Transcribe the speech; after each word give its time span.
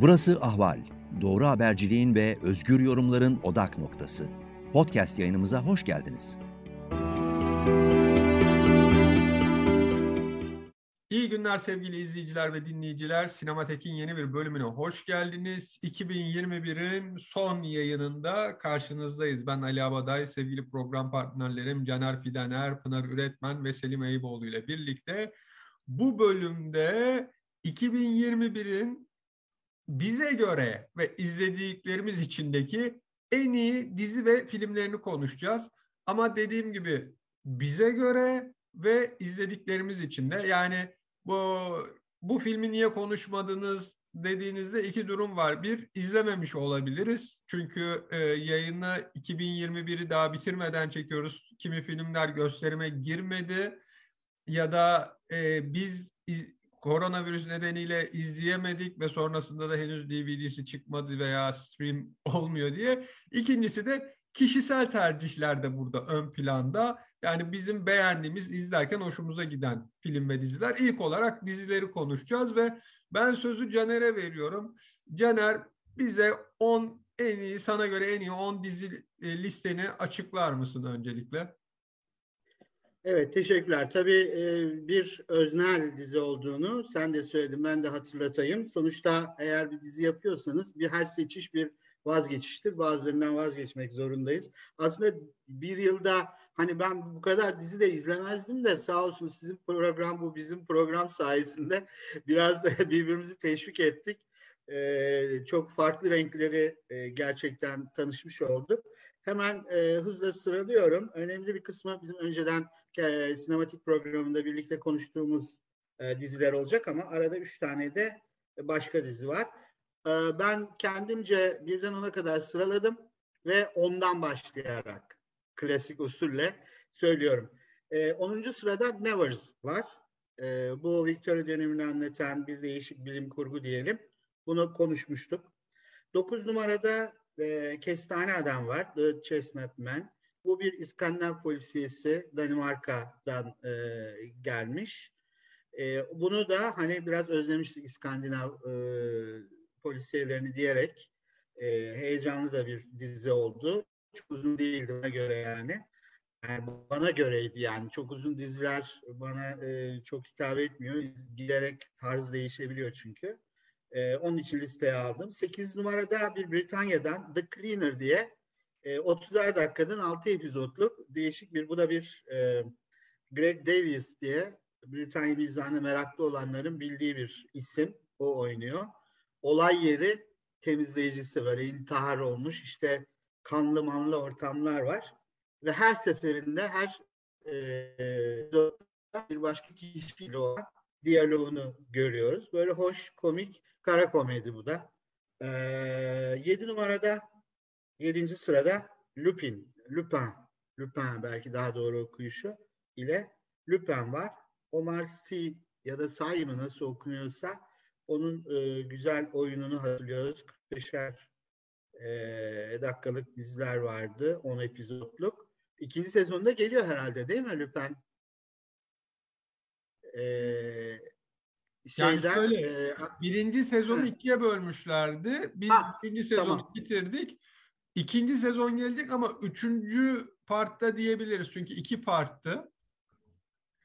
Burası 0.00 0.40
Ahval. 0.40 0.80
Doğru 1.20 1.46
haberciliğin 1.46 2.14
ve 2.14 2.38
özgür 2.42 2.80
yorumların 2.80 3.40
odak 3.42 3.78
noktası. 3.78 4.26
Podcast 4.72 5.18
yayınımıza 5.18 5.62
hoş 5.62 5.84
geldiniz. 5.84 6.36
İyi 11.10 11.28
günler 11.28 11.58
sevgili 11.58 11.96
izleyiciler 12.00 12.52
ve 12.52 12.66
dinleyiciler. 12.66 13.28
Sinematek'in 13.28 13.92
yeni 13.92 14.16
bir 14.16 14.32
bölümüne 14.32 14.62
hoş 14.62 15.04
geldiniz. 15.04 15.78
2021'in 15.82 17.16
son 17.16 17.62
yayınında 17.62 18.58
karşınızdayız. 18.58 19.46
Ben 19.46 19.62
Ali 19.62 19.82
Abaday, 19.82 20.26
sevgili 20.26 20.70
program 20.70 21.10
partnerlerim 21.10 21.84
Caner 21.84 22.22
Fidener, 22.22 22.82
Pınar 22.82 23.04
Üretmen 23.04 23.64
ve 23.64 23.72
Selim 23.72 24.02
Eyüboğlu 24.02 24.46
ile 24.46 24.68
birlikte 24.68 25.32
bu 25.88 26.18
bölümde 26.18 27.30
2021'in 27.64 29.05
bize 29.88 30.32
göre 30.32 30.88
ve 30.96 31.16
izlediklerimiz 31.16 32.20
içindeki 32.20 33.00
en 33.32 33.52
iyi 33.52 33.98
dizi 33.98 34.24
ve 34.24 34.46
filmlerini 34.46 35.00
konuşacağız. 35.00 35.68
Ama 36.06 36.36
dediğim 36.36 36.72
gibi 36.72 37.12
bize 37.44 37.90
göre 37.90 38.54
ve 38.74 39.16
izlediklerimiz 39.20 40.02
için 40.02 40.30
de 40.30 40.46
yani 40.46 40.88
bu 41.26 41.60
bu 42.22 42.38
filmi 42.38 42.72
niye 42.72 42.88
konuşmadınız 42.88 43.96
dediğinizde 44.14 44.88
iki 44.88 45.08
durum 45.08 45.36
var. 45.36 45.62
Bir, 45.62 45.88
izlememiş 45.94 46.54
olabiliriz. 46.54 47.40
Çünkü 47.46 48.06
e, 48.10 48.16
yayını 48.18 49.10
2021'i 49.16 50.10
daha 50.10 50.32
bitirmeden 50.32 50.88
çekiyoruz. 50.88 51.50
Kimi 51.58 51.82
filmler 51.82 52.28
gösterime 52.28 52.88
girmedi 52.88 53.78
ya 54.46 54.72
da 54.72 55.18
e, 55.32 55.72
biz 55.74 56.10
iz, 56.26 56.55
koronavirüs 56.86 57.46
nedeniyle 57.46 58.10
izleyemedik 58.12 59.00
ve 59.00 59.08
sonrasında 59.08 59.70
da 59.70 59.76
henüz 59.76 60.10
DVD'si 60.10 60.64
çıkmadı 60.64 61.18
veya 61.18 61.52
stream 61.52 62.06
olmuyor 62.24 62.76
diye. 62.76 63.08
İkincisi 63.32 63.86
de 63.86 64.16
kişisel 64.34 64.90
tercihler 64.90 65.62
de 65.62 65.76
burada 65.76 66.06
ön 66.06 66.32
planda. 66.32 66.98
Yani 67.22 67.52
bizim 67.52 67.86
beğendiğimiz, 67.86 68.52
izlerken 68.52 69.00
hoşumuza 69.00 69.44
giden 69.44 69.90
film 70.00 70.28
ve 70.28 70.42
diziler. 70.42 70.76
İlk 70.78 71.00
olarak 71.00 71.46
dizileri 71.46 71.90
konuşacağız 71.90 72.56
ve 72.56 72.80
ben 73.12 73.34
sözü 73.34 73.70
Caner'e 73.70 74.16
veriyorum. 74.16 74.74
Caner 75.14 75.62
bize 75.98 76.32
10 76.58 77.06
en 77.18 77.38
iyi, 77.38 77.60
sana 77.60 77.86
göre 77.86 78.14
en 78.14 78.20
iyi 78.20 78.32
10 78.32 78.64
dizi 78.64 79.06
listeni 79.22 79.90
açıklar 79.90 80.52
mısın 80.52 80.84
öncelikle? 80.84 81.56
Evet, 83.06 83.32
teşekkürler. 83.32 83.90
Tabii 83.90 84.32
e, 84.36 84.88
bir 84.88 85.20
öznel 85.28 85.96
dizi 85.96 86.18
olduğunu 86.18 86.84
sen 86.84 87.14
de 87.14 87.24
söyledin, 87.24 87.64
ben 87.64 87.84
de 87.84 87.88
hatırlatayım. 87.88 88.70
Sonuçta 88.74 89.36
eğer 89.38 89.70
bir 89.70 89.80
dizi 89.80 90.02
yapıyorsanız 90.02 90.78
bir 90.78 90.88
her 90.88 91.04
seçiş 91.04 91.54
bir 91.54 91.70
vazgeçiştir. 92.06 92.78
Bazılarından 92.78 93.36
vazgeçmek 93.36 93.92
zorundayız. 93.92 94.50
Aslında 94.78 95.14
bir 95.48 95.76
yılda 95.76 96.28
hani 96.54 96.78
ben 96.78 97.14
bu 97.14 97.20
kadar 97.20 97.60
dizi 97.60 97.80
de 97.80 97.92
izlemezdim 97.92 98.64
de 98.64 98.78
sağ 98.78 99.04
olsun 99.04 99.28
sizin 99.28 99.60
program 99.66 100.20
bu 100.20 100.36
bizim 100.36 100.66
program 100.66 101.10
sayesinde 101.10 101.86
biraz 102.26 102.64
birbirimizi 102.64 103.38
teşvik 103.38 103.80
ettik. 103.80 104.20
Ee, 104.68 105.44
çok 105.46 105.70
farklı 105.70 106.10
renkleri 106.10 106.76
e, 106.90 107.08
gerçekten 107.08 107.88
tanışmış 107.88 108.42
olduk. 108.42 108.84
Hemen 109.22 109.64
e, 109.70 109.94
hızla 109.94 110.32
sıralıyorum. 110.32 111.10
Önemli 111.14 111.54
bir 111.54 111.62
kısmı 111.62 112.00
bizim 112.02 112.16
önceden 112.16 112.66
e, 112.98 113.36
sinematik 113.36 113.84
programında 113.84 114.44
birlikte 114.44 114.78
konuştuğumuz 114.78 115.56
e, 115.98 116.20
diziler 116.20 116.52
olacak 116.52 116.88
ama 116.88 117.02
arada 117.02 117.38
üç 117.38 117.58
tane 117.58 117.94
de 117.94 118.20
başka 118.58 119.04
dizi 119.04 119.28
var. 119.28 119.46
E, 120.06 120.10
ben 120.38 120.68
kendimce 120.78 121.62
birden 121.66 121.92
ona 121.92 122.12
kadar 122.12 122.40
sıraladım 122.40 122.98
ve 123.46 123.66
ondan 123.66 124.22
başlayarak 124.22 125.18
klasik 125.56 126.00
usulle 126.00 126.56
söylüyorum. 126.92 127.50
E, 127.90 128.12
10. 128.12 128.50
sırada 128.50 128.98
Nevers 128.98 129.52
var. 129.64 129.84
E, 130.40 130.44
bu 130.82 131.06
Victoria 131.06 131.46
dönemini 131.46 131.84
anlatan 131.84 132.46
bir 132.46 132.62
değişik 132.62 133.04
bilim 133.04 133.28
kurgu 133.28 133.64
diyelim. 133.64 133.98
Bunu 134.46 134.72
konuşmuştuk. 134.72 135.52
9 136.14 136.46
numarada 136.46 137.12
e, 137.38 137.80
Kestane 137.80 138.34
Adam 138.34 138.66
var. 138.66 138.94
The 138.94 139.22
Chestnut 139.22 139.78
Man. 139.78 140.15
Bu 140.46 140.60
bir 140.60 140.72
İskandinav 140.72 141.42
polisiyesi 141.42 142.30
Danimarka'dan 142.36 143.54
e, 143.64 143.72
gelmiş. 144.42 145.12
E, 145.78 146.06
bunu 146.14 146.48
da 146.48 146.78
hani 146.78 147.06
biraz 147.06 147.28
özlemiştik 147.28 147.84
İskandinav 147.84 148.50
e, 148.50 148.72
polisiyelerini 149.82 150.54
diyerek 150.54 151.10
e, 151.56 151.66
heyecanlı 151.94 152.52
da 152.52 152.66
bir 152.66 152.86
dizi 152.98 153.32
oldu. 153.32 153.84
Çok 154.14 154.30
uzun 154.30 154.58
değildi 154.58 154.92
bana 155.02 155.08
göre 155.08 155.34
yani. 155.34 155.80
yani 156.48 156.64
bana 156.90 157.10
göreydi 157.10 157.60
yani. 157.60 157.90
Çok 157.90 158.12
uzun 158.12 158.38
diziler 158.38 159.00
bana 159.06 159.64
e, 159.64 160.00
çok 160.04 160.26
hitap 160.26 160.58
etmiyor. 160.58 161.02
Giderek 161.36 161.82
tarz 162.00 162.32
değişebiliyor 162.32 162.92
çünkü. 162.92 163.38
E, 163.92 164.16
onun 164.16 164.38
için 164.38 164.60
listeye 164.60 164.94
aldım. 164.94 165.32
8 165.32 165.76
numarada 165.76 166.34
bir 166.36 166.52
Britanya'dan 166.52 167.34
The 167.34 167.46
Cleaner 167.56 168.00
diye 168.00 168.35
e, 168.86 168.96
30'ar 168.96 169.56
dakikadan 169.56 169.98
6 169.98 170.30
epizodluk 170.30 170.98
değişik 171.08 171.54
bir, 171.54 171.68
bu 171.68 171.78
da 171.78 171.90
bir 171.90 172.24
e, 172.32 172.64
Greg 173.32 173.66
Davies 173.66 174.20
diye 174.20 174.58
Britanya 174.86 175.34
mizahına 175.34 175.80
meraklı 175.80 176.24
olanların 176.24 176.80
bildiği 176.80 177.16
bir 177.16 177.46
isim. 177.54 177.96
O 178.18 178.38
oynuyor. 178.38 178.86
Olay 179.42 179.86
yeri 179.86 180.26
temizleyicisi 180.60 181.44
böyle 181.44 181.64
intihar 181.64 182.18
olmuş 182.18 182.62
işte 182.62 183.06
kanlı 183.42 183.82
manlı 183.82 184.16
ortamlar 184.16 184.80
var. 184.80 185.14
Ve 185.62 185.72
her 185.72 185.94
seferinde 185.94 186.68
her 186.68 187.00
e, 187.46 187.52
bir 189.30 189.42
başka 189.42 189.74
kişiyle 189.74 190.38
olan 190.38 190.64
diyaloğunu 191.04 191.76
görüyoruz. 191.90 192.52
Böyle 192.52 192.70
hoş, 192.70 193.10
komik, 193.10 193.62
kara 193.82 194.10
komedi 194.10 194.54
bu 194.54 194.66
da. 194.66 194.92
Ee, 195.40 195.46
7 196.44 196.66
numarada, 196.66 197.20
7. 197.98 198.28
sırada 198.28 198.88
Lupin, 199.18 199.74
Lupin, 199.90 200.28
Lupin 200.78 201.22
belki 201.22 201.52
daha 201.52 201.74
doğru 201.74 202.00
okuyuşu 202.00 202.56
ile 202.96 203.32
Lupin 203.68 204.12
var. 204.12 204.30
Omar 204.72 205.06
Sy 205.06 205.48
ya 205.84 205.98
da 205.98 206.08
Say 206.08 206.44
mı 206.44 206.58
nasıl 206.58 206.86
okunuyorsa 206.86 207.60
onun 208.06 208.44
e, 208.56 208.82
güzel 208.82 209.30
oyununu 209.32 209.82
hatırlıyoruz. 209.82 210.44
45'er 210.70 211.14
e, 212.00 212.82
dakikalık 212.82 213.36
diziler 213.36 213.76
vardı. 213.76 214.40
10 214.42 214.58
epizodluk. 214.58 215.46
İkinci 215.78 216.10
sezonda 216.10 216.50
geliyor 216.50 216.84
herhalde 216.84 217.28
değil 217.28 217.42
mi 217.42 217.58
Lupin? 217.58 217.96
Ee, 220.16 221.00
şeyden, 221.86 222.10
yani 222.12 222.34
şöyle, 222.34 222.88
e, 222.88 222.96
birinci 223.20 223.64
sezonu 223.64 224.02
he. 224.04 224.08
ikiye 224.08 224.40
bölmüşlerdi. 224.40 225.52
Biz 225.54 225.70
ha, 225.70 225.98
birinci 226.02 226.24
sezonu 226.24 226.46
tamam. 226.46 226.72
bitirdik. 226.74 227.40
İkinci 227.96 228.34
sezon 228.34 228.76
gelecek 228.76 229.12
ama 229.12 229.38
üçüncü 229.42 230.34
partta 230.46 230.96
diyebiliriz. 230.96 231.50
Çünkü 231.52 231.74
iki 231.74 232.00
parttı. 232.00 232.72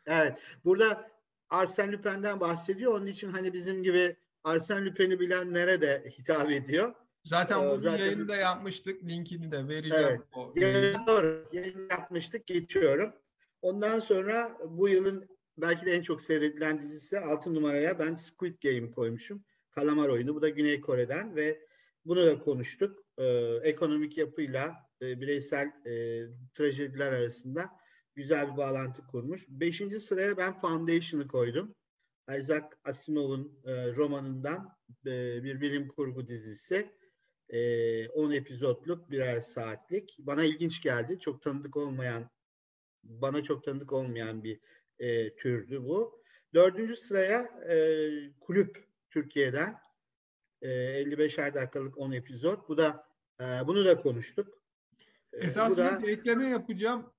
Evet. 0.06 0.40
Burada 0.66 1.12
Arsène 1.50 1.92
Lupin'den 1.92 2.40
bahsediyor. 2.40 2.94
Onun 2.94 3.06
için 3.06 3.32
hani 3.32 3.54
bizim 3.54 3.84
gibi 3.84 4.16
Arsène 4.44 4.86
Lupin'i 4.86 5.20
bilenlere 5.20 5.82
de 5.82 6.14
hitap 6.20 6.52
ediyor. 6.52 6.96
Zaten 7.26 7.64
ee, 7.64 7.72
bu 7.72 7.80
zaten... 7.80 8.06
yayını 8.06 8.28
da 8.28 8.36
yapmıştık. 8.36 9.04
Linkini 9.04 9.52
de 9.52 9.68
vereceğim. 9.68 10.06
Evet. 10.08 10.22
O 10.34 10.54
yayın, 10.56 11.08
doğru. 11.08 11.50
Yayın 11.52 11.90
yapmıştık. 11.90 12.48
Geçiyorum. 12.48 13.14
Ondan 13.62 14.00
sonra 14.00 14.58
bu 14.70 14.90
yılın 14.90 15.30
belki 15.58 15.86
de 15.86 15.92
en 15.92 16.02
çok 16.02 16.22
seyredilen 16.22 16.80
dizisi 16.80 17.20
6 17.20 17.54
numaraya 17.54 18.00
ben 18.00 18.16
Squid 18.16 18.64
Game 18.64 18.92
koymuşum. 18.92 19.44
Kalamar 19.72 20.10
oyunu. 20.10 20.36
Bu 20.36 20.42
da 20.42 20.50
Güney 20.50 20.82
Kore'den 20.82 21.36
ve 21.36 21.66
bunu 22.06 22.26
da 22.26 22.40
konuştuk. 22.40 23.01
Ee, 23.18 23.60
ekonomik 23.64 24.18
yapıyla 24.18 24.76
e, 25.02 25.22
bireysel 25.22 25.68
e, 25.68 26.26
trajediler 26.54 27.14
arasında 27.14 27.70
güzel 28.16 28.52
bir 28.52 28.58
bağlantı 28.58 29.08
kurmuş. 29.08 29.46
Beşinci 29.48 30.00
sıraya 30.00 30.38
ben 30.38 30.54
Foundation'ı 30.54 31.28
koydum. 31.28 31.76
Isaac 32.40 32.66
Asimov'un 32.84 33.62
e, 33.66 33.96
romanından 33.96 34.78
e, 35.06 35.44
bir 35.44 35.62
bilim 35.62 35.88
kurgu 35.88 36.28
dizisi. 36.28 36.92
E, 37.50 38.10
10 38.10 38.32
epizodluk 38.32 39.12
birer 39.12 39.42
saatlik. 39.42 40.16
Bana 40.20 40.44
ilginç 40.44 40.82
geldi. 40.82 41.20
Çok 41.20 41.42
tanıdık 41.42 41.78
olmayan, 41.78 42.30
bana 43.04 43.44
çok 43.44 43.64
tanıdık 43.64 43.94
olmayan 43.94 44.44
bir 44.44 44.60
e, 45.00 45.36
türdü 45.36 45.84
bu. 45.84 46.24
Dördüncü 46.54 46.96
sıraya 46.96 47.42
e, 47.70 48.08
Kulüp 48.40 48.86
Türkiye'den 49.10 49.76
e, 50.62 50.70
55'er 51.04 51.54
dakikalık 51.54 51.98
10 51.98 52.12
epizod. 52.12 52.68
Bu 52.68 52.78
da 52.78 53.06
e, 53.42 53.44
bunu 53.68 53.86
da 53.86 54.02
konuştuk. 54.02 54.64
E, 55.34 55.38
Esasında 55.38 55.98
da, 55.98 56.04
bir 56.04 56.08
ekleme 56.08 56.48
yapacağım. 56.48 57.14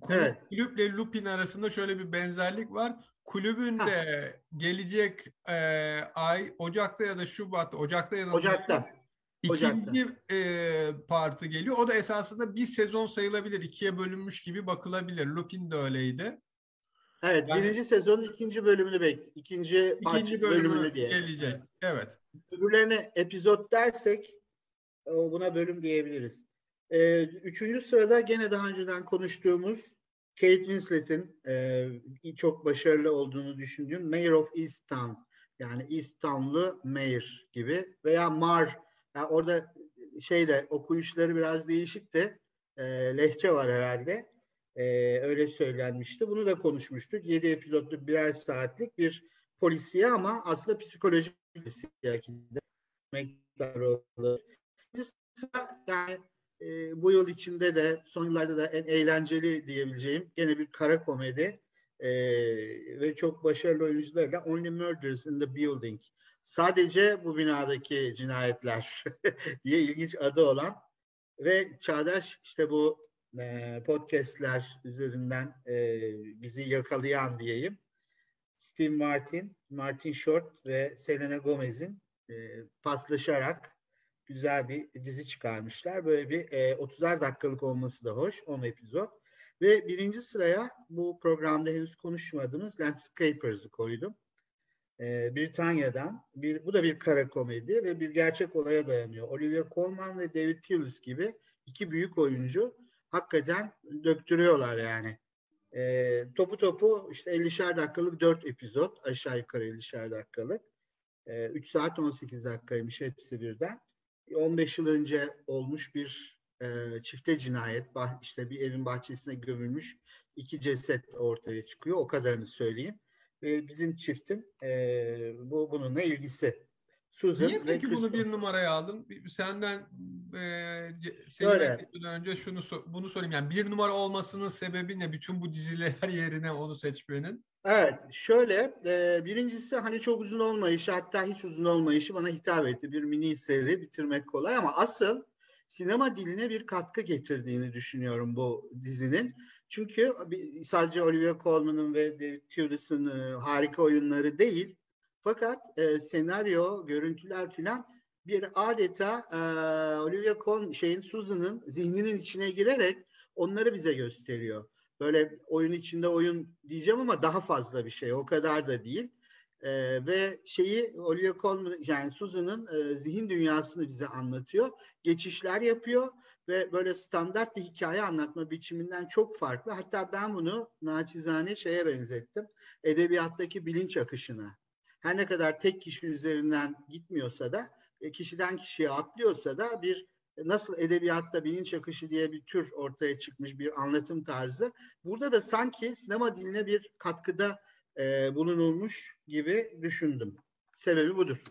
Kulüp, 0.00 0.20
evet. 0.20 0.36
Kulüple 0.48 0.92
Lupin 0.92 1.24
arasında 1.24 1.70
şöyle 1.70 1.98
bir 1.98 2.12
benzerlik 2.12 2.72
var. 2.72 2.96
Kulübün 3.24 3.78
de 3.78 4.40
gelecek 4.56 5.26
e, 5.48 5.54
ay 6.14 6.54
Ocak'ta 6.58 7.04
ya 7.04 7.18
da 7.18 7.26
Şubat'ta, 7.26 7.76
Ocak'ta 7.76 8.16
ya 8.16 8.26
da 8.26 8.32
Ocak'ta. 8.32 8.90
İkinci 9.42 10.08
e, 10.30 10.92
partı 11.08 11.46
geliyor. 11.46 11.78
O 11.78 11.88
da 11.88 11.94
esasında 11.94 12.54
bir 12.54 12.66
sezon 12.66 13.06
sayılabilir. 13.06 13.60
ikiye 13.62 13.98
bölünmüş 13.98 14.42
gibi 14.42 14.66
bakılabilir. 14.66 15.26
Lupin 15.26 15.70
de 15.70 15.76
öyleydi. 15.76 16.40
Evet, 17.22 17.48
yani, 17.48 17.62
birinci 17.62 17.84
sezonun 17.84 18.22
ikinci 18.22 18.64
bölümünü 18.64 19.00
bek, 19.00 19.28
ikinci, 19.34 19.98
ikinci 20.00 20.42
bölümü 20.42 20.70
bölümünü 20.70 20.94
diye. 20.94 21.08
gelecek. 21.08 21.60
Evet. 21.82 22.08
Öbürlerine 22.50 23.12
epizod 23.16 23.72
dersek 23.72 24.34
buna 25.06 25.54
bölüm 25.54 25.82
diyebiliriz. 25.82 26.44
Ee, 26.90 27.22
üçüncü 27.22 27.80
sırada 27.80 28.20
gene 28.20 28.50
daha 28.50 28.68
önceden 28.68 29.04
konuştuğumuz 29.04 29.80
Kate 30.40 30.58
Winslet'in 30.58 31.40
e, 32.24 32.34
çok 32.36 32.64
başarılı 32.64 33.12
olduğunu 33.12 33.58
düşündüğüm 33.58 34.10
Mayor 34.10 34.32
of 34.32 34.50
Easttown 34.56 35.12
yani 35.58 35.96
Easttown'lu 35.96 36.80
Mayor 36.84 37.46
gibi 37.52 37.96
veya 38.04 38.30
Mar 38.30 38.78
yani 39.14 39.26
orada 39.26 39.74
şeyde 40.20 40.66
okuyuşları 40.70 41.36
biraz 41.36 41.68
değişik 41.68 42.14
de 42.14 42.38
e, 42.76 42.84
lehçe 43.16 43.52
var 43.52 43.70
herhalde. 43.70 44.32
E, 44.76 44.84
öyle 45.20 45.48
söylenmişti. 45.48 46.28
Bunu 46.28 46.46
da 46.46 46.54
konuşmuştuk. 46.54 47.24
7 47.24 47.46
epizodlu 47.46 48.06
birer 48.06 48.32
saatlik 48.32 48.98
bir 48.98 49.24
polisiye 49.58 50.06
ama 50.06 50.42
aslında 50.44 50.78
psikolojik 50.78 51.41
polisiye 51.54 51.92
yani 55.86 56.18
e, 56.60 57.02
bu 57.02 57.12
yıl 57.12 57.28
içinde 57.28 57.74
de 57.74 58.02
son 58.06 58.24
yıllarda 58.24 58.56
da 58.56 58.66
en 58.66 58.84
eğlenceli 58.84 59.66
diyebileceğim 59.66 60.32
gene 60.36 60.58
bir 60.58 60.66
kara 60.66 61.04
komedi 61.04 61.60
e, 62.00 62.10
ve 63.00 63.14
çok 63.16 63.44
başarılı 63.44 63.84
oyuncularla 63.84 64.44
Only 64.44 64.70
Murders 64.70 65.26
in 65.26 65.40
the 65.40 65.54
Building. 65.54 66.00
Sadece 66.44 67.24
bu 67.24 67.36
binadaki 67.36 68.14
cinayetler 68.16 69.04
diye 69.64 69.80
ilginç 69.80 70.14
adı 70.14 70.44
olan 70.44 70.76
ve 71.38 71.78
Çağdaş 71.80 72.40
işte 72.44 72.70
bu 72.70 73.08
e, 73.38 73.82
podcastler 73.86 74.80
üzerinden 74.84 75.54
e, 75.66 76.00
bizi 76.42 76.62
yakalayan 76.62 77.38
diyeyim. 77.38 77.78
Steve 78.72 78.96
Martin, 78.96 79.56
Martin 79.70 80.12
Short 80.12 80.66
ve 80.66 80.96
Selena 80.96 81.36
Gomez'in 81.36 82.02
e, 82.30 82.34
paslaşarak 82.82 83.76
güzel 84.26 84.68
bir 84.68 85.04
dizi 85.04 85.26
çıkarmışlar. 85.26 86.04
Böyle 86.04 86.30
bir 86.30 86.52
e, 86.52 86.72
30'ar 86.72 87.20
dakikalık 87.20 87.62
olması 87.62 88.04
da 88.04 88.10
hoş. 88.10 88.42
10 88.46 88.62
epizod. 88.62 89.08
Ve 89.60 89.88
birinci 89.88 90.22
sıraya 90.22 90.70
bu 90.90 91.18
programda 91.22 91.70
henüz 91.70 91.96
konuşmadığımız 91.96 92.80
Landscapers'ı 92.80 93.70
koydum. 93.70 94.14
E, 95.00 95.36
Britanya'dan. 95.36 96.26
Bir, 96.34 96.64
bu 96.64 96.72
da 96.72 96.82
bir 96.82 96.98
kara 96.98 97.28
komedi 97.28 97.84
ve 97.84 98.00
bir 98.00 98.10
gerçek 98.10 98.56
olaya 98.56 98.86
dayanıyor. 98.86 99.28
Olivia 99.28 99.64
Colman 99.74 100.18
ve 100.18 100.34
David 100.34 100.62
Thewlis 100.62 101.00
gibi 101.00 101.34
iki 101.66 101.90
büyük 101.90 102.18
oyuncu 102.18 102.76
hakikaten 103.08 103.72
döktürüyorlar 104.04 104.78
yani. 104.78 105.18
E, 105.76 106.24
topu 106.34 106.56
topu 106.56 107.08
işte 107.12 107.30
50'şer 107.30 107.76
dakikalık 107.76 108.20
4 108.20 108.46
epizod 108.46 108.96
aşağı 109.04 109.38
yukarı 109.38 109.64
50'şer 109.64 110.10
dakikalık. 110.10 110.62
E, 111.26 111.46
3 111.46 111.70
saat 111.70 111.98
18 111.98 112.44
dakikaymış 112.44 113.00
hepsi 113.00 113.40
birden. 113.40 113.80
15 114.34 114.78
yıl 114.78 114.86
önce 114.86 115.36
olmuş 115.46 115.94
bir 115.94 116.38
e, 116.60 116.66
çifte 117.02 117.38
cinayet. 117.38 117.94
Bah, 117.94 118.18
işte 118.22 118.50
bir 118.50 118.60
evin 118.60 118.84
bahçesine 118.84 119.34
gömülmüş 119.34 119.96
iki 120.36 120.60
ceset 120.60 121.14
ortaya 121.14 121.66
çıkıyor. 121.66 121.96
O 121.96 122.06
kadarını 122.06 122.46
söyleyeyim. 122.46 123.00
Ve 123.42 123.68
bizim 123.68 123.96
çiftin 123.96 124.54
e, 124.62 124.68
bu 125.38 125.70
bununla 125.70 126.02
ilgisi. 126.02 126.66
Susan 127.12 127.48
Niye 127.48 127.62
peki 127.66 127.90
bunu 127.90 128.12
bir 128.12 128.30
numaraya 128.30 128.70
aldın? 128.70 129.06
Senden 129.28 129.78
e, 130.34 130.90
senin 131.28 132.04
önce 132.04 132.36
şunu 132.36 132.60
bunu 132.86 133.08
sorayım. 133.08 133.32
Yani 133.32 133.50
bir 133.50 133.70
numara 133.70 133.92
olmasının 133.92 134.48
sebebi 134.48 134.98
ne? 134.98 135.12
Bütün 135.12 135.40
bu 135.40 135.54
diziler 135.54 135.94
yerine 136.08 136.52
onu 136.52 136.76
seçmenin. 136.76 137.44
Evet, 137.64 137.94
şöyle 138.12 138.74
e, 138.86 139.24
birincisi 139.24 139.76
hani 139.76 140.00
çok 140.00 140.20
uzun 140.20 140.40
olmayışı 140.40 140.92
hatta 140.92 141.24
hiç 141.24 141.44
uzun 141.44 141.64
olmayışı 141.64 142.14
bana 142.14 142.28
hitap 142.28 142.66
etti. 142.66 142.92
Bir 142.92 143.02
mini 143.02 143.36
seri 143.36 143.80
bitirmek 143.80 144.28
kolay 144.28 144.56
ama 144.56 144.76
asıl 144.76 145.22
sinema 145.68 146.16
diline 146.16 146.50
bir 146.50 146.66
katkı 146.66 147.00
getirdiğini 147.00 147.72
düşünüyorum 147.72 148.36
bu 148.36 148.70
dizinin. 148.84 149.34
Çünkü 149.68 150.12
sadece 150.64 151.02
Olivia 151.02 151.38
Colman'ın 151.42 151.94
ve 151.94 152.20
David 152.20 152.40
Thewlis'in 152.50 153.06
e, 153.06 153.32
harika 153.32 153.82
oyunları 153.82 154.38
değil, 154.38 154.76
fakat 155.24 155.78
e, 155.78 156.00
senaryo, 156.00 156.86
görüntüler 156.86 157.50
filan 157.50 157.86
bir 158.26 158.48
adeta 158.54 159.28
e, 159.32 159.36
Olivia 160.00 160.34
Colman 160.44 160.72
şeyin 160.72 161.00
Susan'ın 161.00 161.64
zihninin 161.66 162.18
içine 162.18 162.50
girerek 162.50 162.98
onları 163.34 163.74
bize 163.74 163.92
gösteriyor. 163.92 164.68
Böyle 165.00 165.38
oyun 165.48 165.72
içinde 165.72 166.08
oyun 166.08 166.56
diyeceğim 166.68 167.00
ama 167.00 167.22
daha 167.22 167.40
fazla 167.40 167.84
bir 167.84 167.90
şey. 167.90 168.12
O 168.12 168.26
kadar 168.26 168.68
da 168.68 168.84
değil. 168.84 169.08
Ee, 169.60 170.06
ve 170.06 170.40
şeyi 170.44 170.94
Olivia 171.00 171.34
Colman 171.42 171.78
yani 171.86 172.12
Susan'ın 172.12 172.66
e, 172.66 172.98
zihin 172.98 173.30
dünyasını 173.30 173.88
bize 173.88 174.06
anlatıyor. 174.06 174.70
Geçişler 175.02 175.60
yapıyor 175.60 176.12
ve 176.48 176.72
böyle 176.72 176.94
standart 176.94 177.56
bir 177.56 177.62
hikaye 177.62 178.02
anlatma 178.02 178.50
biçiminden 178.50 179.06
çok 179.06 179.38
farklı. 179.38 179.72
Hatta 179.72 180.12
ben 180.12 180.34
bunu 180.34 180.70
naçizane 180.82 181.56
şeye 181.56 181.86
benzettim. 181.86 182.46
Edebiyattaki 182.84 183.66
bilinç 183.66 183.96
akışına. 183.96 184.58
Her 185.02 185.16
ne 185.16 185.26
kadar 185.26 185.60
tek 185.60 185.82
kişi 185.82 186.06
üzerinden 186.06 186.74
gitmiyorsa 186.88 187.52
da 187.52 187.70
e, 188.00 188.12
kişiden 188.12 188.56
kişiye 188.56 188.90
atlıyorsa 188.90 189.58
da 189.58 189.82
bir 189.82 190.06
nasıl 190.38 190.78
edebiyatta 190.78 191.44
bilinç 191.44 191.74
akışı 191.74 192.10
diye 192.10 192.32
bir 192.32 192.42
tür 192.42 192.70
ortaya 192.72 193.18
çıkmış 193.18 193.58
bir 193.58 193.82
anlatım 193.82 194.24
tarzı. 194.24 194.72
Burada 195.04 195.32
da 195.32 195.40
sanki 195.40 195.96
sinema 195.96 196.36
diline 196.36 196.66
bir 196.66 196.90
katkıda 196.98 197.58
e, 197.98 198.34
bulunulmuş 198.34 199.16
gibi 199.26 199.78
düşündüm. 199.82 200.36
Sebebi 200.76 201.16
budur. 201.16 201.44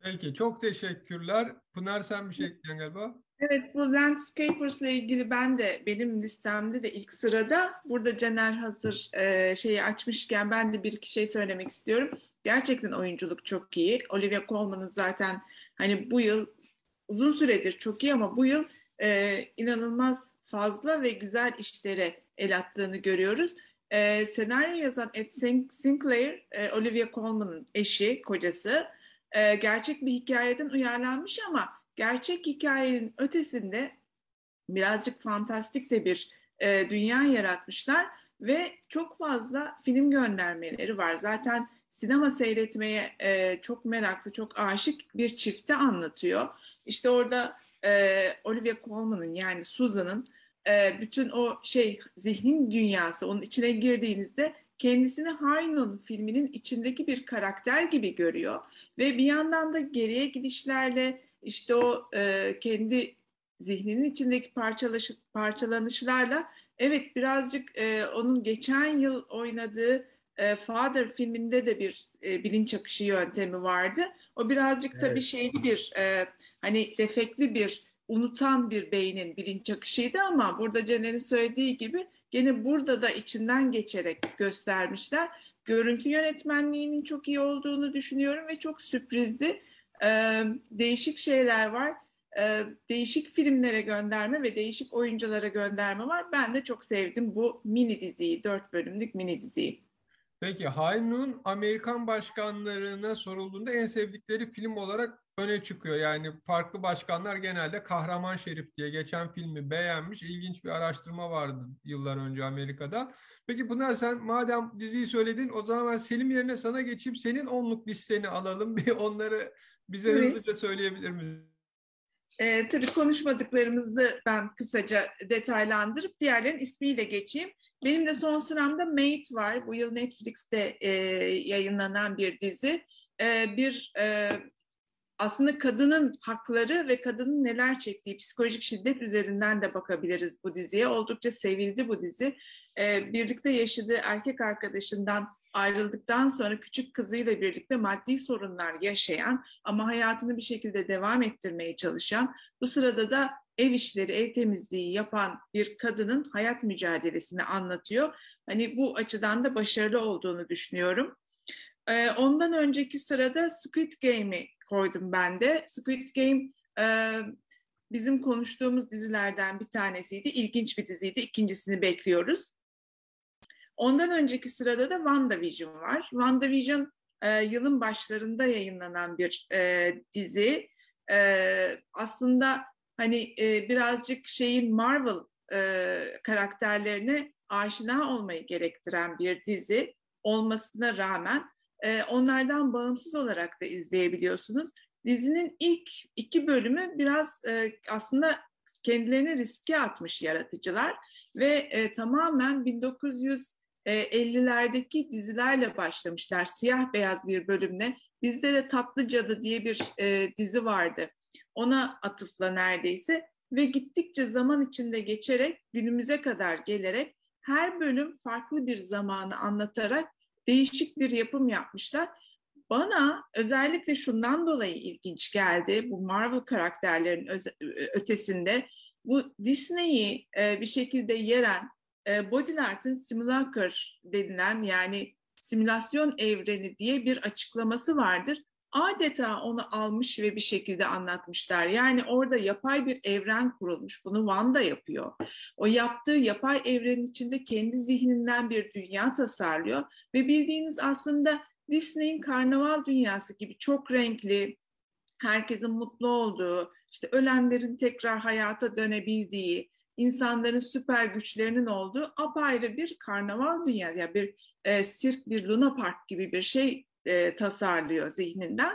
Peki 0.00 0.34
çok 0.34 0.60
teşekkürler. 0.60 1.56
Pınar 1.72 2.02
sen 2.02 2.30
bir 2.30 2.34
şey 2.34 2.46
ekleyen 2.46 2.78
galiba. 2.78 3.14
Evet 3.40 3.74
bu 3.74 3.92
Landscapers 3.92 4.82
ile 4.82 4.92
ilgili 4.92 5.30
ben 5.30 5.58
de 5.58 5.82
benim 5.86 6.22
listemde 6.22 6.82
de 6.82 6.92
ilk 6.92 7.12
sırada 7.12 7.72
burada 7.84 8.18
Caner 8.18 8.52
hazır 8.52 9.10
e, 9.12 9.56
şeyi 9.56 9.82
açmışken 9.82 10.50
ben 10.50 10.74
de 10.74 10.82
bir 10.82 10.92
iki 10.92 11.12
şey 11.12 11.26
söylemek 11.26 11.68
istiyorum. 11.68 12.10
Gerçekten 12.44 12.92
oyunculuk 12.92 13.44
çok 13.44 13.76
iyi. 13.76 14.00
Olivia 14.08 14.40
Colman'ın 14.48 14.86
zaten 14.86 15.42
hani 15.74 16.10
bu 16.10 16.20
yıl 16.20 16.46
uzun 17.08 17.32
süredir 17.32 17.72
çok 17.72 18.02
iyi 18.02 18.14
ama 18.14 18.36
bu 18.36 18.46
yıl 18.46 18.64
e, 19.02 19.38
inanılmaz 19.56 20.34
fazla 20.46 21.02
ve 21.02 21.10
güzel 21.10 21.52
işlere 21.58 22.20
el 22.38 22.58
attığını 22.58 22.96
görüyoruz. 22.96 23.54
E, 23.90 24.26
senaryo 24.26 24.74
yazan 24.74 25.10
Ed 25.14 25.30
Sinclair, 25.70 26.46
e, 26.52 26.72
Olivia 26.72 27.06
Colman'ın 27.14 27.66
eşi, 27.74 28.22
kocası. 28.22 28.86
E, 29.32 29.54
gerçek 29.54 30.02
bir 30.02 30.12
hikayeden 30.12 30.68
uyarlanmış 30.68 31.38
ama 31.48 31.79
gerçek 31.96 32.46
hikayenin 32.46 33.14
ötesinde 33.18 33.90
birazcık 34.68 35.22
fantastik 35.22 35.90
de 35.90 36.04
bir 36.04 36.28
e, 36.58 36.90
dünya 36.90 37.22
yaratmışlar 37.22 38.06
ve 38.40 38.72
çok 38.88 39.18
fazla 39.18 39.80
film 39.84 40.10
göndermeleri 40.10 40.98
var. 40.98 41.16
Zaten 41.16 41.68
sinema 41.88 42.30
seyretmeye 42.30 43.12
e, 43.20 43.58
çok 43.62 43.84
meraklı, 43.84 44.32
çok 44.32 44.58
aşık 44.58 45.00
bir 45.16 45.36
çifti 45.36 45.74
anlatıyor. 45.74 46.48
İşte 46.86 47.10
orada 47.10 47.56
e, 47.84 48.22
Olivia 48.44 48.74
Colman'ın 48.84 49.34
yani 49.34 49.64
Susan'ın 49.64 50.24
e, 50.68 51.00
bütün 51.00 51.30
o 51.30 51.60
şey 51.62 52.00
zihnin 52.16 52.70
dünyası 52.70 53.26
onun 53.26 53.42
içine 53.42 53.70
girdiğinizde 53.70 54.54
kendisini 54.78 55.28
Haynon 55.28 55.98
filminin 55.98 56.46
içindeki 56.52 57.06
bir 57.06 57.26
karakter 57.26 57.82
gibi 57.82 58.14
görüyor 58.14 58.60
ve 58.98 59.18
bir 59.18 59.24
yandan 59.24 59.74
da 59.74 59.80
geriye 59.80 60.26
gidişlerle 60.26 61.20
işte 61.42 61.74
o 61.74 62.08
e, 62.14 62.56
kendi 62.60 63.14
zihninin 63.60 64.04
içindeki 64.04 64.52
parçalaş, 64.52 65.10
parçalanışlarla 65.32 66.50
evet 66.78 67.16
birazcık 67.16 67.78
e, 67.78 68.06
onun 68.06 68.42
geçen 68.42 68.98
yıl 68.98 69.22
oynadığı 69.28 70.06
e, 70.36 70.56
Father 70.56 71.12
filminde 71.12 71.66
de 71.66 71.78
bir 71.78 72.08
e, 72.22 72.44
bilinç 72.44 72.74
akışı 72.74 73.04
yöntemi 73.04 73.62
vardı. 73.62 74.00
O 74.36 74.50
birazcık 74.50 74.92
evet. 74.92 75.02
tabii 75.02 75.22
şeyli 75.22 75.62
bir 75.62 75.92
e, 75.96 76.26
hani 76.60 76.94
defekli 76.98 77.54
bir 77.54 77.84
unutan 78.08 78.70
bir 78.70 78.92
beynin 78.92 79.36
bilinç 79.36 79.70
akışıydı 79.70 80.18
ama 80.20 80.58
burada 80.58 80.86
Caner'in 80.86 81.18
söylediği 81.18 81.76
gibi 81.76 82.06
gene 82.30 82.64
burada 82.64 83.02
da 83.02 83.10
içinden 83.10 83.72
geçerek 83.72 84.18
göstermişler. 84.38 85.28
Görüntü 85.64 86.08
yönetmenliğinin 86.08 87.02
çok 87.02 87.28
iyi 87.28 87.40
olduğunu 87.40 87.92
düşünüyorum 87.92 88.48
ve 88.48 88.58
çok 88.58 88.82
sürprizli. 88.82 89.62
Ee, 90.04 90.44
değişik 90.70 91.18
şeyler 91.18 91.66
var. 91.66 91.94
e, 92.38 92.64
değişik 92.90 93.34
filmlere 93.34 93.80
gönderme 93.80 94.42
ve 94.42 94.56
değişik 94.56 94.94
oyunculara 94.94 95.48
gönderme 95.48 96.06
var. 96.06 96.26
Ben 96.32 96.54
de 96.54 96.64
çok 96.64 96.84
sevdim 96.84 97.34
bu 97.34 97.62
mini 97.64 98.00
diziyi, 98.00 98.44
dört 98.44 98.72
bölümlük 98.72 99.14
mini 99.14 99.42
diziyi. 99.42 99.84
Peki 100.40 100.68
Haynun 100.68 101.40
Amerikan 101.44 102.06
başkanlarına 102.06 103.14
sorulduğunda 103.14 103.72
en 103.72 103.86
sevdikleri 103.86 104.52
film 104.52 104.76
olarak 104.76 105.18
öne 105.38 105.62
çıkıyor. 105.62 105.96
Yani 105.96 106.32
farklı 106.46 106.82
başkanlar 106.82 107.36
genelde 107.36 107.82
Kahraman 107.82 108.36
Şerif 108.36 108.76
diye 108.76 108.90
geçen 108.90 109.32
filmi 109.32 109.70
beğenmiş. 109.70 110.22
İlginç 110.22 110.64
bir 110.64 110.68
araştırma 110.70 111.30
vardı 111.30 111.68
yıllar 111.84 112.16
önce 112.16 112.44
Amerika'da. 112.44 113.14
Peki 113.46 113.68
Pınar 113.68 113.94
sen 113.94 114.24
madem 114.24 114.72
diziyi 114.78 115.06
söyledin 115.06 115.50
o 115.54 115.62
zaman 115.62 115.92
ben 115.92 115.98
Selim 115.98 116.30
yerine 116.30 116.56
sana 116.56 116.80
geçeyim. 116.80 117.16
Senin 117.16 117.46
onluk 117.46 117.88
listeni 117.88 118.28
alalım. 118.28 118.76
Bir 118.76 118.90
onları 118.90 119.52
bize 119.92 120.10
Evet. 120.10 120.30
hızlıca 120.30 120.54
söyleyebilir 120.54 121.10
misin? 121.10 121.50
E, 122.38 122.68
tabii 122.68 122.86
konuşmadıklarımızı 122.86 124.20
ben 124.26 124.54
kısaca 124.54 125.06
detaylandırıp 125.30 126.20
diğerlerin 126.20 126.58
ismiyle 126.58 127.04
geçeyim. 127.04 127.50
Benim 127.84 128.06
de 128.06 128.14
son 128.14 128.38
sıramda 128.38 128.86
Mate 128.86 129.34
var. 129.34 129.66
Bu 129.66 129.74
yıl 129.74 129.92
Netflix'te 129.92 130.76
e, 130.80 130.88
yayınlanan 131.48 132.16
bir 132.16 132.40
dizi. 132.40 132.84
E, 133.20 133.56
bir 133.56 133.92
e, 133.98 134.32
aslında 135.18 135.58
kadının 135.58 136.14
hakları 136.20 136.88
ve 136.88 137.00
kadının 137.00 137.44
neler 137.44 137.78
çektiği 137.78 138.16
psikolojik 138.16 138.62
şiddet 138.62 139.02
üzerinden 139.02 139.62
de 139.62 139.74
bakabiliriz 139.74 140.44
bu 140.44 140.54
diziye. 140.54 140.88
Oldukça 140.88 141.30
sevildi 141.30 141.88
bu 141.88 142.02
dizi. 142.02 142.36
E, 142.80 143.12
birlikte 143.12 143.50
yaşadığı 143.50 144.00
erkek 144.02 144.40
arkadaşından 144.40 145.28
ayrıldıktan 145.52 146.28
sonra 146.28 146.60
küçük 146.60 146.94
kızıyla 146.94 147.40
birlikte 147.40 147.76
maddi 147.76 148.18
sorunlar 148.18 148.76
yaşayan 148.80 149.44
ama 149.64 149.86
hayatını 149.86 150.36
bir 150.36 150.42
şekilde 150.42 150.88
devam 150.88 151.22
ettirmeye 151.22 151.76
çalışan, 151.76 152.34
bu 152.60 152.66
sırada 152.66 153.10
da 153.10 153.30
ev 153.58 153.70
işleri, 153.70 154.12
ev 154.12 154.32
temizliği 154.32 154.92
yapan 154.92 155.38
bir 155.54 155.78
kadının 155.78 156.24
hayat 156.32 156.62
mücadelesini 156.62 157.42
anlatıyor. 157.42 158.14
Hani 158.48 158.76
bu 158.76 158.96
açıdan 158.96 159.44
da 159.44 159.54
başarılı 159.54 160.00
olduğunu 160.00 160.48
düşünüyorum. 160.48 161.16
Ee, 161.88 162.10
ondan 162.10 162.52
önceki 162.52 162.98
sırada 162.98 163.50
Squid 163.50 163.92
Game'i 164.02 164.48
koydum 164.68 165.12
ben 165.12 165.40
de. 165.40 165.64
Squid 165.66 166.08
Game 166.16 166.42
e, 166.78 167.16
bizim 167.92 168.22
konuştuğumuz 168.22 168.90
dizilerden 168.90 169.60
bir 169.60 169.64
tanesiydi. 169.64 170.28
İlginç 170.28 170.78
bir 170.78 170.88
diziydi. 170.88 171.20
İkincisini 171.20 171.82
bekliyoruz. 171.82 172.52
Ondan 173.80 174.10
önceki 174.10 174.48
sırada 174.48 174.90
da 174.90 174.96
WandaVision 174.96 175.74
var. 175.74 176.00
WandaVision 176.10 176.92
e, 177.22 177.42
yılın 177.44 177.80
başlarında 177.80 178.44
yayınlanan 178.44 179.18
bir 179.18 179.48
e, 179.52 179.92
dizi. 180.14 180.68
E, 181.10 181.78
aslında 181.92 182.64
hani 182.96 183.34
e, 183.38 183.68
birazcık 183.68 184.28
şeyin 184.28 184.74
Marvel 184.74 185.20
e, 185.52 186.20
karakterlerine 186.22 187.32
aşina 187.48 188.14
olmayı 188.14 188.46
gerektiren 188.46 189.18
bir 189.18 189.46
dizi 189.46 189.94
olmasına 190.22 190.96
rağmen 190.96 191.44
e, 191.84 192.02
onlardan 192.02 192.72
bağımsız 192.72 193.14
olarak 193.14 193.60
da 193.60 193.66
izleyebiliyorsunuz. 193.66 194.70
Dizinin 195.06 195.56
ilk 195.60 195.90
iki 196.16 196.46
bölümü 196.46 196.98
biraz 196.98 197.40
e, 197.48 197.72
aslında 197.90 198.40
kendilerini 198.82 199.38
riske 199.38 199.78
atmış 199.78 200.22
yaratıcılar 200.22 200.96
ve 201.36 201.46
e, 201.46 201.92
tamamen 201.92 202.64
1950'lerdeki 203.90 205.10
dizilerle 205.12 205.76
başlamışlar. 205.76 206.44
Siyah 206.44 206.92
beyaz 206.92 207.28
bir 207.28 207.48
bölümle. 207.48 207.96
Bizde 208.22 208.52
de 208.52 208.68
Tatlı 208.68 209.08
Cadı 209.08 209.42
diye 209.42 209.64
bir 209.64 209.82
e, 209.98 210.36
dizi 210.38 210.64
vardı. 210.64 211.10
Ona 211.54 211.98
atıfla 212.02 212.50
neredeyse 212.50 213.26
ve 213.52 213.64
gittikçe 213.64 214.26
zaman 214.26 214.68
içinde 214.68 215.00
geçerek 215.00 215.60
günümüze 215.72 216.20
kadar 216.20 216.54
gelerek 216.54 217.16
her 217.40 217.80
bölüm 217.80 218.16
farklı 218.16 218.66
bir 218.66 218.76
zamanı 218.76 219.36
anlatarak 219.36 220.08
değişik 220.48 220.98
bir 220.98 221.10
yapım 221.10 221.48
yapmışlar. 221.48 222.08
Bana 222.70 223.24
özellikle 223.36 223.94
şundan 223.94 224.46
dolayı 224.46 224.74
ilginç 224.74 225.32
geldi 225.32 225.90
bu 225.90 226.00
Marvel 226.00 226.40
karakterlerin 226.40 227.28
ötesinde 227.94 228.66
bu 229.04 229.34
Disney'i 229.44 230.26
e, 230.38 230.60
bir 230.60 230.66
şekilde 230.66 231.14
yeren 231.14 231.68
e, 232.08 232.30
Baudrillard'ın 232.30 232.94
simulacr 232.94 234.00
denilen 234.04 234.62
yani 234.62 235.14
simülasyon 235.34 236.14
evreni 236.18 236.78
diye 236.78 237.04
bir 237.04 237.18
açıklaması 237.18 237.96
vardır. 237.96 238.38
Adeta 238.72 239.42
onu 239.42 239.76
almış 239.76 240.18
ve 240.18 240.36
bir 240.36 240.40
şekilde 240.40 240.86
anlatmışlar. 240.86 241.66
Yani 241.66 242.04
orada 242.04 242.36
yapay 242.36 242.86
bir 242.86 243.00
evren 243.04 243.58
kurulmuş. 243.58 244.04
Bunu 244.04 244.18
Wanda 244.18 244.60
yapıyor. 244.60 245.12
O 245.56 245.66
yaptığı 245.66 246.10
yapay 246.10 246.62
evrenin 246.64 247.06
içinde 247.06 247.44
kendi 247.44 247.76
zihninden 247.76 248.50
bir 248.50 248.72
dünya 248.72 249.14
tasarlıyor. 249.14 249.82
Ve 250.14 250.28
bildiğiniz 250.28 250.78
aslında 250.78 251.42
Disney'in 251.70 252.20
karnaval 252.20 252.84
dünyası 252.84 253.38
gibi 253.38 253.58
çok 253.58 253.92
renkli, 253.92 254.56
herkesin 255.22 255.70
mutlu 255.70 256.08
olduğu, 256.08 256.72
işte 256.92 257.08
ölenlerin 257.12 257.76
tekrar 257.76 258.18
hayata 258.18 258.76
dönebildiği, 258.76 259.70
insanların 259.96 260.58
süper 260.58 261.06
güçlerinin 261.06 261.66
olduğu 261.66 262.12
apayrı 262.16 262.76
bir 262.76 262.96
karnaval 262.98 263.66
dünyası, 263.66 263.98
yani 263.98 264.14
bir 264.14 264.34
e, 264.64 264.84
sirk, 264.84 265.26
bir 265.26 265.44
Luna 265.44 265.74
Park 265.74 266.08
gibi 266.08 266.32
bir 266.32 266.42
şey 266.42 266.86
e, 267.06 267.34
tasarlıyor 267.36 268.10
zihninden. 268.10 268.74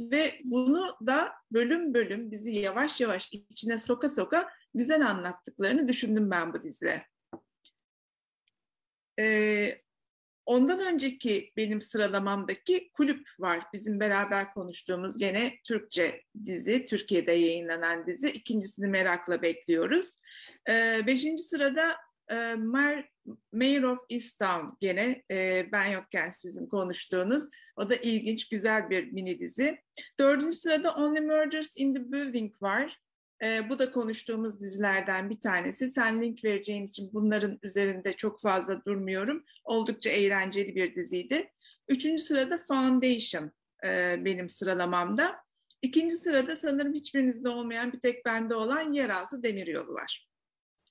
Ve 0.00 0.40
bunu 0.44 0.96
da 1.06 1.32
bölüm 1.52 1.94
bölüm 1.94 2.30
bizi 2.30 2.52
yavaş 2.52 3.00
yavaş 3.00 3.32
içine 3.32 3.78
soka 3.78 4.08
soka 4.08 4.50
güzel 4.74 5.06
anlattıklarını 5.06 5.88
düşündüm 5.88 6.30
ben 6.30 6.52
bu 6.52 6.62
dizide. 6.64 7.06
Ee, 9.20 9.81
ondan 10.46 10.80
önceki 10.80 11.52
benim 11.56 11.80
sıralamamdaki 11.80 12.90
kulüp 12.92 13.28
var. 13.38 13.66
Bizim 13.72 14.00
beraber 14.00 14.54
konuştuğumuz 14.54 15.16
gene 15.16 15.52
Türkçe 15.64 16.22
dizi, 16.46 16.84
Türkiye'de 16.84 17.32
yayınlanan 17.32 18.06
dizi. 18.06 18.30
İkincisini 18.30 18.86
merakla 18.86 19.42
bekliyoruz. 19.42 20.16
Ee, 20.68 21.00
beşinci 21.06 21.42
sırada 21.42 21.96
e, 22.30 22.54
Mar 22.54 23.08
Mayor 23.52 23.82
of 23.82 23.98
Easttown 24.10 24.66
gene 24.80 25.22
e, 25.30 25.66
ben 25.72 25.86
yokken 25.86 26.30
sizin 26.30 26.66
konuştuğunuz. 26.66 27.48
O 27.76 27.90
da 27.90 27.96
ilginç, 27.96 28.48
güzel 28.48 28.90
bir 28.90 29.12
mini 29.12 29.38
dizi. 29.38 29.78
Dördüncü 30.20 30.56
sırada 30.56 30.94
Only 30.94 31.20
Murders 31.20 31.72
in 31.76 31.94
the 31.94 32.12
Building 32.12 32.62
var. 32.62 33.01
E, 33.42 33.68
bu 33.68 33.78
da 33.78 33.90
konuştuğumuz 33.90 34.60
dizilerden 34.60 35.30
bir 35.30 35.40
tanesi. 35.40 35.88
Sen 35.88 36.22
link 36.22 36.44
vereceğin 36.44 36.84
için 36.84 37.10
bunların 37.12 37.58
üzerinde 37.62 38.12
çok 38.12 38.40
fazla 38.40 38.84
durmuyorum. 38.84 39.44
Oldukça 39.64 40.10
eğlenceli 40.10 40.74
bir 40.74 40.94
diziydi. 40.94 41.50
Üçüncü 41.88 42.22
sırada 42.22 42.58
Foundation 42.68 43.52
e, 43.84 44.24
benim 44.24 44.48
sıralamamda. 44.48 45.36
İkinci 45.82 46.14
sırada 46.14 46.56
sanırım 46.56 46.94
hiçbirinizde 46.94 47.48
olmayan 47.48 47.92
bir 47.92 48.00
tek 48.00 48.26
bende 48.26 48.54
olan 48.54 48.92
Yeraltı 48.92 49.42
Demiryolu 49.42 49.94
var. 49.94 50.28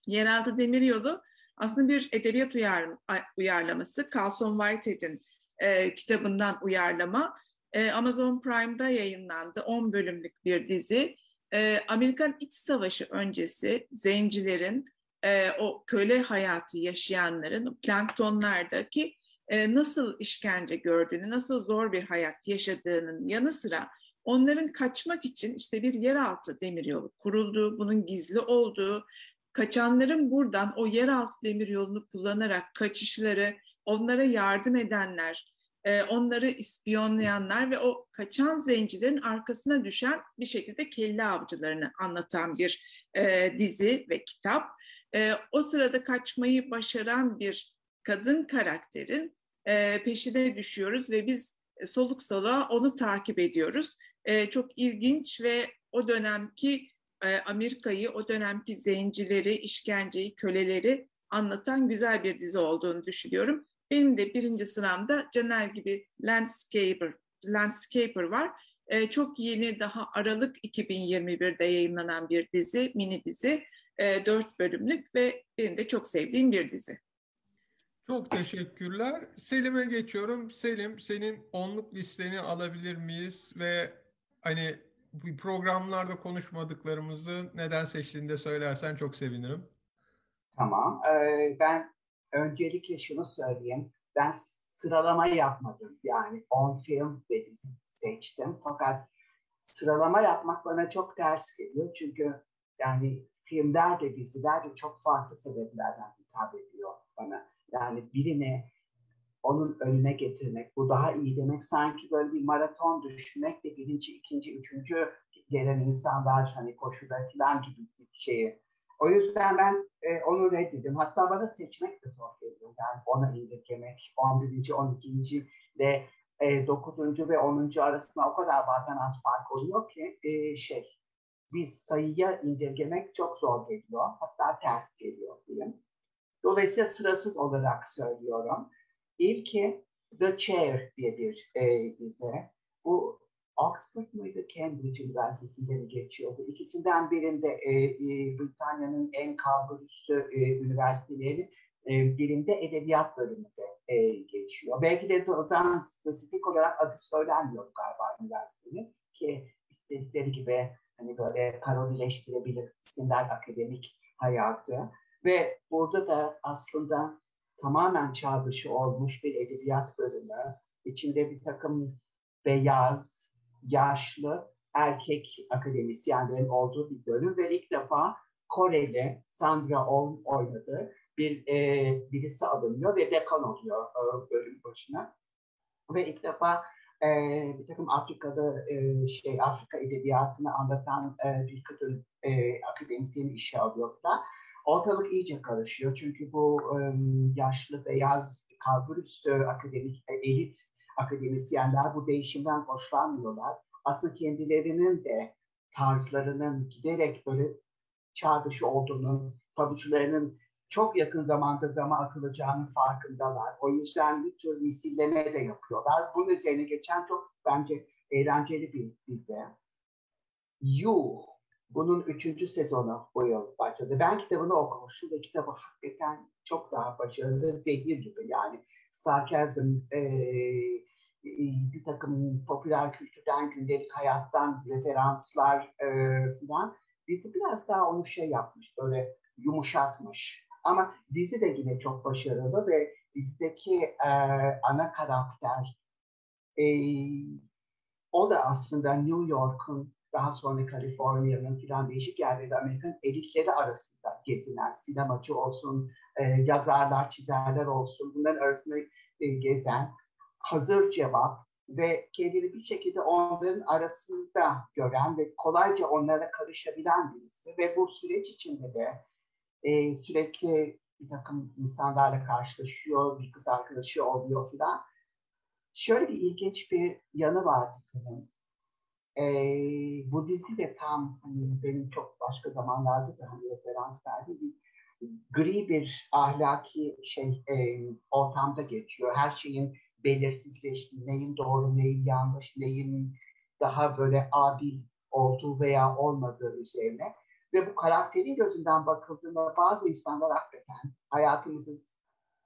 Yeraltı 0.08 0.58
Demiryolu 0.58 1.22
aslında 1.58 1.88
bir 1.88 2.10
edebiyat 2.12 2.56
uyar, 2.56 2.90
uyarlaması. 3.38 4.10
Carlson 4.16 4.60
Whitehead'in 4.60 5.26
e, 5.58 5.96
kitabından 5.96 6.58
uyarlama. 6.62 7.38
E, 7.74 7.92
Amazon 7.92 8.42
Prime'da 8.42 8.90
yayınlandı. 8.90 9.62
10 9.62 9.94
bölümlük 9.94 10.46
bir 10.46 10.70
dizi. 10.70 11.18
E, 11.54 11.80
Amerikan 11.88 12.36
İç 12.40 12.54
Savaşı 12.54 13.08
öncesi 13.10 13.88
zencilerin, 13.92 14.86
e, 15.24 15.52
o 15.52 15.84
köle 15.88 16.22
hayatı 16.22 16.78
yaşayanların, 16.78 17.76
planktonlardaki 17.82 19.16
e, 19.48 19.76
nasıl 19.76 20.16
işkence 20.20 20.76
gördüğünü, 20.76 21.30
nasıl 21.30 21.66
zor 21.66 21.92
bir 21.92 22.04
hayat 22.04 22.48
yaşadığının 22.48 23.28
yanı 23.28 23.52
sıra 23.52 23.90
onların 24.24 24.72
kaçmak 24.72 25.26
için 25.26 25.54
işte 25.54 25.84
bir 25.84 25.94
yeraltı 25.94 26.62
demiryolu 26.62 27.12
kurulduğu, 27.20 27.80
bunun 27.80 28.06
gizli 28.06 28.40
olduğu, 28.40 29.06
kaçanların 29.54 30.32
buradan 30.32 30.74
o 30.76 30.88
yeraltı 30.88 31.36
demiryolunu 31.44 32.08
kullanarak 32.08 32.76
kaçışları, 32.76 33.56
onlara 33.86 34.24
yardım 34.24 34.76
edenler, 34.76 35.54
e, 35.86 36.04
onları 36.04 36.48
ispiyonlayanlar 36.48 37.72
ve 37.72 37.80
o 37.80 38.08
kaçan 38.12 38.60
zencilerin 38.60 39.18
arkasına 39.18 39.86
düşen 39.86 40.22
bir 40.40 40.46
şekilde 40.46 40.90
kelle 40.90 41.26
avcılarını 41.26 41.92
anlatan 42.00 42.58
bir 42.58 42.84
e, 43.18 43.54
dizi 43.58 44.06
ve 44.10 44.24
kitap. 44.24 44.70
E, 45.16 45.34
o 45.52 45.64
sırada 45.64 46.04
kaçmayı 46.04 46.72
başaran 46.72 47.40
bir 47.40 47.74
kadın 48.04 48.44
karakterin 48.44 49.38
e, 49.66 50.04
peşine 50.04 50.56
düşüyoruz 50.56 51.10
ve 51.10 51.28
biz 51.28 51.56
soluk 51.86 52.24
soluğa 52.24 52.68
onu 52.70 52.96
takip 52.96 53.40
ediyoruz. 53.40 53.98
E, 54.26 54.50
çok 54.50 54.78
ilginç 54.78 55.42
ve 55.42 55.66
o 55.92 56.08
dönemki 56.08 56.88
e, 57.24 57.38
Amerika'yı, 57.40 58.12
o 58.12 58.28
dönemki 58.28 58.76
zencileri, 58.76 59.54
işkenceyi, 59.54 60.36
köleleri 60.36 61.08
anlatan 61.30 61.90
güzel 61.90 62.24
bir 62.24 62.40
dizi 62.40 62.58
olduğunu 62.58 63.06
düşünüyorum. 63.06 63.66
Benim 63.92 64.18
de 64.18 64.34
birinci 64.34 64.66
sıramda 64.66 65.28
Caner 65.34 65.68
gibi 65.68 66.08
Landscaper, 66.22 67.14
Landscaper 67.46 68.24
var. 68.24 68.52
E, 68.88 69.10
çok 69.10 69.40
yeni 69.40 69.80
daha 69.80 70.10
Aralık 70.14 70.58
2021'de 70.64 71.66
yayınlanan 71.66 72.30
bir 72.30 72.52
dizi, 72.52 72.92
mini 72.96 73.26
dizi. 73.26 73.64
E, 73.98 74.26
4 74.26 74.60
bölümlük 74.60 75.16
ve 75.16 75.44
benim 75.58 75.78
de 75.78 75.88
çok 75.88 76.08
sevdiğim 76.08 76.52
bir 76.52 76.72
dizi. 76.72 77.00
Çok 78.08 78.32
teşekkürler. 78.32 79.26
Selim'e 79.38 79.86
geçiyorum. 79.86 80.52
Selim, 80.52 81.00
senin 81.00 81.40
onluk 81.52 81.94
listeni 81.94 82.40
alabilir 82.40 82.96
miyiz? 82.96 83.54
Ve 83.56 83.94
hani 84.42 84.76
bu 85.14 85.38
programlarda 85.38 86.16
konuşmadıklarımızı 86.16 87.52
neden 87.56 87.86
seçtiğini 87.86 88.30
de 88.30 88.38
söylersen 88.38 88.96
çok 88.96 89.16
sevinirim. 89.16 89.64
Tamam. 90.58 91.02
Ee, 91.14 91.58
ben 91.60 91.94
öncelikle 92.34 93.00
şunu 93.00 93.26
söyleyeyim. 93.26 93.94
Ben 94.16 94.32
sıralama 94.66 95.28
yapmadım. 95.28 96.00
Yani 96.04 96.46
10 96.50 96.78
film 96.78 97.26
ve 97.30 97.46
dizi 97.46 97.68
seçtim. 97.86 98.60
Fakat 98.64 99.08
sıralama 99.62 100.22
yapmak 100.22 100.66
bana 100.66 100.90
çok 100.90 101.18
ters 101.18 101.56
geliyor. 101.58 101.94
Çünkü 101.94 102.44
yani 102.80 103.28
filmler 103.44 104.00
de 104.00 104.16
diziler 104.16 104.64
de 104.64 104.76
çok 104.76 105.02
farklı 105.02 105.36
sebeplerden 105.38 106.12
hitap 106.20 106.56
ediyor 106.56 106.94
bana. 107.18 107.52
Yani 107.72 108.14
birini 108.14 108.72
onun 109.44 109.78
önüne 109.80 110.14
getirmek, 110.14 110.78
bu 110.78 110.90
daha 110.90 111.12
iyi 111.12 111.38
demek 111.38 111.64
sanki 111.64 112.12
böyle 112.12 112.32
bir 112.32 112.44
maraton 112.44 113.04
düşünmek 113.04 113.64
de 113.64 113.78
birinci, 113.78 114.16
ikinci, 114.18 114.60
üçüncü 114.60 115.12
gelen 115.50 115.80
insanlar 115.80 116.52
hani 116.56 116.76
koşuda 116.76 117.30
falan 117.34 117.62
gibi 117.62 117.88
bir 118.00 118.08
şeyi. 118.12 118.62
O 119.02 119.10
yüzden 119.10 119.58
ben 119.58 119.90
e, 120.02 120.24
onu 120.24 120.52
reddedim. 120.52 120.96
Hatta 120.96 121.30
bana 121.30 121.48
seçmek 121.48 122.06
de 122.06 122.10
zor 122.10 122.40
geliyor. 122.42 122.74
Yani 122.80 123.02
ona 123.06 123.32
indirgemek, 123.36 124.14
11. 124.18 124.72
12. 124.72 125.48
ile 125.76 126.08
e, 126.40 126.68
9. 126.68 127.30
ve 127.30 127.40
10. 127.40 127.72
arasında 127.80 128.30
o 128.30 128.36
kadar 128.36 128.68
bazen 128.68 128.98
az 128.98 129.22
fark 129.24 129.52
oluyor 129.52 129.90
ki 129.90 130.20
e, 130.24 130.56
şey 130.56 131.00
bir 131.54 131.66
sayıya 131.66 132.42
indirgemek 132.42 133.16
çok 133.16 133.38
zor 133.38 133.68
geliyor. 133.68 134.10
Hatta 134.20 134.60
ters 134.60 134.98
geliyor 134.98 135.38
diyeyim. 135.48 135.78
Dolayısıyla 136.44 136.90
sırasız 136.90 137.38
olarak 137.38 137.90
söylüyorum. 137.90 138.70
İlki 139.18 139.86
The 140.20 140.38
Chair 140.38 140.94
diye 140.98 141.18
bir 141.18 141.52
e, 141.56 141.98
dizi. 141.98 142.50
Bu 142.86 143.21
Oxford 143.62 144.14
mıydı, 144.14 144.48
Cambridge 144.56 145.04
Üniversitesi'nde 145.04 145.74
mi 145.74 145.88
geçiyordu? 145.88 146.46
İkisinden 146.48 147.12
birinde 147.12 147.48
e, 147.48 147.84
e, 147.84 148.38
Britanya'nın 148.40 149.10
en 149.14 149.36
kalburüstü 149.36 150.28
e, 150.32 150.58
üniversiteleri 150.60 151.52
e, 151.86 152.18
birinde 152.18 152.66
edebiyat 152.66 153.18
bölümünde 153.18 153.78
e, 153.88 154.14
geçiyor. 154.14 154.82
Belki 154.82 155.10
de 155.10 155.32
oradan 155.32 155.80
spesifik 155.80 156.48
olarak 156.48 156.82
adı 156.82 156.96
söylenmiyor 157.00 157.64
galiba 157.64 158.18
üniversitenin 158.22 158.96
ki 159.14 159.48
istedikleri 159.70 160.32
gibi 160.32 160.70
hani 160.98 161.18
böyle 161.18 161.60
parodileştirebilirsinler 161.60 163.30
akademik 163.30 163.98
hayatı. 164.18 164.92
Ve 165.26 165.60
burada 165.72 166.08
da 166.08 166.40
aslında 166.44 167.22
tamamen 167.62 168.14
çağ 168.14 168.46
dışı 168.46 168.74
olmuş 168.74 169.24
bir 169.24 169.36
edebiyat 169.36 169.98
bölümü. 169.98 170.56
İçinde 170.86 171.32
bir 171.32 171.44
takım 171.44 172.00
beyaz, 172.46 173.21
yaşlı 173.64 174.52
erkek 174.74 175.38
akademisyenlerin 175.50 176.48
olduğu 176.48 176.90
bir 176.90 177.06
bölüm 177.06 177.38
ve 177.38 177.58
ilk 177.58 177.72
defa 177.72 178.18
Koreli 178.50 179.24
Sandra 179.28 179.88
Oh 179.88 180.18
oynadı. 180.26 180.94
Bir 181.18 181.48
e, 181.48 182.12
birisi 182.12 182.46
alınıyor 182.46 182.96
ve 182.96 183.12
dekan 183.12 183.44
oluyor 183.44 183.86
e, 183.86 184.32
bölüm 184.32 184.62
başına. 184.64 185.16
Ve 185.94 186.08
ilk 186.08 186.24
defa 186.24 186.64
e, 187.04 187.08
bir 187.60 187.68
takım 187.68 187.90
Afrika'da 187.90 188.70
e, 188.70 189.08
şey 189.08 189.42
Afrika 189.42 189.78
edebiyatını 189.78 190.54
anlatan 190.56 191.18
e, 191.26 191.48
bir 191.48 191.64
kadın 191.64 192.06
e, 192.24 192.62
akademisyen 192.62 193.30
işe 193.30 193.60
alıyor 193.60 194.02
falan 194.02 194.22
ortalık 194.66 195.14
iyice 195.14 195.42
karışıyor. 195.42 195.96
Çünkü 195.96 196.32
bu 196.32 196.56
um, 196.56 197.34
yaşlı 197.36 197.86
beyaz 197.86 198.48
kalburüstü 198.60 199.32
akademik 199.32 200.04
e, 200.08 200.14
elit 200.14 200.58
akademisyenler 200.98 201.96
bu 201.96 202.08
değişimden 202.08 202.60
hoşlanmıyorlar. 202.60 203.58
Aslında 203.86 204.14
kendilerinin 204.14 205.04
de 205.04 205.36
tarzlarının 205.76 206.70
giderek 206.70 207.28
böyle 207.28 207.48
çağ 208.14 208.46
dışı 208.46 208.68
olduğunun, 208.68 209.36
pabuçlarının 209.56 210.40
çok 210.70 210.98
yakın 210.98 211.24
zamanda 211.24 211.76
dama 211.76 212.00
atılacağının 212.00 212.66
farkındalar. 212.66 213.54
O 213.62 213.70
yüzden 213.70 214.26
bir 214.26 214.38
tür 214.38 214.62
misilleme 214.62 215.34
de 215.34 215.40
yapıyorlar. 215.40 216.04
Bunun 216.16 216.30
üzerine 216.30 216.64
geçen 216.64 217.08
çok 217.08 217.34
bence 217.46 217.88
eğlenceli 218.12 218.74
bir 218.74 218.98
dizi. 219.08 219.38
You 220.62 221.22
bunun 221.70 222.02
üçüncü 222.02 222.48
sezonu 222.48 223.10
bu 223.16 223.28
yıl 223.28 223.58
başladı. 223.60 223.98
Ben 224.00 224.18
kitabını 224.18 224.54
okumuştum 224.54 225.12
ve 225.12 225.22
kitabı 225.22 225.52
hakikaten 225.52 226.30
çok 226.44 226.72
daha 226.72 227.00
başarılı, 227.00 227.62
zehir 227.62 227.98
gibi 227.98 228.28
yani. 228.28 228.64
Sarkazm, 228.92 229.78
e, 229.92 230.00
bir 231.24 231.84
takım 231.84 232.46
popüler 232.46 232.94
kültürden, 232.94 233.50
gündelik 233.50 233.92
hayattan 233.92 234.64
referanslar 234.70 235.74
e, 235.80 235.88
falan. 236.48 236.76
Dizi 237.08 237.34
biraz 237.34 237.68
daha 237.68 237.90
onu 237.90 238.06
şey 238.06 238.30
yapmış, 238.30 238.78
böyle 238.78 239.16
yumuşatmış. 239.38 240.48
Ama 240.64 240.96
dizi 241.14 241.42
de 241.42 241.48
yine 241.48 241.80
çok 241.80 242.06
başarılı 242.06 242.68
ve 242.68 242.94
dizideki 243.16 243.84
e, 244.06 244.10
ana 244.64 244.92
karakter 244.92 245.78
e, 246.58 246.66
o 248.12 248.30
da 248.30 248.46
aslında 248.46 248.94
New 248.94 249.26
York'un 249.28 249.94
daha 250.14 250.34
sonra 250.34 250.66
Kaliforniya'nın 250.66 251.58
filan 251.58 251.90
değişik 251.90 252.20
yerlerde 252.20 252.58
Amerikan 252.58 252.94
elitleri 253.04 253.52
arasında 253.52 254.22
gezinen 254.26 254.72
sinemacı 254.72 255.38
olsun, 255.38 255.92
e, 256.16 256.24
yazarlar, 256.24 257.10
çizerler 257.10 257.66
olsun 257.66 258.14
bunların 258.16 258.42
arasında 258.42 258.78
e, 259.20 259.28
gezen 259.28 259.92
hazır 260.44 260.92
cevap 260.92 261.40
ve 261.70 262.10
kendini 262.14 262.54
bir 262.54 262.62
şekilde 262.62 263.02
onların 263.02 263.62
arasında 263.62 264.58
gören 264.76 265.18
ve 265.18 265.36
kolayca 265.36 265.88
onlara 265.88 266.32
karışabilen 266.32 267.14
birisi 267.16 267.56
ve 267.58 267.76
bu 267.78 267.88
süreç 267.88 268.30
içinde 268.30 268.74
de 268.74 269.06
e, 269.64 269.96
sürekli 269.96 270.80
bir 271.00 271.10
takım 271.10 271.54
insanlarla 271.58 272.26
karşılaşıyor, 272.26 273.20
bir 273.20 273.32
kız 273.32 273.48
arkadaşı 273.48 274.06
oluyor 274.06 274.52
filan. 274.52 274.82
Şöyle 275.74 276.08
bir 276.08 276.22
ilginç 276.22 276.72
bir 276.72 276.98
yanı 277.14 277.46
var 277.46 277.70
dizinin. 277.94 278.32
E, 279.18 279.24
bu 280.12 280.28
dizi 280.28 280.58
de 280.58 280.76
tam 280.76 281.20
hani 281.24 281.64
benim 281.64 281.90
çok 281.90 282.18
başka 282.22 282.50
zamanlarda 282.50 283.18
da 283.18 283.32
hani 283.32 283.50
referans 283.50 284.08
verdiği 284.08 284.42
bir 284.42 284.62
gri 285.32 285.70
bir 285.70 286.10
ahlaki 286.12 286.98
şey 287.04 287.44
e, 287.48 287.56
ortamda 288.12 288.62
geçiyor. 288.62 289.16
Her 289.16 289.32
şeyin 289.32 289.78
belirsizleştiği, 290.04 291.08
neyin 291.08 291.38
doğru, 291.38 291.78
neyin 291.78 292.06
yanlış, 292.06 292.54
neyin 292.58 293.16
daha 293.60 293.98
böyle 293.98 294.30
adil 294.32 294.82
olduğu 295.12 295.60
veya 295.60 295.98
olmadığı 295.98 296.58
üzerine. 296.58 297.14
Ve 297.54 297.68
bu 297.70 297.76
karakterin 297.76 298.36
gözünden 298.36 298.86
bakıldığında 298.86 299.54
bazı 299.58 299.90
insanlar 299.90 300.32
hakikaten 300.32 300.92
hayatımızı 301.10 301.82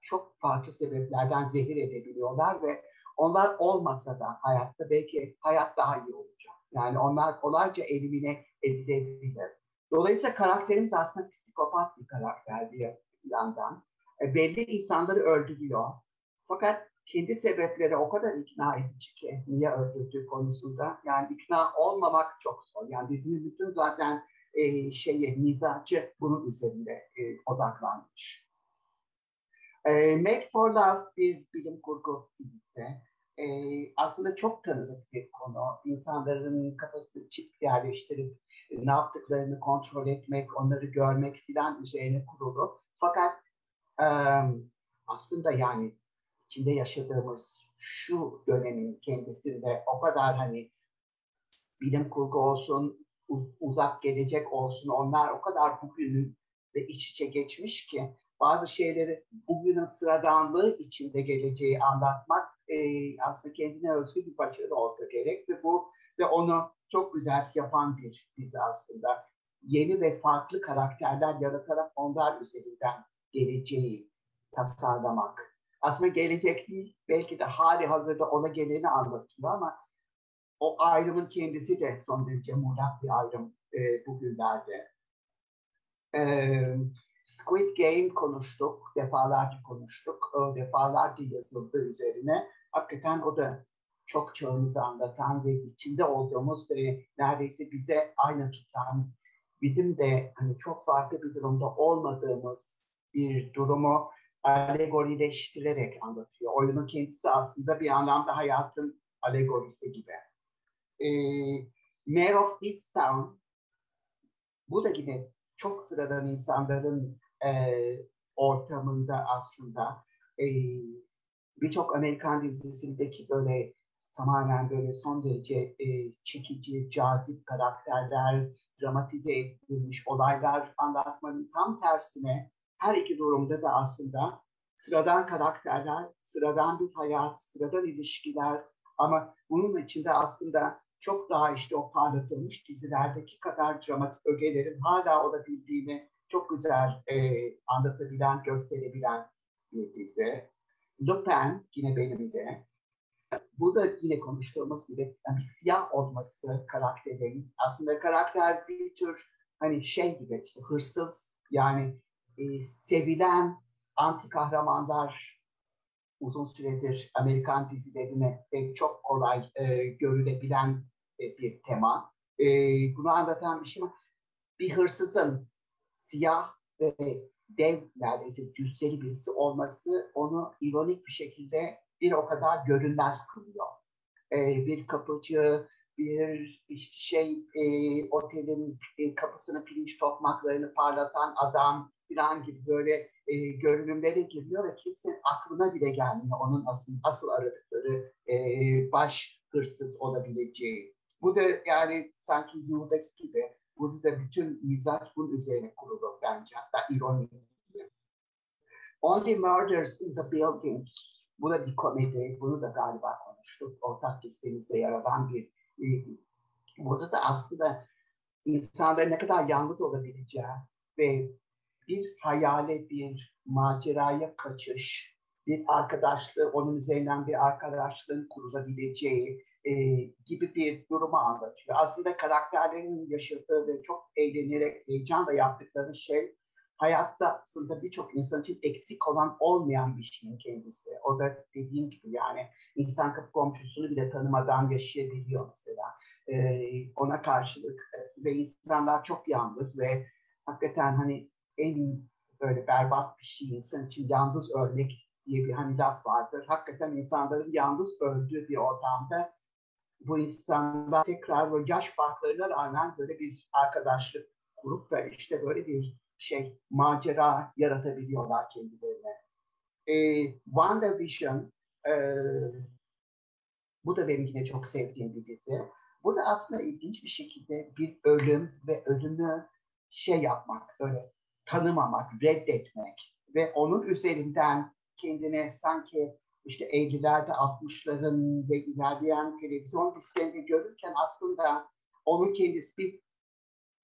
çok 0.01 0.39
farklı 0.39 0.73
sebeplerden 0.73 1.47
zehir 1.47 1.77
edebiliyorlar 1.77 2.63
ve 2.63 2.81
onlar 3.17 3.55
olmasa 3.59 4.19
da 4.19 4.37
hayatta 4.41 4.89
belki 4.89 5.37
hayat 5.39 5.77
daha 5.77 5.97
iyi 5.97 6.15
olacak. 6.15 6.55
Yani 6.71 6.99
onlar 6.99 7.41
kolayca 7.41 7.83
elimine 7.83 8.45
edilebilir. 8.63 9.51
Dolayısıyla 9.91 10.35
karakterimiz 10.35 10.93
aslında 10.93 11.29
psikopat 11.29 11.97
bir 11.97 12.07
karakter 12.07 12.71
bir 12.71 12.91
yandan. 13.23 13.83
E, 14.21 14.35
belli 14.35 14.63
insanları 14.63 15.19
öldürüyor. 15.19 15.91
Fakat 16.47 16.87
kendi 17.05 17.35
sebepleri 17.35 17.97
o 17.97 18.09
kadar 18.09 18.33
ikna 18.33 18.75
edici 18.75 19.15
ki 19.15 19.43
niye 19.47 19.71
öldürdüğü 19.71 20.25
konusunda. 20.25 21.01
Yani 21.05 21.33
ikna 21.33 21.73
olmamak 21.77 22.31
çok 22.41 22.65
zor. 22.65 22.89
Yani 22.89 23.09
dizinin 23.09 23.45
bütün 23.45 23.71
zaten 23.71 24.23
e, 24.53 24.91
şeyi, 24.91 25.37
mizacı 25.37 26.13
bunun 26.19 26.47
üzerinde 26.47 26.91
e, 26.91 27.21
odaklanmış. 27.45 28.45
E, 29.85 30.15
Make 30.17 30.49
for 30.51 30.71
Love 30.71 31.03
bir 31.17 31.45
bilim 31.53 31.81
kurgu 31.81 32.29
dizisi 32.39 32.85
e, 33.37 33.45
aslında 33.97 34.35
çok 34.35 34.63
tanıdık 34.63 35.13
bir 35.13 35.31
konu. 35.31 35.65
İnsanların 35.85 36.77
kafası 36.77 37.29
çip 37.29 37.61
yerleştirip 37.61 38.37
e, 38.71 38.85
ne 38.85 38.91
yaptıklarını 38.91 39.59
kontrol 39.59 40.07
etmek, 40.07 40.57
onları 40.61 40.85
görmek 40.85 41.35
filan 41.35 41.83
üzerine 41.83 42.25
kurulu. 42.25 42.81
Fakat 42.95 43.33
e, 44.01 44.07
aslında 45.07 45.51
yani 45.51 45.95
içinde 46.45 46.71
yaşadığımız 46.71 47.57
şu 47.77 48.43
dönemin 48.47 48.99
kendisinde 49.01 49.83
o 49.95 49.99
kadar 49.99 50.35
hani 50.35 50.71
bilim 51.81 52.09
kurgu 52.09 52.39
olsun, 52.39 53.05
uzak 53.59 54.01
gelecek 54.01 54.53
olsun 54.53 54.89
onlar 54.89 55.29
o 55.29 55.41
kadar 55.41 55.81
bugünün 55.81 56.37
ve 56.75 56.87
iç 56.87 57.11
içe 57.11 57.25
geçmiş 57.25 57.87
ki 57.87 58.15
bazı 58.39 58.67
şeyleri 58.67 59.23
bugünün 59.31 59.85
sıradanlığı 59.85 60.77
içinde 60.79 61.21
geleceği 61.21 61.79
anlatmak 61.79 62.47
e, 62.67 62.77
aslında 63.21 63.53
kendine 63.53 63.93
özgü 63.93 64.25
bir 64.25 64.37
başarı 64.37 64.75
olsa 64.75 65.05
gerek 65.05 65.49
ve 65.49 65.63
bu 65.63 65.91
ve 66.19 66.25
onu 66.25 66.71
çok 66.91 67.13
güzel 67.13 67.51
yapan 67.55 67.97
bir 67.97 68.29
dizi 68.37 68.59
aslında. 68.59 69.29
Yeni 69.61 70.01
ve 70.01 70.19
farklı 70.19 70.61
karakterler 70.61 71.39
yaratarak 71.39 71.91
onlar 71.95 72.41
üzerinden 72.41 73.05
geleceği 73.31 74.11
tasarlamak. 74.51 75.54
Aslında 75.85 76.07
gelecek 76.07 76.69
değil, 76.69 76.97
belki 77.09 77.39
de 77.39 77.43
hali 77.43 77.87
hazırda 77.87 78.29
ona 78.29 78.47
geleni 78.47 78.89
anlatıyor 78.89 79.51
ama 79.51 79.77
o 80.59 80.75
ayrımın 80.79 81.25
kendisi 81.25 81.79
de 81.79 82.01
son 82.05 82.27
derece 82.27 82.53
muğlak 82.53 83.03
bir 83.03 83.19
ayrım 83.19 83.53
e, 83.73 84.05
bugünlerde. 84.05 84.91
E, 86.15 86.21
Squid 87.23 87.77
Game 87.77 88.09
konuştuk, 88.09 88.91
defalarca 88.95 89.57
konuştuk, 89.67 90.31
o 90.33 90.55
defalarca 90.55 91.23
yazıldı 91.23 91.77
üzerine. 91.77 92.47
Hakikaten 92.71 93.21
o 93.21 93.37
da 93.37 93.65
çok 94.05 94.35
çağımızı 94.35 94.81
anlatan 94.81 95.45
ve 95.45 95.53
içinde 95.53 96.03
olduğumuz 96.03 96.71
ve 96.71 97.05
neredeyse 97.17 97.71
bize 97.71 98.13
aynı 98.17 98.51
tutan, 98.51 99.09
bizim 99.61 99.97
de 99.97 100.33
hani 100.35 100.57
çok 100.57 100.85
farklı 100.85 101.21
bir 101.21 101.35
durumda 101.35 101.69
olmadığımız 101.69 102.85
bir 103.13 103.53
durumu 103.53 104.11
alegorileştirerek 104.45 105.97
anlatıyor. 106.01 106.51
Oyunun 106.55 106.87
kendisi 106.87 107.29
aslında 107.29 107.79
bir 107.79 107.89
anlamda 107.89 108.37
hayatın 108.37 109.01
alegorisi 109.21 109.91
gibi. 109.91 110.11
E, 110.99 111.07
Mayor 112.07 112.41
of 112.41 112.63
Easttown 112.63 113.39
bu 114.69 114.83
da 114.83 114.89
yine 114.89 115.27
çok 115.57 115.87
sıradan 115.87 116.27
insanların 116.27 117.17
e, 117.45 117.51
ortamında 118.35 119.25
aslında 119.27 120.03
e, 120.39 120.45
birçok 121.61 121.95
Amerikan 121.95 122.43
dizisindeki 122.43 123.29
böyle 123.29 123.73
tamamen 124.17 124.69
böyle 124.69 124.93
son 124.93 125.23
derece 125.23 125.75
e, 125.79 126.13
çekici, 126.23 126.89
cazip 126.89 127.45
karakterler, 127.45 128.47
dramatize 128.81 129.39
edilmiş 129.39 130.03
olaylar 130.07 130.73
anlatmanın 130.77 131.51
tam 131.53 131.79
tersine 131.79 132.51
her 132.77 132.95
iki 132.95 133.17
durumda 133.17 133.61
da 133.61 133.73
aslında 133.73 134.41
sıradan 134.75 135.27
karakterler, 135.27 136.05
sıradan 136.21 136.79
bir 136.79 136.93
hayat, 136.93 137.41
sıradan 137.41 137.85
ilişkiler 137.85 138.61
ama 138.97 139.35
bunun 139.49 139.77
içinde 139.77 140.11
aslında 140.11 140.79
çok 140.99 141.29
daha 141.29 141.51
işte 141.51 141.75
o 141.75 141.91
parlatılmış 141.91 142.69
dizilerdeki 142.69 143.39
kadar 143.39 143.87
dramatik 143.87 144.25
ögelerin 144.25 144.79
hala 144.79 145.29
olabildiğini 145.29 146.09
çok 146.27 146.49
güzel 146.49 147.03
e, 147.07 147.41
anlatabilen, 147.67 148.43
gösterebilen 148.43 149.27
bir 149.71 149.93
dizi. 149.93 150.49
Lupin 151.01 151.67
yine 151.75 151.95
benim 151.95 152.33
de. 152.33 152.65
Bu 153.57 153.75
da 153.75 153.87
yine 154.01 154.19
konuştuğumuz 154.19 154.87
gibi 154.87 155.17
yani 155.27 155.41
siyah 155.41 155.95
olması 155.95 156.65
karakterin. 156.67 157.53
Aslında 157.57 157.99
karakter 157.99 158.67
bir 158.67 158.95
tür 158.95 159.29
hani 159.59 159.85
şey 159.85 160.19
gibi 160.19 160.41
işte 160.45 160.61
hırsız 160.61 161.31
yani 161.51 161.99
e, 162.37 162.61
sevilen 162.61 163.57
anti 163.95 164.29
kahramanlar 164.29 165.41
uzun 166.19 166.45
süredir 166.45 167.11
Amerikan 167.13 167.69
dizilerine 167.69 168.45
e, 168.51 168.73
çok 168.73 169.03
kolay 169.03 169.51
e, 169.55 169.85
görülebilen 169.85 170.83
e, 171.19 171.37
bir 171.37 171.61
tema. 171.63 172.13
E, 172.39 172.45
bunu 172.97 173.09
anlatan 173.09 173.63
bir 173.63 173.69
şey 173.69 173.83
var. 173.83 173.91
Bir 174.59 174.73
hırsızın 174.77 175.47
siyah 175.93 176.49
ve 176.81 176.95
dev 177.49 177.81
neredeyse 177.95 178.53
cüsseli 178.53 179.01
birisi 179.01 179.31
olması 179.31 180.11
onu 180.13 180.53
ironik 180.61 181.07
bir 181.07 181.11
şekilde 181.11 181.79
bir 182.01 182.11
o 182.11 182.25
kadar 182.25 182.65
görünmez 182.65 183.27
kılıyor. 183.33 183.67
E, 184.31 184.65
bir 184.65 184.87
kapıcı, 184.87 185.67
bir 185.97 186.63
işte 186.67 186.95
şey 186.97 187.45
e, 187.55 187.65
otelin 188.09 188.79
e, 188.97 189.15
kapısını 189.15 189.65
pirinç 189.65 189.97
tokmaklarını 189.97 190.73
parlatan 190.73 191.33
adam 191.37 191.91
falan 192.09 192.43
gibi 192.43 192.67
böyle 192.67 193.09
e, 193.27 193.51
görünümlere 193.51 194.21
giriyor 194.21 194.63
ve 194.63 194.75
kimsenin 194.75 195.19
aklına 195.23 195.73
bile 195.73 195.89
gelmiyor 195.89 196.37
onun 196.39 196.63
asıl, 196.65 196.93
asıl 197.03 197.29
aradıkları 197.29 198.13
e, 198.27 198.35
baş 198.91 199.41
hırsız 199.49 200.01
olabileceği. 200.01 200.95
Bu 201.21 201.35
da 201.35 201.41
yani 201.65 202.09
sanki 202.13 202.57
Yu'daki 202.57 203.15
gibi 203.15 203.51
burada 203.77 204.03
da 204.03 204.19
bütün 204.19 204.67
mizaç 204.67 205.07
bunun 205.15 205.37
üzerine 205.37 205.73
kurulu 205.75 206.19
bence 206.21 206.55
hatta 206.55 206.93
ironi. 206.93 207.29
Only 209.01 209.35
Murders 209.35 210.01
in 210.01 210.15
the 210.15 210.31
Building 210.31 210.87
bu 211.39 211.49
da 211.49 211.65
bir 211.65 211.75
komedi, 211.75 212.37
bunu 212.41 212.61
da 212.61 212.67
galiba 212.67 213.19
konuştuk. 213.25 213.77
Ortak 213.81 214.25
listemizde 214.25 214.77
yer 214.77 214.91
alan 214.91 215.33
bir 215.33 215.49
e, 215.79 215.87
burada 216.77 217.11
da 217.11 217.21
aslında 217.21 217.85
insanların 218.45 219.11
ne 219.11 219.17
kadar 219.17 219.49
yalnız 219.49 219.81
olabileceği 219.81 220.45
ve 220.97 221.31
bir 221.87 222.15
hayale, 222.21 222.89
bir 222.89 223.35
maceraya 223.45 224.35
kaçış, 224.35 225.15
bir 225.47 225.63
arkadaşlığı, 225.67 226.49
onun 226.53 226.77
üzerinden 226.77 227.27
bir 227.27 227.47
arkadaşlığın 227.47 228.27
kurulabileceği 228.29 229.45
e, 229.65 229.73
gibi 230.25 230.55
bir 230.55 230.89
durumu 230.89 231.17
anlatıyor. 231.17 231.77
Aslında 231.77 232.17
karakterlerin 232.17 233.09
yaşadığı 233.09 233.67
ve 233.67 233.83
çok 233.83 234.11
eğlenerek, 234.15 234.87
heyecanla 234.87 235.33
yaptıkları 235.33 235.95
şey 235.95 236.35
hayatta 236.77 237.41
aslında 237.41 237.81
birçok 237.81 238.15
insan 238.15 238.41
için 238.41 238.59
eksik 238.63 239.07
olan 239.07 239.37
olmayan 239.39 239.97
bir 239.97 240.03
şeyin 240.03 240.37
kendisi. 240.37 240.89
O 241.03 241.19
da 241.19 241.45
dediğim 241.55 241.89
gibi 241.89 242.11
yani 242.11 242.47
insan 242.75 243.13
kapı 243.13 243.31
komşusunu 243.31 243.89
bile 243.89 244.09
tanımadan 244.09 244.69
yaşayabiliyor 244.69 245.49
mesela. 245.49 245.83
Ee, 246.27 246.91
ona 246.95 247.21
karşılık 247.21 247.79
e, 247.79 248.23
ve 248.23 248.31
insanlar 248.31 249.03
çok 249.03 249.27
yalnız 249.27 249.79
ve 249.79 250.05
hakikaten 250.45 250.95
hani 250.95 251.29
en 251.57 252.01
böyle 252.41 252.67
berbat 252.67 253.19
bir 253.19 253.25
şey 253.25 253.57
insan 253.57 253.85
için 253.85 254.07
yalnız 254.09 254.55
ölmek 254.55 255.09
diye 255.25 255.45
bir 255.45 255.53
hani 255.53 255.77
laf 255.77 256.05
vardır. 256.05 256.45
Hakikaten 256.47 256.91
insanların 256.91 257.51
yalnız 257.51 258.01
öldüğü 258.01 258.47
bir 258.47 258.57
ortamda 258.57 259.35
bu 259.99 260.19
insanlar 260.19 261.03
tekrar 261.03 261.51
böyle 261.51 261.65
yaş 261.67 261.89
farklarına 261.95 262.49
rağmen 262.49 262.95
böyle 262.97 263.19
bir 263.19 263.49
arkadaşlık 263.53 264.27
kurup 264.55 264.91
da 264.91 264.99
işte 265.01 265.43
böyle 265.43 265.67
bir 265.67 265.97
şey 266.17 266.59
macera 266.69 267.53
yaratabiliyorlar 267.57 268.49
kendilerine. 268.49 269.15
E, 269.87 269.95
WandaVision 270.45 271.51
e, 271.87 271.93
bu 273.85 273.95
da 273.95 274.07
benim 274.07 274.25
yine 274.25 274.45
çok 274.45 274.67
sevdiğim 274.67 275.15
bir 275.15 275.25
dizi. 275.25 275.61
Burada 276.03 276.23
aslında 276.25 276.61
ilginç 276.61 277.03
bir 277.03 277.09
şekilde 277.09 277.73
bir 277.77 277.99
ölüm 278.03 278.61
ve 278.67 278.83
ölümü 278.85 279.49
şey 279.89 280.21
yapmak, 280.21 280.79
böyle 280.79 281.11
tanımamak, 281.45 282.11
reddetmek 282.23 283.15
ve 283.35 283.51
onun 283.51 283.81
üzerinden 283.81 284.73
kendine 284.97 285.51
sanki 285.51 286.17
işte 286.45 286.65
50'lerde 286.65 287.31
60'ların 287.31 288.49
ve 288.49 288.57
ilerleyen 288.57 289.39
televizyon 289.39 289.95
dizilerini 289.95 290.45
görürken 290.45 290.93
aslında 291.05 291.67
onun 292.05 292.33
kendisi 292.33 292.77
bir 292.77 292.99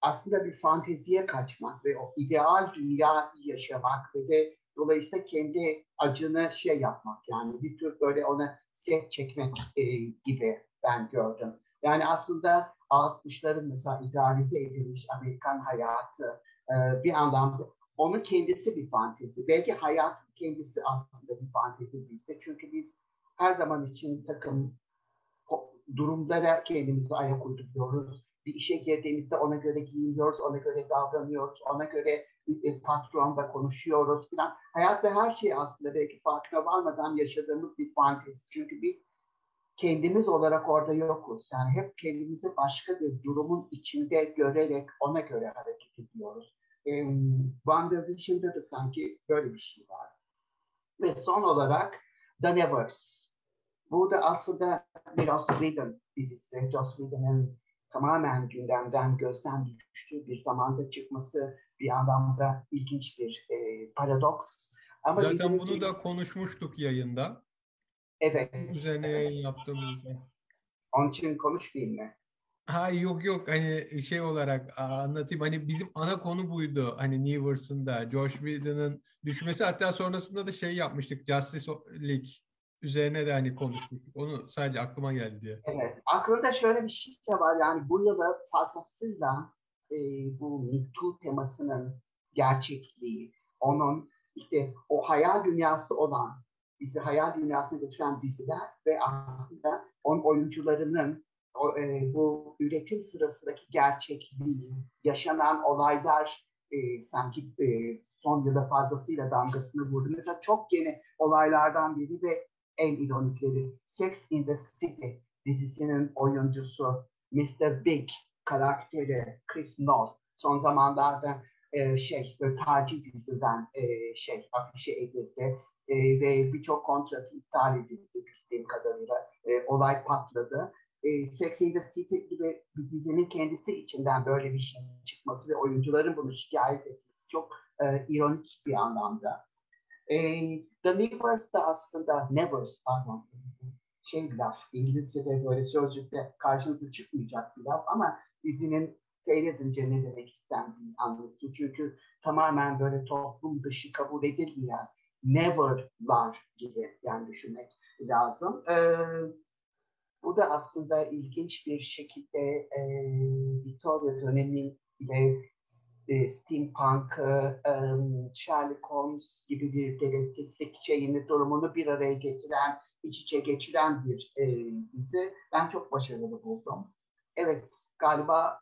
aslında 0.00 0.44
bir 0.44 0.56
fanteziye 0.56 1.26
kaçmak 1.26 1.84
ve 1.84 1.98
o 1.98 2.14
ideal 2.16 2.74
dünya 2.74 3.32
yaşamak 3.44 4.14
ve 4.14 4.28
de 4.28 4.56
dolayısıyla 4.76 5.24
kendi 5.24 5.84
acını 5.98 6.50
şey 6.52 6.80
yapmak 6.80 7.28
yani 7.28 7.62
bir 7.62 7.78
tür 7.78 8.00
böyle 8.00 8.26
ona 8.26 8.58
set 8.72 9.12
çekmek 9.12 9.58
e, 9.76 9.82
gibi 10.26 10.62
ben 10.82 11.08
gördüm. 11.12 11.56
Yani 11.82 12.06
aslında 12.06 12.74
60'ların 12.90 13.66
mesela 13.66 14.00
idealize 14.04 14.60
edilmiş 14.60 15.06
Amerikan 15.10 15.58
hayatı 15.58 16.42
e, 16.70 17.04
bir 17.04 17.12
anlamda 17.12 17.68
onun 17.96 18.20
kendisi 18.20 18.76
bir 18.76 18.90
fantezi. 18.90 19.48
Belki 19.48 19.72
hayat 19.72 20.16
kendisi 20.36 20.80
aslında 20.84 21.40
bir 21.40 21.52
fantezi 21.52 22.10
bizde. 22.10 22.40
Çünkü 22.40 22.72
biz 22.72 22.98
her 23.36 23.54
zaman 23.54 23.86
için 23.86 24.24
takım 24.24 24.78
durumlara 25.96 26.64
kendimizi 26.64 27.14
ayak 27.14 27.46
uyduruyoruz. 27.46 28.24
Bir 28.46 28.54
işe 28.54 28.76
girdiğimizde 28.76 29.36
ona 29.36 29.56
göre 29.56 29.80
giyiniyoruz, 29.80 30.40
ona 30.40 30.58
göre 30.58 30.88
davranıyoruz, 30.90 31.60
ona 31.74 31.84
göre 31.84 32.26
e, 32.62 32.80
patronla 32.80 33.52
konuşuyoruz 33.52 34.30
falan. 34.30 34.54
Hayatta 34.74 35.14
her 35.14 35.30
şey 35.30 35.54
aslında 35.54 35.94
belki 35.94 36.20
farkına 36.20 36.64
varmadan 36.64 37.16
yaşadığımız 37.16 37.78
bir 37.78 37.94
fantezi. 37.94 38.48
Çünkü 38.50 38.82
biz 38.82 39.02
kendimiz 39.76 40.28
olarak 40.28 40.68
orada 40.68 40.92
yokuz. 40.92 41.48
Yani 41.52 41.70
hep 41.70 41.98
kendimizi 41.98 42.56
başka 42.56 43.00
bir 43.00 43.22
durumun 43.22 43.68
içinde 43.70 44.24
görerek 44.24 44.88
ona 45.00 45.20
göre 45.20 45.52
hareket 45.54 45.98
ediyoruz. 45.98 46.54
E, 46.86 46.90
WandaVision'da 47.54 48.54
da 48.54 48.62
sanki 48.62 49.18
böyle 49.28 49.54
bir 49.54 49.60
şey 49.60 49.84
var. 49.88 50.08
Ve 51.00 51.14
son 51.14 51.42
olarak 51.42 51.94
The 52.42 52.54
Nevers. 52.54 53.26
Bu 53.90 54.10
da 54.10 54.18
aslında 54.18 54.86
bir 55.16 55.26
Joss 55.26 55.46
Whedon 55.46 56.00
dizisi. 56.16 56.70
Joss 56.72 56.96
Whedon'ın 56.96 57.58
tamamen 57.90 58.48
gündemden, 58.48 59.16
gözden 59.16 59.66
düştüğü 59.66 60.26
bir 60.26 60.38
zamanda 60.38 60.90
çıkması 60.90 61.58
bir 61.80 61.88
anlamda 61.88 62.66
ilginç 62.70 63.18
bir 63.18 63.46
e, 63.50 63.90
paradoks. 63.92 64.72
Ama 65.02 65.20
Zaten 65.22 65.58
bunu 65.58 65.80
da 65.80 65.98
konuşmuştuk 65.98 66.78
yayında. 66.78 67.42
Evet. 68.22 68.50
Üzerine 68.74 69.08
yayın 69.08 69.42
yaptığımızda. 69.42 70.08
Onun 70.92 71.08
için 71.10 71.36
konuşmayayım 71.36 71.96
mı? 71.96 72.10
Ha 72.66 72.90
yok 72.90 73.24
yok 73.24 73.48
hani 73.48 74.02
şey 74.02 74.20
olarak 74.20 74.80
anlatayım 74.80 75.40
hani 75.40 75.68
bizim 75.68 75.90
ana 75.94 76.20
konu 76.20 76.50
buydu 76.50 76.94
hani 76.98 77.24
Nevers'ında 77.24 78.10
Josh 78.10 78.32
Whedon'ın 78.32 79.02
düşmesi 79.24 79.64
hatta 79.64 79.92
sonrasında 79.92 80.46
da 80.46 80.52
şey 80.52 80.74
yapmıştık 80.74 81.26
Justice 81.26 81.72
League 82.00 82.28
üzerine 82.82 83.26
de 83.26 83.32
hani 83.32 83.54
konuşmuştuk 83.54 84.16
onu 84.16 84.48
sadece 84.50 84.80
aklıma 84.80 85.12
geldi 85.12 85.40
diye. 85.40 85.60
Evet 85.64 85.98
aklımda 86.06 86.52
şöyle 86.52 86.82
bir 86.82 86.88
şey 86.88 87.14
de 87.14 87.40
var 87.40 87.56
yani 87.60 87.88
bu 87.88 88.06
yılı 88.06 88.38
fazlasıyla 88.52 89.52
e, 89.90 89.96
bu 90.40 90.62
Me 90.62 90.92
Too 91.00 91.18
temasının 91.22 92.02
gerçekliği 92.32 93.32
onun 93.60 94.10
işte 94.34 94.74
o 94.88 95.02
hayal 95.02 95.44
dünyası 95.44 95.96
olan 95.96 96.44
bizi 96.82 97.00
hayal 97.00 97.34
dünyasına 97.34 97.78
götüren 97.78 98.22
diziler 98.22 98.68
ve 98.86 99.00
aslında 99.00 99.84
onun 100.04 100.22
oyuncularının 100.22 101.24
o, 101.54 101.78
e, 101.78 102.14
bu 102.14 102.56
üretim 102.60 103.02
sırasındaki 103.02 103.62
gerçekliği, 103.70 104.74
yaşanan 105.04 105.62
olaylar 105.64 106.46
e, 106.70 107.02
sanki 107.02 107.40
e, 107.40 107.66
son 108.22 108.44
yılda 108.44 108.68
fazlasıyla 108.68 109.30
damgasını 109.30 109.82
vurdu. 109.90 110.08
Mesela 110.16 110.40
çok 110.40 110.72
yeni 110.72 111.00
olaylardan 111.18 112.00
biri 112.00 112.22
ve 112.22 112.48
en 112.78 112.96
ironikleri 112.96 113.78
Sex 113.86 114.26
in 114.30 114.44
the 114.44 114.54
City 114.80 115.06
dizisinin 115.46 116.12
oyuncusu 116.14 117.04
Mr. 117.32 117.84
Big 117.84 118.08
karakteri 118.44 119.40
Chris 119.46 119.78
Noth 119.78 120.12
son 120.36 120.58
zamanlarda 120.58 121.42
e, 121.72 121.98
şey 121.98 122.36
böyle 122.40 122.56
taciz 122.64 123.14
yüzünden 123.14 123.68
e, 123.74 124.14
şey 124.14 124.48
afişe 124.52 124.92
edildi. 124.92 125.58
E, 125.88 125.96
ve 126.20 126.52
birçok 126.52 126.86
kontratı 126.86 127.36
iptal 127.36 127.78
edildi 127.78 128.08
bildiğim 128.14 128.66
kadarıyla. 128.66 129.14
E, 129.44 129.64
olay 129.66 130.04
patladı. 130.04 130.72
E, 131.02 131.26
Sex 131.26 131.60
in 131.60 131.72
the 131.72 131.80
City 131.94 132.16
gibi 132.16 132.62
bir 132.76 132.90
dizinin 132.90 133.28
kendisi 133.28 133.76
içinden 133.76 134.26
böyle 134.26 134.54
bir 134.54 134.58
şey 134.58 134.82
çıkması 135.04 135.48
ve 135.48 135.56
oyuncuların 135.56 136.16
bunu 136.16 136.32
şikayet 136.32 136.86
etmesi 136.86 137.28
çok 137.28 137.52
e, 137.80 138.06
ironik 138.08 138.62
bir 138.66 138.74
anlamda. 138.74 139.44
E, 140.08 140.16
The 140.82 140.98
Nevers 140.98 141.52
da 141.52 141.66
aslında 141.66 142.28
Nevers 142.30 142.84
pardon 142.84 143.28
şey 144.02 144.30
bir 144.30 144.36
laf 144.36 144.58
İngilizce'de 144.72 145.44
böyle 145.46 145.66
sözcükte 145.66 146.34
karşınıza 146.38 146.90
çıkmayacak 146.90 147.56
bir 147.56 147.64
laf 147.64 147.84
ama 147.88 148.18
dizinin 148.44 149.01
seyredince 149.24 149.90
ne 149.90 150.02
demek 150.02 150.32
istendiğini 150.32 150.94
anlatıyor. 150.98 151.52
Çünkü 151.52 151.98
tamamen 152.22 152.80
böyle 152.80 153.04
toplum 153.04 153.62
dışı 153.62 153.92
kabul 153.92 154.24
edilmeyen 154.24 154.88
never'lar 155.24 156.48
gibi 156.56 156.98
yani 157.02 157.28
düşünmek 157.28 157.78
lazım. 158.00 158.64
Ee, 158.70 158.96
bu 160.22 160.36
da 160.36 160.50
aslında 160.50 161.04
ilginç 161.04 161.66
bir 161.66 161.80
şekilde 161.80 162.68
e, 162.78 162.82
Victoria 163.64 164.22
dönemiyle 164.22 165.42
e, 166.08 166.28
steampunk, 166.28 167.18
e, 167.18 167.60
Sherlock 168.34 168.86
Holmes 168.86 169.44
gibi 169.48 169.72
bir 169.72 170.00
dedektiflik 170.00 170.76
şeyini, 170.82 171.28
durumunu 171.28 171.74
bir 171.74 171.86
araya 171.86 172.14
getiren, 172.14 172.78
iç 173.02 173.20
içe 173.20 173.40
geçiren 173.40 174.04
bir 174.04 174.32
e, 174.36 174.46
dizi. 174.92 175.34
Ben 175.52 175.68
çok 175.68 175.92
başarılı 175.92 176.42
buldum. 176.42 176.94
Evet, 177.36 177.70
galiba 177.98 178.61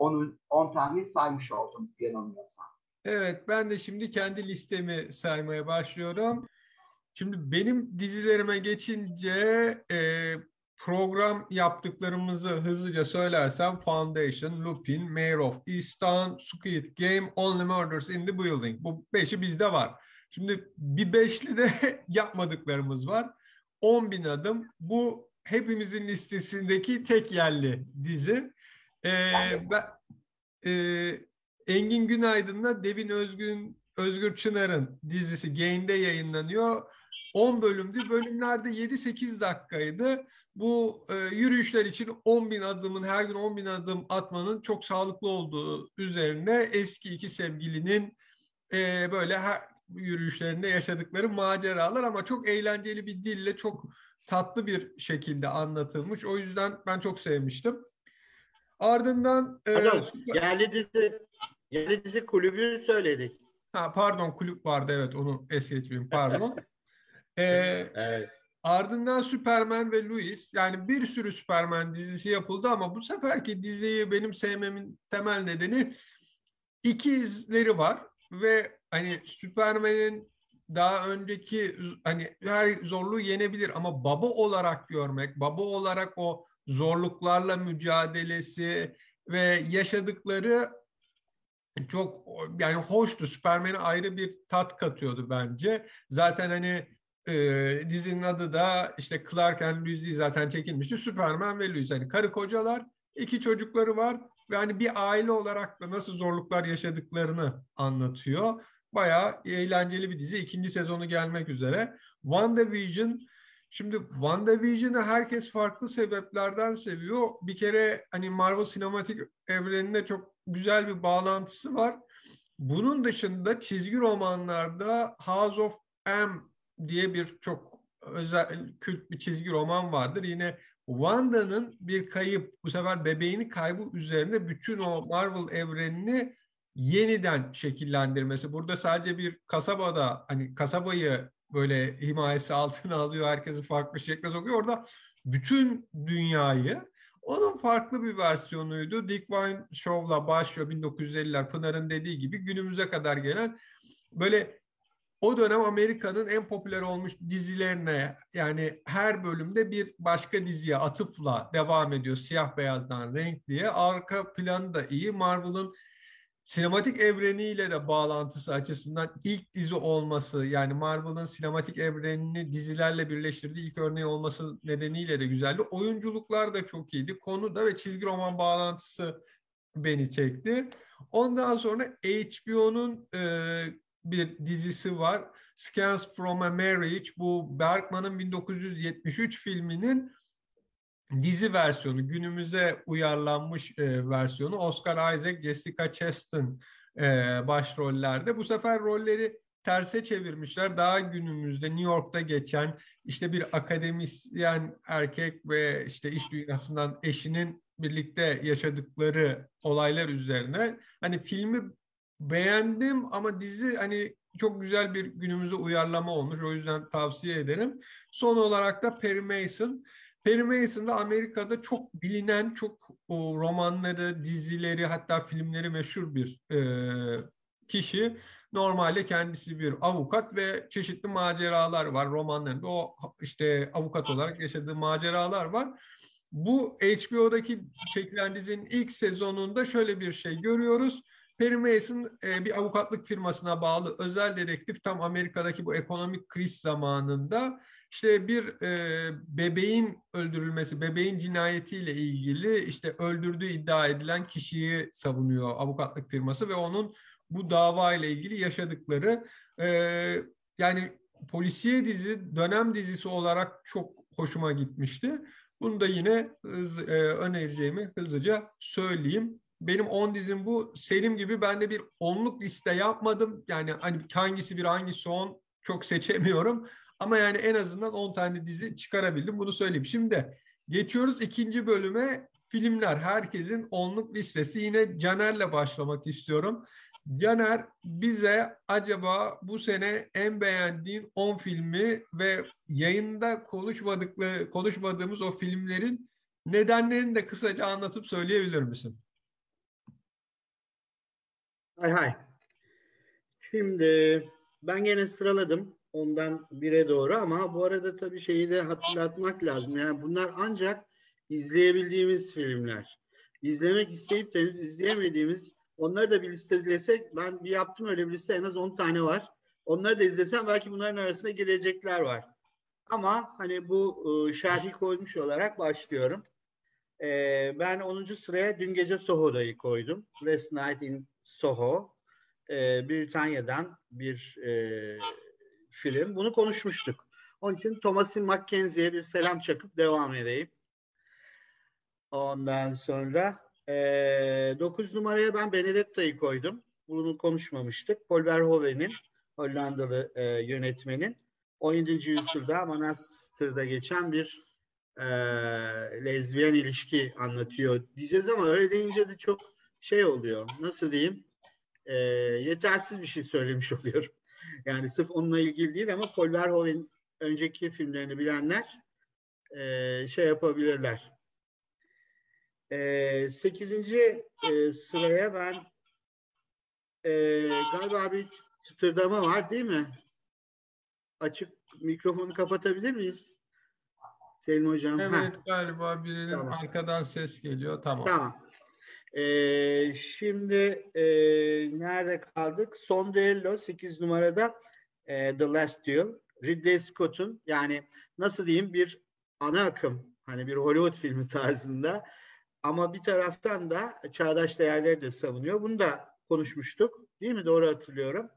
10 0.00 0.72
tane 0.72 1.04
saymış 1.04 1.52
oldum 1.52 1.88
yanılmıyorsam. 2.00 2.66
Evet, 3.04 3.48
ben 3.48 3.70
de 3.70 3.78
şimdi 3.78 4.10
kendi 4.10 4.48
listemi 4.48 5.12
saymaya 5.12 5.66
başlıyorum. 5.66 6.48
Şimdi 7.14 7.36
benim 7.52 7.98
dizilerime 7.98 8.58
geçince 8.58 9.30
e, 9.90 10.34
program 10.78 11.46
yaptıklarımızı 11.50 12.48
hızlıca 12.48 13.04
söylersem 13.04 13.80
Foundation, 13.80 14.64
Lupin, 14.64 15.12
Mayor 15.12 15.38
of 15.38 15.56
Easttown, 15.66 16.38
Squid 16.38 16.86
Game, 16.98 17.32
Only 17.36 17.64
Murders 17.64 18.08
in 18.08 18.26
the 18.26 18.38
Building. 18.38 18.80
Bu 18.80 19.06
beşi 19.12 19.42
bizde 19.42 19.72
var. 19.72 19.94
Şimdi 20.30 20.68
bir 20.76 21.12
beşli 21.12 21.56
de 21.56 21.70
yapmadıklarımız 22.08 23.06
var. 23.06 23.30
10 23.80 24.10
bin 24.10 24.24
adım. 24.24 24.66
Bu 24.80 25.30
hepimizin 25.44 26.08
listesindeki 26.08 27.04
tek 27.04 27.32
yerli 27.32 27.86
dizi. 28.04 28.52
Ee, 29.04 29.70
ben, 29.70 29.84
e, 30.66 30.72
Engin 31.66 32.08
Günaydın'la 32.08 32.84
Devin 32.84 33.08
Özgün 33.08 33.80
Özgür 33.96 34.36
Çınar'ın 34.36 35.00
dizisi 35.10 35.54
Gain'de 35.54 35.92
yayınlanıyor. 35.92 36.82
10 37.34 37.62
bölümdü. 37.62 38.10
Bölümlerde 38.10 38.68
7-8 38.68 39.40
dakikaydı. 39.40 40.26
Bu 40.54 41.06
e, 41.10 41.14
yürüyüşler 41.14 41.86
için 41.86 42.16
10 42.24 42.50
bin 42.50 42.60
adımın 42.60 43.02
her 43.02 43.24
gün 43.24 43.34
10 43.34 43.56
bin 43.56 43.66
adım 43.66 44.06
atmanın 44.08 44.60
çok 44.60 44.84
sağlıklı 44.84 45.28
olduğu 45.28 45.90
üzerine 45.98 46.68
eski 46.72 47.14
iki 47.14 47.30
sevgilinin 47.30 48.16
e, 48.72 49.12
böyle 49.12 49.38
her 49.38 49.60
yürüyüşlerinde 49.88 50.68
yaşadıkları 50.68 51.28
maceralar 51.28 52.04
ama 52.04 52.24
çok 52.24 52.48
eğlenceli 52.48 53.06
bir 53.06 53.24
dille 53.24 53.56
çok 53.56 53.84
tatlı 54.26 54.66
bir 54.66 54.98
şekilde 54.98 55.48
anlatılmış. 55.48 56.24
O 56.24 56.38
yüzden 56.38 56.78
ben 56.86 57.00
çok 57.00 57.20
sevmiştim. 57.20 57.76
Ardından 58.80 59.60
e, 59.66 59.72
yerli 60.34 60.72
dizi 60.72 61.18
yerli 61.70 62.04
dizi 62.04 62.26
kulübü 62.26 62.82
söyledik. 62.86 63.40
Ha, 63.72 63.92
pardon 63.92 64.30
kulüp 64.30 64.66
vardı 64.66 64.92
evet 64.92 65.14
onu 65.14 65.46
es 65.50 65.68
geçmeyeyim 65.70 66.08
pardon. 66.08 66.56
Ee, 67.36 67.42
evet. 67.94 68.30
Ardından 68.62 69.22
Superman 69.22 69.92
ve 69.92 70.08
Louis 70.08 70.48
yani 70.52 70.88
bir 70.88 71.06
sürü 71.06 71.32
Superman 71.32 71.94
dizisi 71.94 72.28
yapıldı 72.28 72.68
ama 72.68 72.94
bu 72.94 73.02
seferki 73.02 73.62
diziyi 73.62 74.10
benim 74.10 74.34
sevmemin 74.34 74.98
temel 75.10 75.42
nedeni 75.42 75.94
ikizleri 76.82 77.78
var 77.78 78.02
ve 78.32 78.78
hani 78.90 79.22
Superman'in 79.24 80.30
daha 80.74 81.08
önceki 81.08 81.76
hani 82.04 82.36
her 82.42 82.72
zorluğu 82.72 83.20
yenebilir 83.20 83.76
ama 83.76 84.04
baba 84.04 84.26
olarak 84.26 84.88
görmek, 84.88 85.36
baba 85.36 85.62
olarak 85.62 86.12
o 86.16 86.46
zorluklarla 86.70 87.56
mücadelesi 87.56 88.96
ve 89.28 89.66
yaşadıkları 89.70 90.70
çok 91.88 92.26
yani 92.58 92.74
hoştu. 92.74 93.26
Superman'e 93.26 93.78
ayrı 93.78 94.16
bir 94.16 94.36
tat 94.48 94.76
katıyordu 94.76 95.30
bence. 95.30 95.86
Zaten 96.10 96.50
hani 96.50 96.88
e, 97.28 97.34
dizinin 97.90 98.22
adı 98.22 98.52
da 98.52 98.94
işte 98.98 99.24
Clark 99.30 99.62
and 99.62 99.86
Lois 99.86 100.02
değil 100.02 100.16
zaten 100.16 100.50
çekilmişti. 100.50 100.96
Superman 100.96 101.58
ve 101.58 101.68
Lois. 101.68 101.90
Hani 101.90 102.08
karı 102.08 102.32
kocalar, 102.32 102.86
iki 103.16 103.40
çocukları 103.40 103.96
var 103.96 104.20
ve 104.50 104.56
hani 104.56 104.80
bir 104.80 105.10
aile 105.10 105.32
olarak 105.32 105.80
da 105.80 105.90
nasıl 105.90 106.16
zorluklar 106.16 106.64
yaşadıklarını 106.64 107.64
anlatıyor. 107.76 108.64
Bayağı 108.92 109.40
eğlenceli 109.44 110.10
bir 110.10 110.18
dizi. 110.18 110.38
İkinci 110.38 110.70
sezonu 110.70 111.08
gelmek 111.08 111.48
üzere. 111.48 111.96
WandaVision 112.22 113.20
Şimdi 113.70 113.96
WandaVision'ı 113.96 115.02
herkes 115.02 115.50
farklı 115.50 115.88
sebeplerden 115.88 116.74
seviyor. 116.74 117.28
Bir 117.42 117.56
kere 117.56 118.06
hani 118.10 118.30
Marvel 118.30 118.64
sinematik 118.64 119.20
evreninde 119.46 120.06
çok 120.06 120.34
güzel 120.46 120.88
bir 120.88 121.02
bağlantısı 121.02 121.74
var. 121.74 121.96
Bunun 122.58 123.04
dışında 123.04 123.60
çizgi 123.60 123.96
romanlarda 123.96 125.16
House 125.18 125.60
of 125.60 125.74
M 126.06 126.30
diye 126.88 127.14
bir 127.14 127.38
çok 127.40 127.80
özel 128.02 128.72
kült 128.80 129.10
bir 129.10 129.18
çizgi 129.18 129.50
roman 129.50 129.92
vardır. 129.92 130.24
Yine 130.24 130.58
Wanda'nın 130.86 131.76
bir 131.80 132.10
kayıp, 132.10 132.54
bu 132.64 132.70
sefer 132.70 133.04
bebeğini 133.04 133.48
kaybı 133.48 133.96
üzerine 133.96 134.48
bütün 134.48 134.78
o 134.78 135.06
Marvel 135.06 135.56
evrenini 135.56 136.36
yeniden 136.74 137.52
şekillendirmesi. 137.52 138.52
Burada 138.52 138.76
sadece 138.76 139.18
bir 139.18 139.38
kasabada 139.46 140.24
hani 140.28 140.54
kasabayı 140.54 141.30
böyle 141.54 142.00
himayesi 142.00 142.54
altına 142.54 142.96
alıyor, 142.96 143.26
herkesi 143.28 143.62
farklı 143.62 144.00
şekle 144.00 144.30
sokuyor. 144.30 144.56
Orada 144.56 144.84
bütün 145.24 145.88
dünyayı 146.06 146.90
onun 147.22 147.56
farklı 147.56 148.02
bir 148.02 148.16
versiyonuydu. 148.18 149.08
Dick 149.08 149.26
Wine 149.26 149.66
Show'la 149.72 150.26
başlıyor 150.26 150.70
1950'ler 150.70 151.50
Pınar'ın 151.50 151.90
dediği 151.90 152.18
gibi 152.18 152.38
günümüze 152.38 152.88
kadar 152.88 153.16
gelen 153.16 153.58
böyle 154.12 154.60
o 155.20 155.36
dönem 155.36 155.60
Amerika'nın 155.60 156.26
en 156.26 156.48
popüler 156.48 156.82
olmuş 156.82 157.12
dizilerine 157.30 158.16
yani 158.34 158.82
her 158.84 159.24
bölümde 159.24 159.70
bir 159.70 159.94
başka 159.98 160.46
diziye 160.46 160.76
atıfla 160.76 161.50
devam 161.54 161.92
ediyor 161.92 162.16
siyah 162.16 162.56
beyazdan 162.56 163.14
renkliye. 163.14 163.70
Arka 163.70 164.32
planı 164.32 164.74
da 164.74 164.86
iyi. 164.86 165.12
Marvel'ın 165.12 165.74
sinematik 166.42 167.00
evreniyle 167.00 167.70
de 167.70 167.88
bağlantısı 167.88 168.54
açısından 168.54 169.12
ilk 169.24 169.54
dizi 169.54 169.74
olması 169.74 170.44
yani 170.44 170.74
Marvel'ın 170.74 171.26
sinematik 171.26 171.78
evrenini 171.78 172.52
dizilerle 172.52 173.10
birleştirdiği 173.10 173.66
ilk 173.66 173.78
örneği 173.78 174.06
olması 174.06 174.58
nedeniyle 174.64 175.20
de 175.20 175.26
güzeldi. 175.26 175.62
Oyunculuklar 175.62 176.54
da 176.54 176.66
çok 176.66 176.94
iyiydi. 176.94 177.18
Konu 177.18 177.54
da 177.54 177.66
ve 177.66 177.76
çizgi 177.76 178.06
roman 178.06 178.38
bağlantısı 178.38 179.24
beni 179.76 180.10
çekti. 180.10 180.70
Ondan 181.12 181.56
sonra 181.56 181.96
HBO'nun 182.04 183.08
e, 183.14 183.20
bir 184.04 184.38
dizisi 184.46 184.98
var. 184.98 185.24
Scans 185.54 186.06
from 186.16 186.42
a 186.42 186.50
Marriage 186.50 187.10
bu 187.16 187.58
Bergman'ın 187.58 188.18
1973 188.18 189.42
filminin 189.42 190.12
dizi 191.22 191.52
versiyonu, 191.52 192.08
günümüze 192.08 192.82
uyarlanmış 192.86 193.78
e, 193.78 194.08
versiyonu 194.08 194.56
Oscar 194.56 195.16
Isaac, 195.16 195.42
Jessica 195.42 195.92
Chastain 195.92 196.60
e, 196.96 197.02
başrollerde. 197.48 198.36
Bu 198.36 198.44
sefer 198.44 198.80
rolleri 198.80 199.38
terse 199.64 200.04
çevirmişler. 200.04 200.76
Daha 200.76 201.00
günümüzde 201.00 201.66
New 201.66 201.82
York'ta 201.82 202.20
geçen 202.20 202.78
işte 203.04 203.32
bir 203.32 203.56
akademisyen 203.56 204.76
erkek 204.86 205.48
ve 205.48 205.86
işte 205.86 206.10
iş 206.10 206.32
dünyasından 206.32 206.98
eşinin 207.02 207.62
birlikte 207.78 208.40
yaşadıkları 208.42 209.48
olaylar 209.62 210.08
üzerine. 210.08 210.80
Hani 211.00 211.22
filmi 211.22 211.62
beğendim 212.20 213.14
ama 213.14 213.40
dizi 213.40 213.76
hani 213.76 214.16
çok 214.38 214.62
güzel 214.62 214.94
bir 214.94 215.04
günümüze 215.04 215.54
uyarlama 215.54 216.12
olmuş. 216.12 216.42
O 216.42 216.52
yüzden 216.52 216.88
tavsiye 216.88 217.38
ederim. 217.38 217.80
Son 218.10 218.36
olarak 218.36 218.82
da 218.82 218.98
Perry 218.98 219.20
Mason. 219.20 219.84
Perry 220.24 220.42
Mason 220.42 220.86
da 220.86 220.96
Amerika'da 220.96 221.62
çok 221.62 221.94
bilinen, 221.94 222.54
çok 222.54 222.90
o, 223.08 223.40
romanları, 223.40 224.24
dizileri 224.24 224.86
hatta 224.86 225.26
filmleri 225.26 225.70
meşhur 225.70 226.14
bir 226.14 226.40
e, 226.52 226.60
kişi. 227.68 228.16
Normalde 228.52 229.06
kendisi 229.06 229.58
bir 229.58 229.74
avukat 229.80 230.36
ve 230.36 230.66
çeşitli 230.70 231.08
maceralar 231.08 231.86
var 231.86 232.08
romanlarında. 232.08 232.66
O 232.66 232.96
işte 233.20 233.70
avukat 233.74 234.10
olarak 234.10 234.40
yaşadığı 234.40 234.74
maceralar 234.74 235.44
var. 235.44 235.68
Bu 236.32 236.78
HBO'daki 236.80 237.64
çekilen 237.94 238.34
dizinin 238.34 238.66
ilk 238.66 238.92
sezonunda 238.92 239.64
şöyle 239.64 240.00
bir 240.00 240.12
şey 240.12 240.40
görüyoruz. 240.40 241.02
Perry 241.38 241.56
Mason 241.56 242.18
e, 242.24 242.44
bir 242.44 242.58
avukatlık 242.58 243.06
firmasına 243.06 243.60
bağlı 243.60 243.96
özel 243.98 244.36
dedektif 244.36 244.84
tam 244.84 245.02
Amerika'daki 245.02 245.66
bu 245.66 245.74
ekonomik 245.74 246.28
kriz 246.28 246.56
zamanında 246.56 247.60
işte 247.90 248.28
bir 248.28 248.62
e, 248.62 249.12
bebeğin 249.28 249.98
öldürülmesi, 250.14 250.80
bebeğin 250.80 251.18
cinayetiyle 251.18 251.94
ilgili 251.94 252.64
işte 252.64 252.94
öldürdüğü 252.98 253.48
iddia 253.48 253.88
edilen 253.88 254.24
kişiyi 254.24 254.90
savunuyor 254.92 255.50
avukatlık 255.50 256.10
firması 256.10 256.48
ve 256.48 256.54
onun 256.54 256.94
bu 257.30 257.50
dava 257.50 257.94
ile 257.94 258.10
ilgili 258.10 258.40
yaşadıkları 258.40 259.24
e, 259.60 259.66
yani 260.58 260.92
polisiye 261.28 261.84
dizi, 261.84 262.36
dönem 262.36 262.74
dizisi 262.74 263.08
olarak 263.08 263.52
çok 263.64 263.92
hoşuma 264.16 264.52
gitmişti. 264.52 265.20
Bunu 265.60 265.80
da 265.80 265.86
yine 265.86 266.30
hız, 266.42 266.78
e, 266.78 266.92
önereceğimi 267.02 267.90
hızlıca 267.98 268.50
söyleyeyim. 268.58 269.40
Benim 269.60 269.86
10 269.86 270.14
dizim 270.14 270.46
bu. 270.46 270.74
Selim 270.76 271.16
gibi 271.16 271.40
ben 271.40 271.60
de 271.60 271.70
bir 271.70 271.82
onluk 272.00 272.42
liste 272.42 272.72
yapmadım. 272.72 273.44
Yani 273.48 273.72
hani 273.72 273.98
hangisi 274.12 274.56
bir 274.56 274.64
hangisi 274.64 275.08
10 275.08 275.40
çok 275.62 275.84
seçemiyorum. 275.84 276.68
Ama 277.00 277.18
yani 277.18 277.36
en 277.36 277.54
azından 277.54 277.92
10 277.94 278.12
tane 278.12 278.46
dizi 278.46 278.76
çıkarabildim. 278.76 279.38
Bunu 279.38 279.52
söyleyeyim. 279.52 279.86
Şimdi 279.86 280.38
geçiyoruz 280.68 281.20
ikinci 281.20 281.66
bölüme. 281.66 282.28
Filmler. 282.48 282.96
Herkesin 282.96 283.68
onluk 283.70 284.14
listesi. 284.16 284.58
Yine 284.58 284.98
Caner'le 284.98 285.52
başlamak 285.52 286.06
istiyorum. 286.06 286.64
Caner 287.16 287.66
bize 287.84 288.58
acaba 288.68 289.38
bu 289.42 289.58
sene 289.58 290.10
en 290.14 290.40
beğendiğin 290.40 291.12
10 291.14 291.36
filmi 291.36 292.02
ve 292.14 292.44
yayında 292.68 293.44
konuşmadıklı, 293.44 294.50
konuşmadığımız 294.50 295.22
o 295.22 295.38
filmlerin 295.38 296.10
nedenlerini 296.46 297.14
de 297.14 297.26
kısaca 297.26 297.66
anlatıp 297.66 298.06
söyleyebilir 298.06 298.62
misin? 298.62 298.98
Hay 301.80 301.90
hay. 301.90 302.16
Şimdi 303.50 304.28
ben 304.62 304.84
gene 304.84 305.08
sıraladım 305.08 305.79
ondan 305.92 306.46
bire 306.50 306.88
doğru 306.88 307.14
ama 307.14 307.54
bu 307.54 307.64
arada 307.64 307.96
tabii 307.96 308.20
şeyi 308.20 308.50
de 308.50 308.60
hatırlatmak 308.60 309.44
lazım. 309.44 309.76
Yani 309.76 310.02
bunlar 310.02 310.30
ancak 310.36 310.84
izleyebildiğimiz 311.28 312.34
filmler. 312.34 313.00
İzlemek 313.42 313.90
isteyip 313.90 314.34
de 314.34 314.42
izleyemediğimiz 314.42 315.54
onları 315.76 316.10
da 316.10 316.22
bir 316.22 316.30
listelesek 316.30 317.16
ben 317.16 317.44
bir 317.44 317.50
yaptım 317.50 317.86
öyle 317.86 318.06
bir 318.06 318.12
liste 318.12 318.34
en 318.34 318.42
az 318.42 318.56
10 318.56 318.74
tane 318.74 319.02
var. 319.02 319.28
Onları 319.66 320.00
da 320.00 320.04
izlesem 320.04 320.46
belki 320.46 320.70
bunların 320.70 320.96
arasında 320.96 321.30
gelecekler 321.30 322.00
var. 322.00 322.24
Ama 322.90 323.34
hani 323.38 323.68
bu 323.68 324.04
ıı, 324.06 324.34
şerhi 324.34 324.72
koymuş 324.72 325.16
olarak 325.16 325.58
başlıyorum. 325.58 326.24
Ee, 327.02 327.56
ben 327.58 327.80
10. 327.80 328.14
sıraya 328.14 328.58
dün 328.58 328.74
gece 328.74 328.98
Soho'dayı 328.98 329.58
koydum. 329.58 330.06
Last 330.22 330.52
Night 330.52 330.82
in 330.82 331.08
Soho. 331.22 331.96
Ee, 332.50 332.88
Britanya'dan 332.88 333.78
bir 333.90 334.36
e, 334.44 334.98
film. 335.70 336.16
Bunu 336.16 336.32
konuşmuştuk. 336.32 337.06
Onun 337.40 337.54
için 337.54 337.74
Thomasin 337.74 338.24
Mackenzie'ye 338.24 338.92
bir 338.92 339.02
selam 339.02 339.40
çakıp 339.40 339.76
devam 339.76 340.14
edeyim. 340.14 340.48
Ondan 342.10 342.74
sonra 342.74 343.38
e, 343.68 343.72
9 344.58 344.94
numaraya 344.94 345.34
ben 345.34 345.52
Benedetta'yı 345.52 346.18
koydum. 346.18 346.62
Bunu 346.88 347.18
konuşmamıştık. 347.18 348.08
Paul 348.08 348.24
Verhoeven'in 348.24 348.92
Hollandalı 349.36 350.12
e, 350.14 350.24
yönetmenin 350.24 351.16
17. 351.60 352.10
yüzyılda 352.10 352.66
Manastır'da 352.66 353.64
geçen 353.64 354.12
bir 354.12 354.46
e, 354.96 355.04
lezbiyen 356.04 356.54
ilişki 356.54 357.14
anlatıyor 357.18 357.82
diyeceğiz 357.96 358.28
ama 358.28 358.46
öyle 358.46 358.70
deyince 358.70 359.08
de 359.08 359.16
çok 359.18 359.40
şey 359.80 360.04
oluyor. 360.04 360.48
Nasıl 360.60 360.92
diyeyim? 360.92 361.24
E, 361.86 361.94
yetersiz 362.44 363.02
bir 363.02 363.06
şey 363.06 363.22
söylemiş 363.22 363.72
oluyorum. 363.80 364.12
Yani 364.66 364.88
sırf 364.88 365.10
onunla 365.10 365.40
ilgili 365.40 365.74
değil 365.74 365.94
ama 365.94 366.12
Paul 366.12 366.32
Verhoeven 366.32 366.90
önceki 367.20 367.70
filmlerini 367.70 368.18
bilenler 368.18 368.80
e, 369.50 370.06
şey 370.08 370.26
yapabilirler. 370.26 371.12
E, 372.70 373.30
sekizinci 373.30 374.26
e, 374.50 374.72
sıraya 374.72 375.34
ben 375.34 375.54
e, 377.04 377.12
galiba 377.72 378.12
bir 378.12 378.28
çıtırdama 378.60 379.22
var 379.22 379.50
değil 379.50 379.64
mi? 379.64 379.86
Açık 381.20 381.48
mikrofonu 381.80 382.34
kapatabilir 382.34 382.92
miyiz? 382.94 383.36
Selim 384.40 384.68
Hocam. 384.68 385.00
Evet 385.00 385.12
ha. 385.12 385.42
galiba 385.46 386.04
birinin 386.04 386.30
Tamam. 386.30 386.52
arkadan 386.52 387.02
ses 387.02 387.40
geliyor. 387.40 387.82
Tamam. 387.82 388.06
Tamam. 388.06 388.49
Ee, 389.12 389.94
şimdi 389.94 390.90
e, 390.94 391.02
nerede 391.78 392.20
kaldık? 392.20 392.76
Son 392.76 393.14
düello 393.14 393.58
8 393.58 394.00
numarada 394.00 394.54
e, 395.06 395.36
The 395.36 395.44
Last 395.44 395.86
Duel. 395.86 396.08
Ridley 396.44 396.78
Scott'un 396.80 397.42
yani 397.46 397.88
nasıl 398.18 398.46
diyeyim 398.46 398.72
bir 398.72 399.00
ana 399.40 399.64
akım 399.64 400.16
hani 400.26 400.46
bir 400.46 400.56
Hollywood 400.56 400.94
filmi 400.94 401.28
tarzında 401.28 402.04
ama 402.62 402.94
bir 402.94 403.02
taraftan 403.02 403.70
da 403.70 404.00
çağdaş 404.12 404.58
değerleri 404.58 405.02
de 405.02 405.10
savunuyor. 405.10 405.62
Bunu 405.62 405.78
da 405.78 406.18
konuşmuştuk. 406.28 407.00
Değil 407.20 407.34
mi? 407.34 407.46
Doğru 407.46 407.68
hatırlıyorum. 407.68 408.30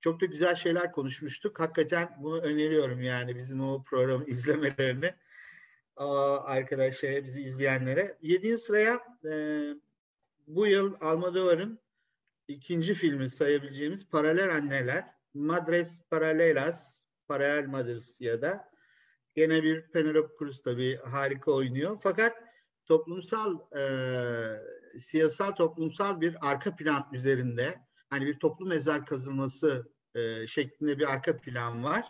Çok 0.00 0.20
da 0.20 0.26
güzel 0.26 0.54
şeyler 0.54 0.92
konuşmuştuk. 0.92 1.60
Hakikaten 1.60 2.16
bunu 2.18 2.40
öneriyorum 2.40 3.02
yani 3.02 3.36
bizim 3.36 3.60
o 3.60 3.84
programı 3.84 4.24
izlemelerini 4.26 5.14
arkadaşlara, 5.96 7.24
bizi 7.24 7.42
izleyenlere. 7.42 8.18
Yedinci 8.22 8.58
sıraya 8.58 9.00
e, 9.30 9.32
bu 10.46 10.66
yıl 10.66 10.94
Almodovar'ın 11.00 11.78
ikinci 12.48 12.94
filmi 12.94 13.30
sayabileceğimiz 13.30 14.08
Paralel 14.08 14.54
Anneler. 14.56 15.14
Madres 15.34 16.00
Paralelas, 16.10 17.02
Paralel 17.28 17.66
Mothers 17.66 18.20
ya 18.20 18.42
da 18.42 18.70
gene 19.34 19.62
bir 19.62 19.90
Penelope 19.90 20.34
Cruz 20.38 20.62
tabii 20.62 20.96
harika 20.96 21.52
oynuyor. 21.52 21.98
Fakat 22.02 22.36
toplumsal, 22.86 23.58
e, 23.78 23.84
siyasal 25.00 25.50
toplumsal 25.50 26.20
bir 26.20 26.36
arka 26.50 26.76
plan 26.76 27.08
üzerinde 27.12 27.80
hani 28.10 28.26
bir 28.26 28.38
toplu 28.38 28.66
mezar 28.66 29.06
kazılması 29.06 29.92
e, 30.14 30.46
şeklinde 30.46 30.98
bir 30.98 31.12
arka 31.12 31.36
plan 31.36 31.84
var. 31.84 32.08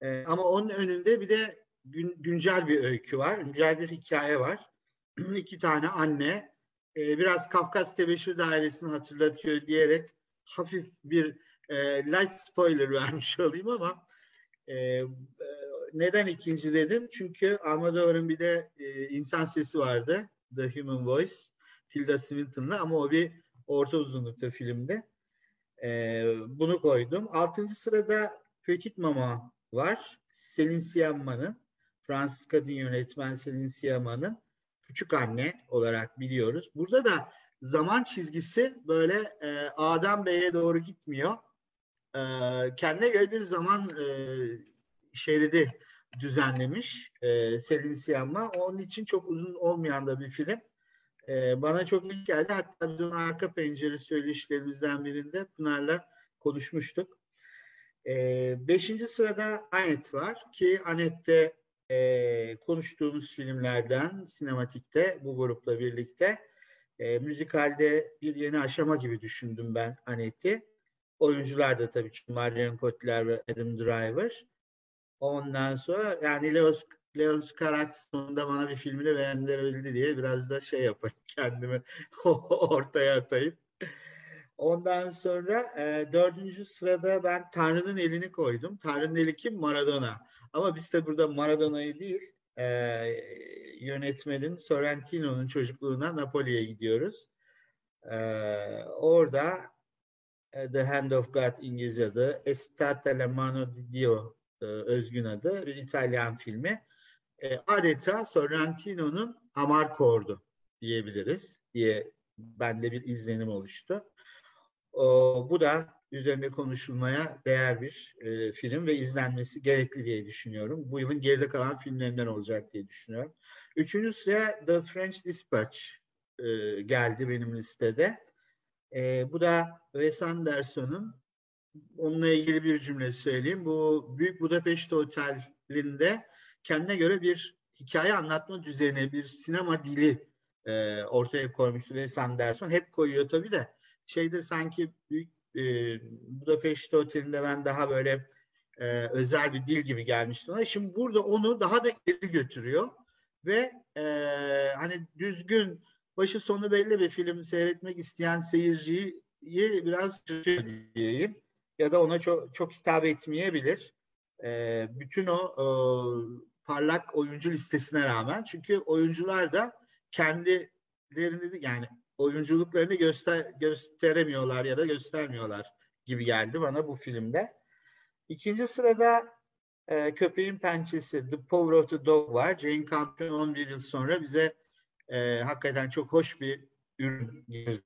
E, 0.00 0.24
ama 0.24 0.42
onun 0.42 0.68
önünde 0.68 1.20
bir 1.20 1.28
de 1.28 1.64
gün, 1.84 2.14
güncel 2.18 2.68
bir 2.68 2.84
öykü 2.84 3.18
var, 3.18 3.38
güncel 3.38 3.80
bir 3.80 3.88
hikaye 3.88 4.40
var. 4.40 4.70
İki 5.36 5.58
tane 5.58 5.88
anne, 5.88 6.52
e, 6.98 7.18
biraz 7.18 7.48
Kafkas 7.48 7.96
Tebeşir 7.96 8.38
Dairesi'ni 8.38 8.90
hatırlatıyor 8.90 9.66
diyerek 9.66 10.10
hafif 10.44 10.86
bir 11.04 11.36
e, 11.68 11.76
light 12.06 12.40
spoiler 12.40 12.90
vermiş 12.92 13.40
olayım 13.40 13.68
ama 13.68 14.06
e, 14.66 14.76
e, 14.76 15.06
neden 15.92 16.26
ikinci 16.26 16.72
dedim? 16.74 17.08
Çünkü 17.12 17.58
Almodovar'ın 17.64 18.28
bir 18.28 18.38
de 18.38 18.70
e, 18.78 19.08
insan 19.08 19.44
sesi 19.44 19.78
vardı, 19.78 20.28
The 20.56 20.70
Human 20.70 21.06
Voice, 21.06 21.34
Tilda 21.90 22.18
Swinton'la 22.18 22.80
ama 22.80 22.96
o 22.96 23.10
bir 23.10 23.32
orta 23.66 23.96
uzunlukta 23.96 24.50
filmde. 24.50 25.02
E, 25.82 26.24
bunu 26.46 26.80
koydum. 26.80 27.28
Altıncı 27.32 27.74
sırada 27.74 28.42
Petit 28.62 28.98
Mama 28.98 29.52
var. 29.72 30.18
Selin 30.30 30.80
Siamman'ın. 30.80 31.60
Fransız 32.02 32.46
kadın 32.46 32.72
yönetmen 32.72 33.34
Selin 33.34 33.68
Siamman'ın 33.68 34.38
küçük 34.88 35.14
anne 35.14 35.64
olarak 35.68 36.20
biliyoruz. 36.20 36.70
Burada 36.74 37.04
da 37.04 37.32
zaman 37.62 38.04
çizgisi 38.04 38.74
böyle 38.88 39.32
e, 39.42 39.68
A'dan 39.76 40.26
B'ye 40.26 40.52
doğru 40.52 40.78
gitmiyor. 40.78 41.36
e, 42.14 42.20
kendine 42.76 43.08
göre 43.08 43.30
bir 43.30 43.40
zaman 43.40 43.90
e, 43.90 44.04
şeridi 45.12 45.72
düzenlemiş 46.20 47.12
e, 47.22 47.58
Selin 47.58 47.94
Siyama. 47.94 48.48
Onun 48.48 48.78
için 48.78 49.04
çok 49.04 49.28
uzun 49.28 49.54
olmayan 49.54 50.06
da 50.06 50.20
bir 50.20 50.30
film. 50.30 50.60
E, 51.28 51.62
bana 51.62 51.86
çok 51.86 52.12
iyi 52.12 52.24
geldi. 52.24 52.52
Hatta 52.52 52.92
biz 52.92 53.00
onun 53.00 53.10
arka 53.10 53.52
pencere 53.52 53.98
söyleşilerimizden 53.98 55.04
birinde 55.04 55.44
Pınar'la 55.44 56.08
konuşmuştuk. 56.40 57.18
E, 58.06 58.54
beşinci 58.68 59.06
sırada 59.06 59.68
Anet 59.72 60.14
var 60.14 60.44
ki 60.52 60.80
Anet'te 60.84 61.57
e, 61.90 62.56
konuştuğumuz 62.56 63.30
filmlerden 63.34 64.26
sinematikte 64.30 65.18
bu 65.22 65.36
grupla 65.36 65.78
birlikte 65.78 66.38
e, 66.98 67.18
müzikalde 67.18 68.12
bir 68.22 68.34
yeni 68.34 68.58
aşama 68.60 68.96
gibi 68.96 69.20
düşündüm 69.20 69.74
ben 69.74 69.96
Anet'i. 70.06 70.66
Oyuncular 71.18 71.78
da 71.78 71.90
tabii 71.90 72.10
ki 72.10 72.32
Marion 72.32 72.76
Cotillard 72.76 73.26
ve 73.26 73.42
Adam 73.52 73.78
Driver. 73.78 74.46
Ondan 75.20 75.76
sonra 75.76 76.18
yani 76.22 76.54
Leos, 76.54 76.84
Leos 77.18 77.52
Carax 77.60 78.08
sonunda 78.10 78.48
bana 78.48 78.68
bir 78.68 78.76
filmini 78.76 79.16
beğendirebildi 79.16 79.94
diye 79.94 80.16
biraz 80.16 80.50
da 80.50 80.60
şey 80.60 80.82
yapayım 80.82 81.16
kendimi 81.26 81.82
ortaya 82.50 83.16
atayım. 83.16 83.56
Ondan 84.58 85.10
sonra 85.10 85.74
e, 85.78 86.12
dördüncü 86.12 86.64
sırada 86.64 87.24
ben 87.24 87.50
Tanrı'nın 87.50 87.96
elini 87.96 88.32
koydum. 88.32 88.76
Tanrı'nın 88.76 89.16
eli 89.16 89.36
kim? 89.36 89.60
Maradona. 89.60 90.20
Ama 90.52 90.74
biz 90.74 90.92
de 90.92 91.06
burada 91.06 91.28
Maradona'yı 91.28 91.98
değil, 91.98 92.32
e, 92.58 92.66
yönetmenin 93.80 94.56
Sorrentino'nun 94.56 95.46
çocukluğuna 95.46 96.16
Napoli'ye 96.16 96.64
gidiyoruz. 96.64 97.28
E, 98.02 98.16
orada 98.84 99.62
e, 100.52 100.72
The 100.72 100.82
Hand 100.82 101.10
of 101.10 101.32
God 101.34 101.52
İngilizce 101.60 102.06
adı, 102.06 102.42
Estate 102.46 103.18
la 103.18 103.28
mano 103.28 103.74
di 103.74 103.92
Dio 103.92 104.36
e, 104.60 104.64
özgün 104.64 105.24
adı, 105.24 105.66
bir 105.66 105.76
İtalyan 105.76 106.36
filmi. 106.36 106.84
E, 107.38 107.56
adeta 107.66 108.24
Sorrentino'nun 108.24 109.36
Amarkordu 109.54 110.42
diyebiliriz 110.80 111.58
diye 111.74 112.12
bende 112.38 112.92
bir 112.92 113.04
izlenim 113.04 113.48
oluştu. 113.48 114.04
O, 114.92 115.46
bu 115.50 115.60
da 115.60 115.97
üzerinde 116.12 116.50
konuşulmaya 116.50 117.42
değer 117.46 117.80
bir 117.80 118.16
e, 118.20 118.52
film 118.52 118.86
ve 118.86 118.96
izlenmesi 118.96 119.62
gerekli 119.62 120.04
diye 120.04 120.26
düşünüyorum. 120.26 120.82
Bu 120.84 121.00
yılın 121.00 121.20
geride 121.20 121.48
kalan 121.48 121.76
filmlerinden 121.76 122.26
olacak 122.26 122.72
diye 122.72 122.88
düşünüyorum. 122.88 123.34
Üçüncü 123.76 124.12
sıraya 124.12 124.64
The 124.66 124.82
French 124.82 125.24
Dispatch 125.24 125.78
e, 126.38 126.46
geldi 126.82 127.28
benim 127.28 127.56
listede. 127.56 128.18
E, 128.94 129.32
bu 129.32 129.40
da 129.40 129.68
Wes 129.92 130.22
Anderson'un 130.22 131.14
onunla 131.96 132.28
ilgili 132.28 132.64
bir 132.64 132.80
cümle 132.80 133.12
söyleyeyim. 133.12 133.64
Bu 133.64 134.06
Büyük 134.18 134.40
Budapeşte 134.40 134.94
Oteli'nde 134.94 136.26
kendine 136.62 136.96
göre 136.96 137.22
bir 137.22 137.58
hikaye 137.80 138.14
anlatma 138.14 138.62
düzeni, 138.62 139.12
bir 139.12 139.24
sinema 139.24 139.84
dili 139.84 140.28
e, 140.64 141.02
ortaya 141.04 141.52
koymuştu 141.52 141.88
Wes 141.88 142.18
Anderson. 142.18 142.70
Hep 142.70 142.92
koyuyor 142.92 143.28
tabii 143.28 143.52
de. 143.52 143.74
Şeyde 144.06 144.42
sanki 144.42 144.94
Büyük 145.10 145.37
e, 145.58 145.62
Budapeşte 146.40 146.96
Oteli'nde 146.96 147.42
ben 147.42 147.64
daha 147.64 147.90
böyle 147.90 148.26
e, 148.78 149.06
özel 149.06 149.52
bir 149.52 149.66
dil 149.66 149.80
gibi 149.80 150.04
gelmişti 150.04 150.52
ona. 150.52 150.64
Şimdi 150.64 150.94
burada 150.94 151.20
onu 151.20 151.60
daha 151.60 151.84
da 151.84 151.88
ileri 152.06 152.32
götürüyor 152.32 152.88
ve 153.44 153.72
e, 153.96 154.02
hani 154.76 155.06
düzgün 155.18 155.84
başı 156.16 156.40
sonu 156.40 156.70
belli 156.70 157.00
bir 157.00 157.08
film 157.10 157.44
seyretmek 157.44 157.98
isteyen 157.98 158.40
seyirciyi 158.40 159.22
biraz 159.42 160.26
diyeyim 160.94 161.36
ya 161.78 161.92
da 161.92 162.02
ona 162.02 162.20
çok, 162.20 162.54
çok 162.54 162.72
hitap 162.72 163.04
etmeyebilir. 163.04 163.94
E, 164.44 164.86
bütün 164.90 165.26
o 165.26 165.38
e, 165.58 165.66
parlak 166.64 167.16
oyuncu 167.16 167.50
listesine 167.50 168.04
rağmen 168.04 168.44
çünkü 168.44 168.78
oyuncular 168.78 169.52
da 169.52 169.72
kendilerini 170.10 171.58
yani 171.60 171.86
oyunculuklarını 172.18 172.94
göster 172.94 173.52
gösteremiyorlar 173.60 174.64
ya 174.64 174.78
da 174.78 174.86
göstermiyorlar 174.86 175.66
gibi 176.04 176.24
geldi 176.24 176.60
bana 176.60 176.88
bu 176.88 176.96
filmde. 176.96 177.52
İkinci 178.28 178.68
sırada 178.68 179.38
e, 179.88 180.14
Köpeğin 180.14 180.58
Pençesi 180.58 181.30
The 181.30 181.42
Power 181.42 181.72
of 181.72 181.90
the 181.90 182.04
Dog 182.04 182.34
var. 182.34 182.58
Jane 182.58 182.86
Campion 182.86 183.30
11 183.30 183.68
yıl 183.68 183.78
sonra 183.78 184.22
bize 184.22 184.54
e, 185.08 185.40
hakikaten 185.42 185.90
çok 185.90 186.12
hoş 186.12 186.40
bir 186.40 186.68
ürün 186.98 187.44
girdi. 187.48 187.82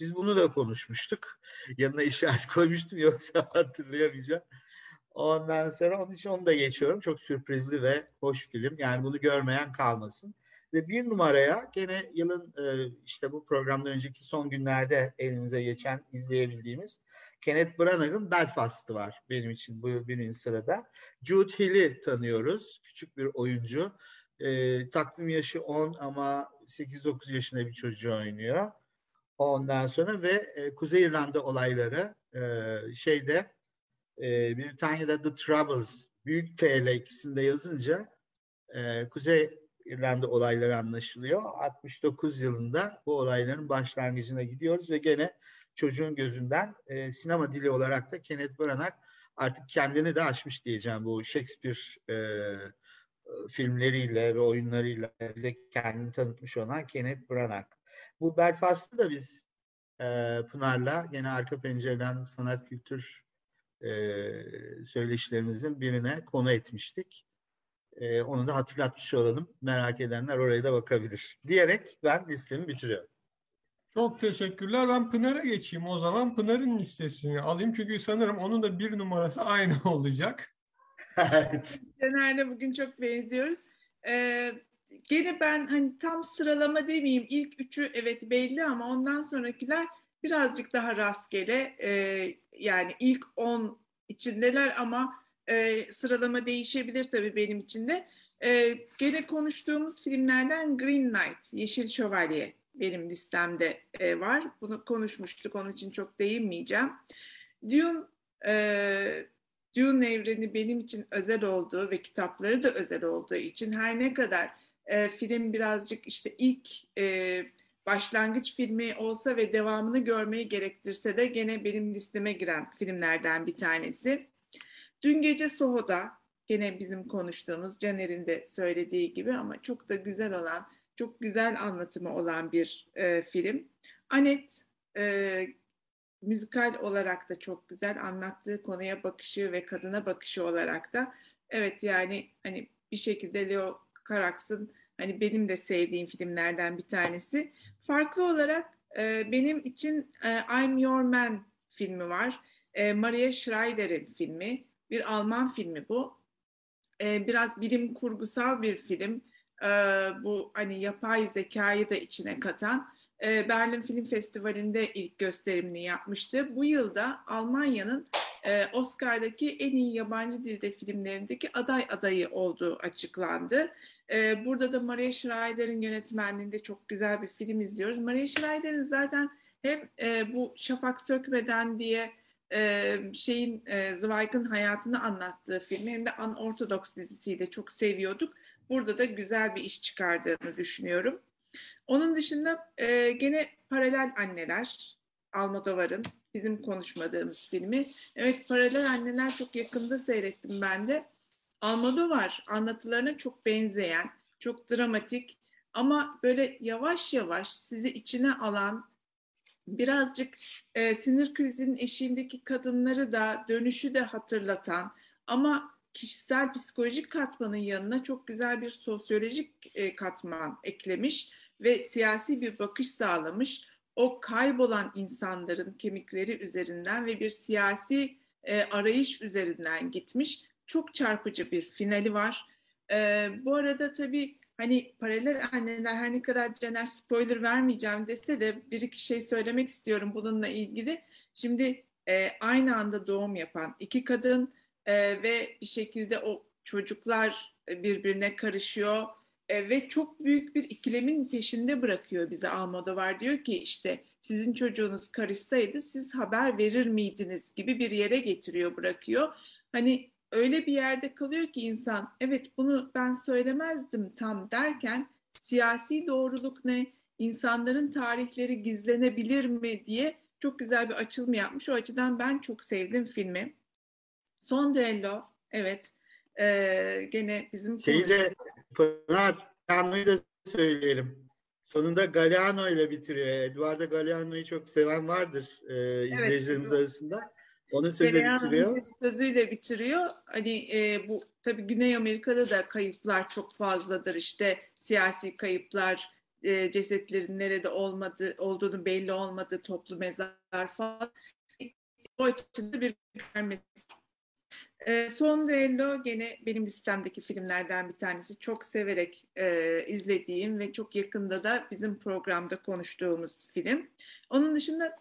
Biz 0.00 0.14
bunu 0.14 0.36
da 0.36 0.52
konuşmuştuk. 0.52 1.40
Yanına 1.78 2.02
işaret 2.02 2.46
koymuştum 2.54 2.98
yoksa 2.98 3.48
hatırlayamayacağım. 3.54 4.42
Ondan 5.10 5.70
sonra 5.70 6.02
onun 6.04 6.12
için 6.12 6.30
onu 6.30 6.46
da 6.46 6.52
geçiyorum. 6.52 7.00
Çok 7.00 7.20
sürprizli 7.20 7.82
ve 7.82 8.06
hoş 8.20 8.48
film. 8.48 8.74
Yani 8.78 9.04
bunu 9.04 9.20
görmeyen 9.20 9.72
kalmasın. 9.72 10.34
Ve 10.74 10.88
bir 10.88 11.04
numaraya 11.04 11.70
gene 11.74 12.10
yılın 12.14 12.54
e, 12.58 12.94
işte 13.04 13.32
bu 13.32 13.44
programdan 13.44 13.92
önceki 13.92 14.24
son 14.24 14.50
günlerde 14.50 15.14
elinize 15.18 15.62
geçen 15.62 16.04
izleyebildiğimiz 16.12 16.98
Kenneth 17.40 17.78
Branagh'ın 17.78 18.30
Belfast'ı 18.30 18.94
var 18.94 19.22
benim 19.30 19.50
için 19.50 19.82
bu 19.82 20.08
birinci 20.08 20.38
sırada. 20.38 20.86
Jude 21.22 21.52
Hill'i 21.58 22.00
tanıyoruz. 22.00 22.80
Küçük 22.84 23.16
bir 23.16 23.30
oyuncu. 23.34 23.92
E, 24.40 24.90
takvim 24.90 25.28
yaşı 25.28 25.62
10 25.62 25.96
ama 26.00 26.48
8-9 26.68 27.34
yaşında 27.34 27.66
bir 27.66 27.72
çocuğu 27.72 28.14
oynuyor. 28.14 28.70
Ondan 29.38 29.86
sonra 29.86 30.22
ve 30.22 30.46
e, 30.56 30.74
Kuzey 30.74 31.02
İrlanda 31.02 31.42
olayları 31.42 32.14
e, 32.34 32.40
şeyde 32.94 33.52
e, 34.18 34.56
Britanya'da 34.56 35.22
The 35.22 35.34
Troubles 35.34 36.06
büyük 36.24 36.58
T 36.58 36.76
ile 36.76 36.94
ikisinde 36.94 37.42
yazınca 37.42 38.08
e, 38.68 39.08
Kuzey 39.08 39.59
İrlanda 39.84 40.26
olayları 40.26 40.78
anlaşılıyor. 40.78 41.42
69 41.42 42.40
yılında 42.40 43.02
bu 43.06 43.18
olayların 43.18 43.68
başlangıcına 43.68 44.42
gidiyoruz 44.42 44.90
ve 44.90 44.98
gene 44.98 45.34
çocuğun 45.74 46.14
gözünden 46.14 46.74
e, 46.86 47.12
sinema 47.12 47.52
dili 47.52 47.70
olarak 47.70 48.12
da 48.12 48.22
Kenneth 48.22 48.60
Branagh 48.60 48.92
artık 49.36 49.68
kendini 49.68 50.14
de 50.14 50.22
aşmış 50.22 50.64
diyeceğim 50.64 51.04
bu 51.04 51.24
Shakespeare 51.24 51.76
e, 52.10 52.16
filmleriyle 53.48 54.34
ve 54.34 54.40
oyunlarıyla 54.40 55.12
de 55.20 55.56
kendini 55.70 56.12
tanıtmış 56.12 56.56
olan 56.56 56.86
Kenneth 56.86 57.30
Branagh. 57.30 57.66
Bu 58.20 58.36
Belfast'ı 58.36 58.98
da 58.98 59.10
biz 59.10 59.42
e, 60.00 60.38
Pınar'la 60.50 61.06
gene 61.12 61.28
arka 61.28 61.60
pencereden 61.60 62.24
sanat 62.24 62.68
kültür 62.68 63.24
e, 63.80 63.90
söyleşilerimizin 64.86 65.80
birine 65.80 66.24
konu 66.24 66.52
etmiştik. 66.52 67.26
E, 67.96 68.22
onu 68.22 68.46
da 68.46 68.54
hatırlatmış 68.54 69.14
olalım. 69.14 69.48
Merak 69.62 70.00
edenler 70.00 70.38
oraya 70.38 70.64
da 70.64 70.72
bakabilir. 70.72 71.38
Diyerek 71.46 71.98
ben 72.02 72.28
listemi 72.28 72.68
bitiriyorum. 72.68 73.08
Çok 73.94 74.20
teşekkürler. 74.20 74.88
Ben 74.88 75.10
Pınar'a 75.10 75.40
geçeyim 75.40 75.86
o 75.86 75.98
zaman. 75.98 76.34
Pınar'ın 76.34 76.78
listesini 76.78 77.40
alayım. 77.40 77.72
Çünkü 77.72 77.98
sanırım 77.98 78.38
onun 78.38 78.62
da 78.62 78.78
bir 78.78 78.98
numarası 78.98 79.42
aynı 79.42 79.74
olacak. 79.84 80.56
evet. 81.16 81.80
Caner'le 82.00 82.50
bugün 82.50 82.72
çok 82.72 83.00
benziyoruz. 83.00 83.58
Ee, 84.08 84.52
gene 85.08 85.40
ben 85.40 85.66
hani 85.66 85.98
tam 85.98 86.24
sıralama 86.24 86.88
demeyeyim. 86.88 87.26
İlk 87.28 87.60
üçü 87.60 87.90
evet 87.94 88.30
belli 88.30 88.64
ama 88.64 88.88
ondan 88.88 89.22
sonrakiler 89.22 89.86
birazcık 90.22 90.72
daha 90.72 90.96
rastgele. 90.96 91.76
Ee, 91.82 92.34
yani 92.52 92.92
ilk 93.00 93.24
on 93.36 93.80
içindeler 94.08 94.74
ama 94.78 95.19
e, 95.50 95.86
sıralama 95.92 96.46
değişebilir 96.46 97.04
tabii 97.04 97.36
benim 97.36 97.60
için 97.60 97.88
de. 97.88 98.06
E, 98.44 98.78
gene 98.98 99.26
konuştuğumuz 99.26 100.02
filmlerden 100.02 100.78
Green 100.78 101.12
Knight, 101.12 101.52
Yeşil 101.52 101.88
Şövalye 101.88 102.54
benim 102.74 103.10
listemde 103.10 103.80
e, 104.00 104.20
var. 104.20 104.44
Bunu 104.60 104.84
konuşmuştuk, 104.84 105.54
onun 105.54 105.72
için 105.72 105.90
çok 105.90 106.18
değinmeyeceğim. 106.18 106.90
Dune, 107.70 108.00
e, 108.46 109.26
Dune 109.76 110.12
evreni 110.12 110.54
benim 110.54 110.80
için 110.80 111.06
özel 111.10 111.44
olduğu 111.44 111.90
ve 111.90 112.02
kitapları 112.02 112.62
da 112.62 112.74
özel 112.74 113.04
olduğu 113.04 113.34
için 113.34 113.72
her 113.72 113.98
ne 113.98 114.14
kadar 114.14 114.50
e, 114.86 115.08
film 115.08 115.52
birazcık 115.52 116.06
işte 116.06 116.34
ilk 116.38 116.68
e, 116.98 117.46
başlangıç 117.86 118.56
filmi 118.56 118.94
olsa 118.98 119.36
ve 119.36 119.52
devamını 119.52 119.98
görmeyi 119.98 120.48
gerektirse 120.48 121.16
de 121.16 121.26
gene 121.26 121.64
benim 121.64 121.94
listeme 121.94 122.32
giren 122.32 122.70
filmlerden 122.78 123.46
bir 123.46 123.56
tanesi. 123.56 124.26
Dün 125.02 125.22
gece 125.22 125.48
Soho'da 125.48 126.12
gene 126.46 126.78
bizim 126.78 127.08
konuştuğumuz 127.08 127.78
Caner'in 127.78 128.26
de 128.26 128.44
söylediği 128.46 129.14
gibi 129.14 129.32
ama 129.32 129.62
çok 129.62 129.88
da 129.88 129.94
güzel 129.94 130.34
olan, 130.34 130.66
çok 130.96 131.20
güzel 131.20 131.62
anlatımı 131.62 132.16
olan 132.16 132.52
bir 132.52 132.88
e, 132.94 133.22
film. 133.22 133.68
Anet 134.10 134.64
e, 134.96 135.46
müzikal 136.22 136.74
olarak 136.80 137.28
da 137.28 137.38
çok 137.38 137.68
güzel 137.68 138.02
anlattığı 138.02 138.62
konuya 138.62 139.02
bakışı 139.02 139.52
ve 139.52 139.66
kadına 139.66 140.06
bakışı 140.06 140.44
olarak 140.44 140.92
da 140.92 141.14
evet 141.50 141.82
yani 141.82 142.30
hani 142.42 142.68
bir 142.92 142.96
şekilde 142.96 143.48
Leo 143.48 143.78
Carax'ın 144.08 144.72
hani 144.98 145.20
benim 145.20 145.48
de 145.48 145.56
sevdiğim 145.56 146.06
filmlerden 146.06 146.78
bir 146.78 146.82
tanesi. 146.82 147.52
Farklı 147.86 148.24
olarak 148.24 148.78
e, 148.98 149.32
benim 149.32 149.58
için 149.66 150.12
e, 150.24 150.38
I'm 150.64 150.78
Your 150.78 151.00
Man 151.02 151.46
filmi 151.70 152.08
var. 152.08 152.40
E, 152.74 152.92
Maria 152.92 153.32
Schreider'in 153.32 154.14
filmi. 154.18 154.64
Bir 154.90 155.14
Alman 155.14 155.54
filmi 155.54 155.88
bu. 155.88 156.20
E, 157.00 157.26
biraz 157.26 157.60
bilim 157.60 157.94
kurgusal 157.94 158.62
bir 158.62 158.76
film. 158.76 159.20
E, 159.62 159.68
bu 160.24 160.50
hani 160.54 160.80
yapay 160.80 161.26
zekayı 161.26 161.90
da 161.90 161.94
içine 161.94 162.40
katan. 162.40 162.88
E, 163.24 163.48
Berlin 163.48 163.82
Film 163.82 164.04
Festivali'nde 164.04 164.92
ilk 164.92 165.18
gösterimini 165.18 165.84
yapmıştı. 165.84 166.56
Bu 166.56 166.64
yılda 166.64 167.20
Almanya'nın 167.26 168.06
e, 168.46 168.66
Oscar'daki 168.72 169.56
en 169.56 169.76
iyi 169.76 169.94
yabancı 169.94 170.44
dilde 170.44 170.72
filmlerindeki 170.72 171.50
aday 171.58 171.86
adayı 171.90 172.28
olduğu 172.28 172.76
açıklandı. 172.76 173.72
E, 174.12 174.44
burada 174.44 174.72
da 174.72 174.80
Maria 174.80 175.12
Schreider'in 175.12 175.80
yönetmenliğinde 175.80 176.58
çok 176.58 176.88
güzel 176.88 177.22
bir 177.22 177.28
film 177.28 177.60
izliyoruz. 177.60 177.98
Maria 177.98 178.26
Schreider'in 178.26 178.84
zaten 178.84 179.30
hem 179.62 179.88
e, 180.02 180.32
bu 180.34 180.52
Şafak 180.56 181.00
Sökmeden 181.00 181.78
diye 181.78 182.12
e, 182.52 182.96
şeyin 183.14 183.62
e, 183.66 183.96
Zweig'ın 183.96 184.44
hayatını 184.44 185.02
anlattığı 185.02 185.60
filmi 185.60 185.90
hem 185.90 186.06
de 186.06 186.10
Unorthodox 186.18 186.96
dizisiyi 186.96 187.38
de 187.38 187.50
çok 187.50 187.72
seviyorduk. 187.72 188.34
Burada 188.68 188.98
da 188.98 189.04
güzel 189.04 189.54
bir 189.54 189.64
iş 189.64 189.82
çıkardığını 189.82 190.56
düşünüyorum. 190.56 191.20
Onun 191.86 192.16
dışında 192.16 192.72
e, 192.78 193.10
gene 193.10 193.48
Paralel 193.70 194.12
Anneler, 194.18 194.96
Almodovar'ın 195.32 196.02
bizim 196.34 196.62
konuşmadığımız 196.62 197.48
filmi. 197.48 197.86
Evet 198.16 198.48
Paralel 198.48 198.90
Anneler 198.90 199.36
çok 199.36 199.56
yakında 199.56 199.98
seyrettim 199.98 200.60
ben 200.60 200.88
de. 200.88 201.04
Almodovar 201.60 202.44
anlatılarına 202.48 203.18
çok 203.18 203.46
benzeyen, 203.46 204.10
çok 204.38 204.70
dramatik 204.70 205.38
ama 205.72 206.18
böyle 206.22 206.58
yavaş 206.60 207.14
yavaş 207.14 207.52
sizi 207.52 207.88
içine 207.88 208.34
alan, 208.34 208.89
birazcık 209.78 210.34
e, 210.74 210.94
sinir 210.94 211.34
krizinin 211.34 211.76
eşiğindeki 211.76 212.44
kadınları 212.44 213.12
da 213.12 213.44
dönüşü 213.48 213.94
de 213.94 214.00
hatırlatan 214.00 214.92
ama 215.26 215.74
kişisel 215.94 216.52
psikolojik 216.52 217.10
katmanın 217.10 217.56
yanına 217.56 218.04
çok 218.04 218.26
güzel 218.26 218.62
bir 218.62 218.70
sosyolojik 218.70 219.50
e, 219.74 219.96
katman 219.96 220.58
eklemiş 220.64 221.30
ve 221.60 221.78
siyasi 221.78 222.40
bir 222.40 222.58
bakış 222.58 222.90
sağlamış. 222.90 223.62
O 223.96 224.20
kaybolan 224.20 224.92
insanların 224.94 225.72
kemikleri 225.72 226.44
üzerinden 226.44 227.06
ve 227.06 227.20
bir 227.20 227.30
siyasi 227.30 228.16
e, 228.44 228.62
arayış 228.62 229.22
üzerinden 229.22 229.90
gitmiş. 229.90 230.42
Çok 230.66 230.94
çarpıcı 230.94 231.50
bir 231.50 231.70
finali 231.70 232.14
var. 232.14 232.46
E, 232.92 233.28
bu 233.44 233.54
arada 233.54 233.92
tabii 233.92 234.39
hani 234.60 234.92
paralel 234.98 235.42
anneler 235.52 235.94
her 235.94 236.12
ne 236.12 236.22
kadar 236.22 236.54
Caner 236.54 236.86
spoiler 236.86 237.42
vermeyeceğim 237.42 238.06
dese 238.06 238.40
de 238.40 238.62
bir 238.70 238.80
iki 238.80 239.04
şey 239.04 239.20
söylemek 239.20 239.68
istiyorum 239.68 240.12
bununla 240.14 240.48
ilgili. 240.48 241.00
Şimdi 241.34 241.84
e, 242.08 242.28
aynı 242.40 242.76
anda 242.76 243.06
doğum 243.06 243.36
yapan 243.36 243.76
iki 243.80 244.04
kadın 244.04 244.54
e, 244.86 245.22
ve 245.22 245.56
bir 245.60 245.66
şekilde 245.66 246.18
o 246.18 246.46
çocuklar 246.64 247.54
birbirine 247.68 248.36
karışıyor 248.36 249.06
e, 249.48 249.68
ve 249.68 249.88
çok 249.88 250.24
büyük 250.24 250.54
bir 250.54 250.64
ikilemin 250.64 251.28
peşinde 251.28 251.82
bırakıyor 251.82 252.30
bize 252.30 252.48
Almodovar 252.48 253.20
diyor 253.20 253.44
ki 253.44 253.58
işte 253.58 254.04
sizin 254.20 254.52
çocuğunuz 254.52 255.08
karışsaydı 255.08 255.80
siz 255.80 256.14
haber 256.14 256.58
verir 256.58 256.86
miydiniz 256.86 257.54
gibi 257.54 257.78
bir 257.78 257.90
yere 257.90 258.18
getiriyor 258.18 258.76
bırakıyor. 258.76 259.34
Hani 259.72 260.10
öyle 260.32 260.66
bir 260.66 260.72
yerde 260.72 261.14
kalıyor 261.14 261.46
ki 261.46 261.60
insan 261.60 262.12
evet 262.20 262.46
bunu 262.58 262.90
ben 262.94 263.12
söylemezdim 263.12 264.12
tam 264.16 264.50
derken 264.50 265.08
siyasi 265.32 266.06
doğruluk 266.06 266.64
ne, 266.64 266.86
insanların 267.18 267.90
tarihleri 267.90 268.62
gizlenebilir 268.62 269.44
mi 269.44 269.86
diye 269.86 270.16
çok 270.40 270.58
güzel 270.58 270.88
bir 270.88 270.94
açılım 270.94 271.34
yapmış. 271.34 271.68
O 271.68 271.72
açıdan 271.72 272.18
ben 272.18 272.38
çok 272.38 272.64
sevdim 272.64 273.06
filmi. 273.06 273.54
Son 274.38 274.74
Düello, 274.74 275.22
evet 275.50 275.94
ee, 276.40 277.08
gene 277.12 277.48
bizim 277.52 277.78
Şeyde 277.78 278.34
Pınar 278.74 279.52
Galeano'yu 279.68 280.06
da 280.06 280.18
söyleyelim. 280.46 281.30
Sonunda 281.64 282.04
Galeano 282.04 282.68
ile 282.68 282.90
bitiriyor. 282.90 283.26
Eduardo 283.26 283.90
Galeano'yu 283.90 284.44
çok 284.44 284.68
seven 284.68 285.08
vardır 285.08 285.60
e, 285.68 286.06
izleyicilerimiz 286.06 286.72
evet. 286.72 286.80
arasında. 286.80 287.32
Onun 287.72 287.90
sözüyle 287.90 288.34
bitiriyor. 288.34 288.82
Sözüyle 288.98 289.50
bitiriyor. 289.50 290.10
Hani 290.24 290.76
e, 290.76 291.08
bu 291.08 291.24
tabii 291.42 291.62
Güney 291.62 291.96
Amerika'da 291.96 292.50
da 292.50 292.68
kayıplar 292.68 293.28
çok 293.28 293.56
fazladır. 293.56 294.14
İşte 294.14 294.58
siyasi 294.76 295.36
kayıplar, 295.36 296.10
e, 296.42 296.70
cesetlerin 296.70 297.38
nerede 297.38 297.68
olmadı 297.68 298.34
olduğunu 298.38 298.84
belli 298.84 299.12
olmadı, 299.12 299.60
toplu 299.62 299.96
mezar 299.96 300.74
falan. 300.76 301.12
O 302.18 302.24
açıdan 302.24 302.80
bir 302.80 302.94
görmesi 303.34 303.62
e, 304.86 305.08
Son 305.08 305.48
Duello 305.48 306.02
gene 306.02 306.36
benim 306.46 306.66
listemdeki 306.66 307.20
filmlerden 307.20 307.88
bir 307.88 307.96
tanesi. 307.96 308.38
Çok 308.38 308.64
severek 308.64 309.24
e, 309.36 309.84
izlediğim 309.86 310.58
ve 310.58 310.72
çok 310.72 310.96
yakında 310.96 311.44
da 311.44 311.66
bizim 311.70 311.98
programda 311.98 312.62
konuştuğumuz 312.62 313.46
film. 313.54 313.90
Onun 314.30 314.54
dışında 314.54 314.96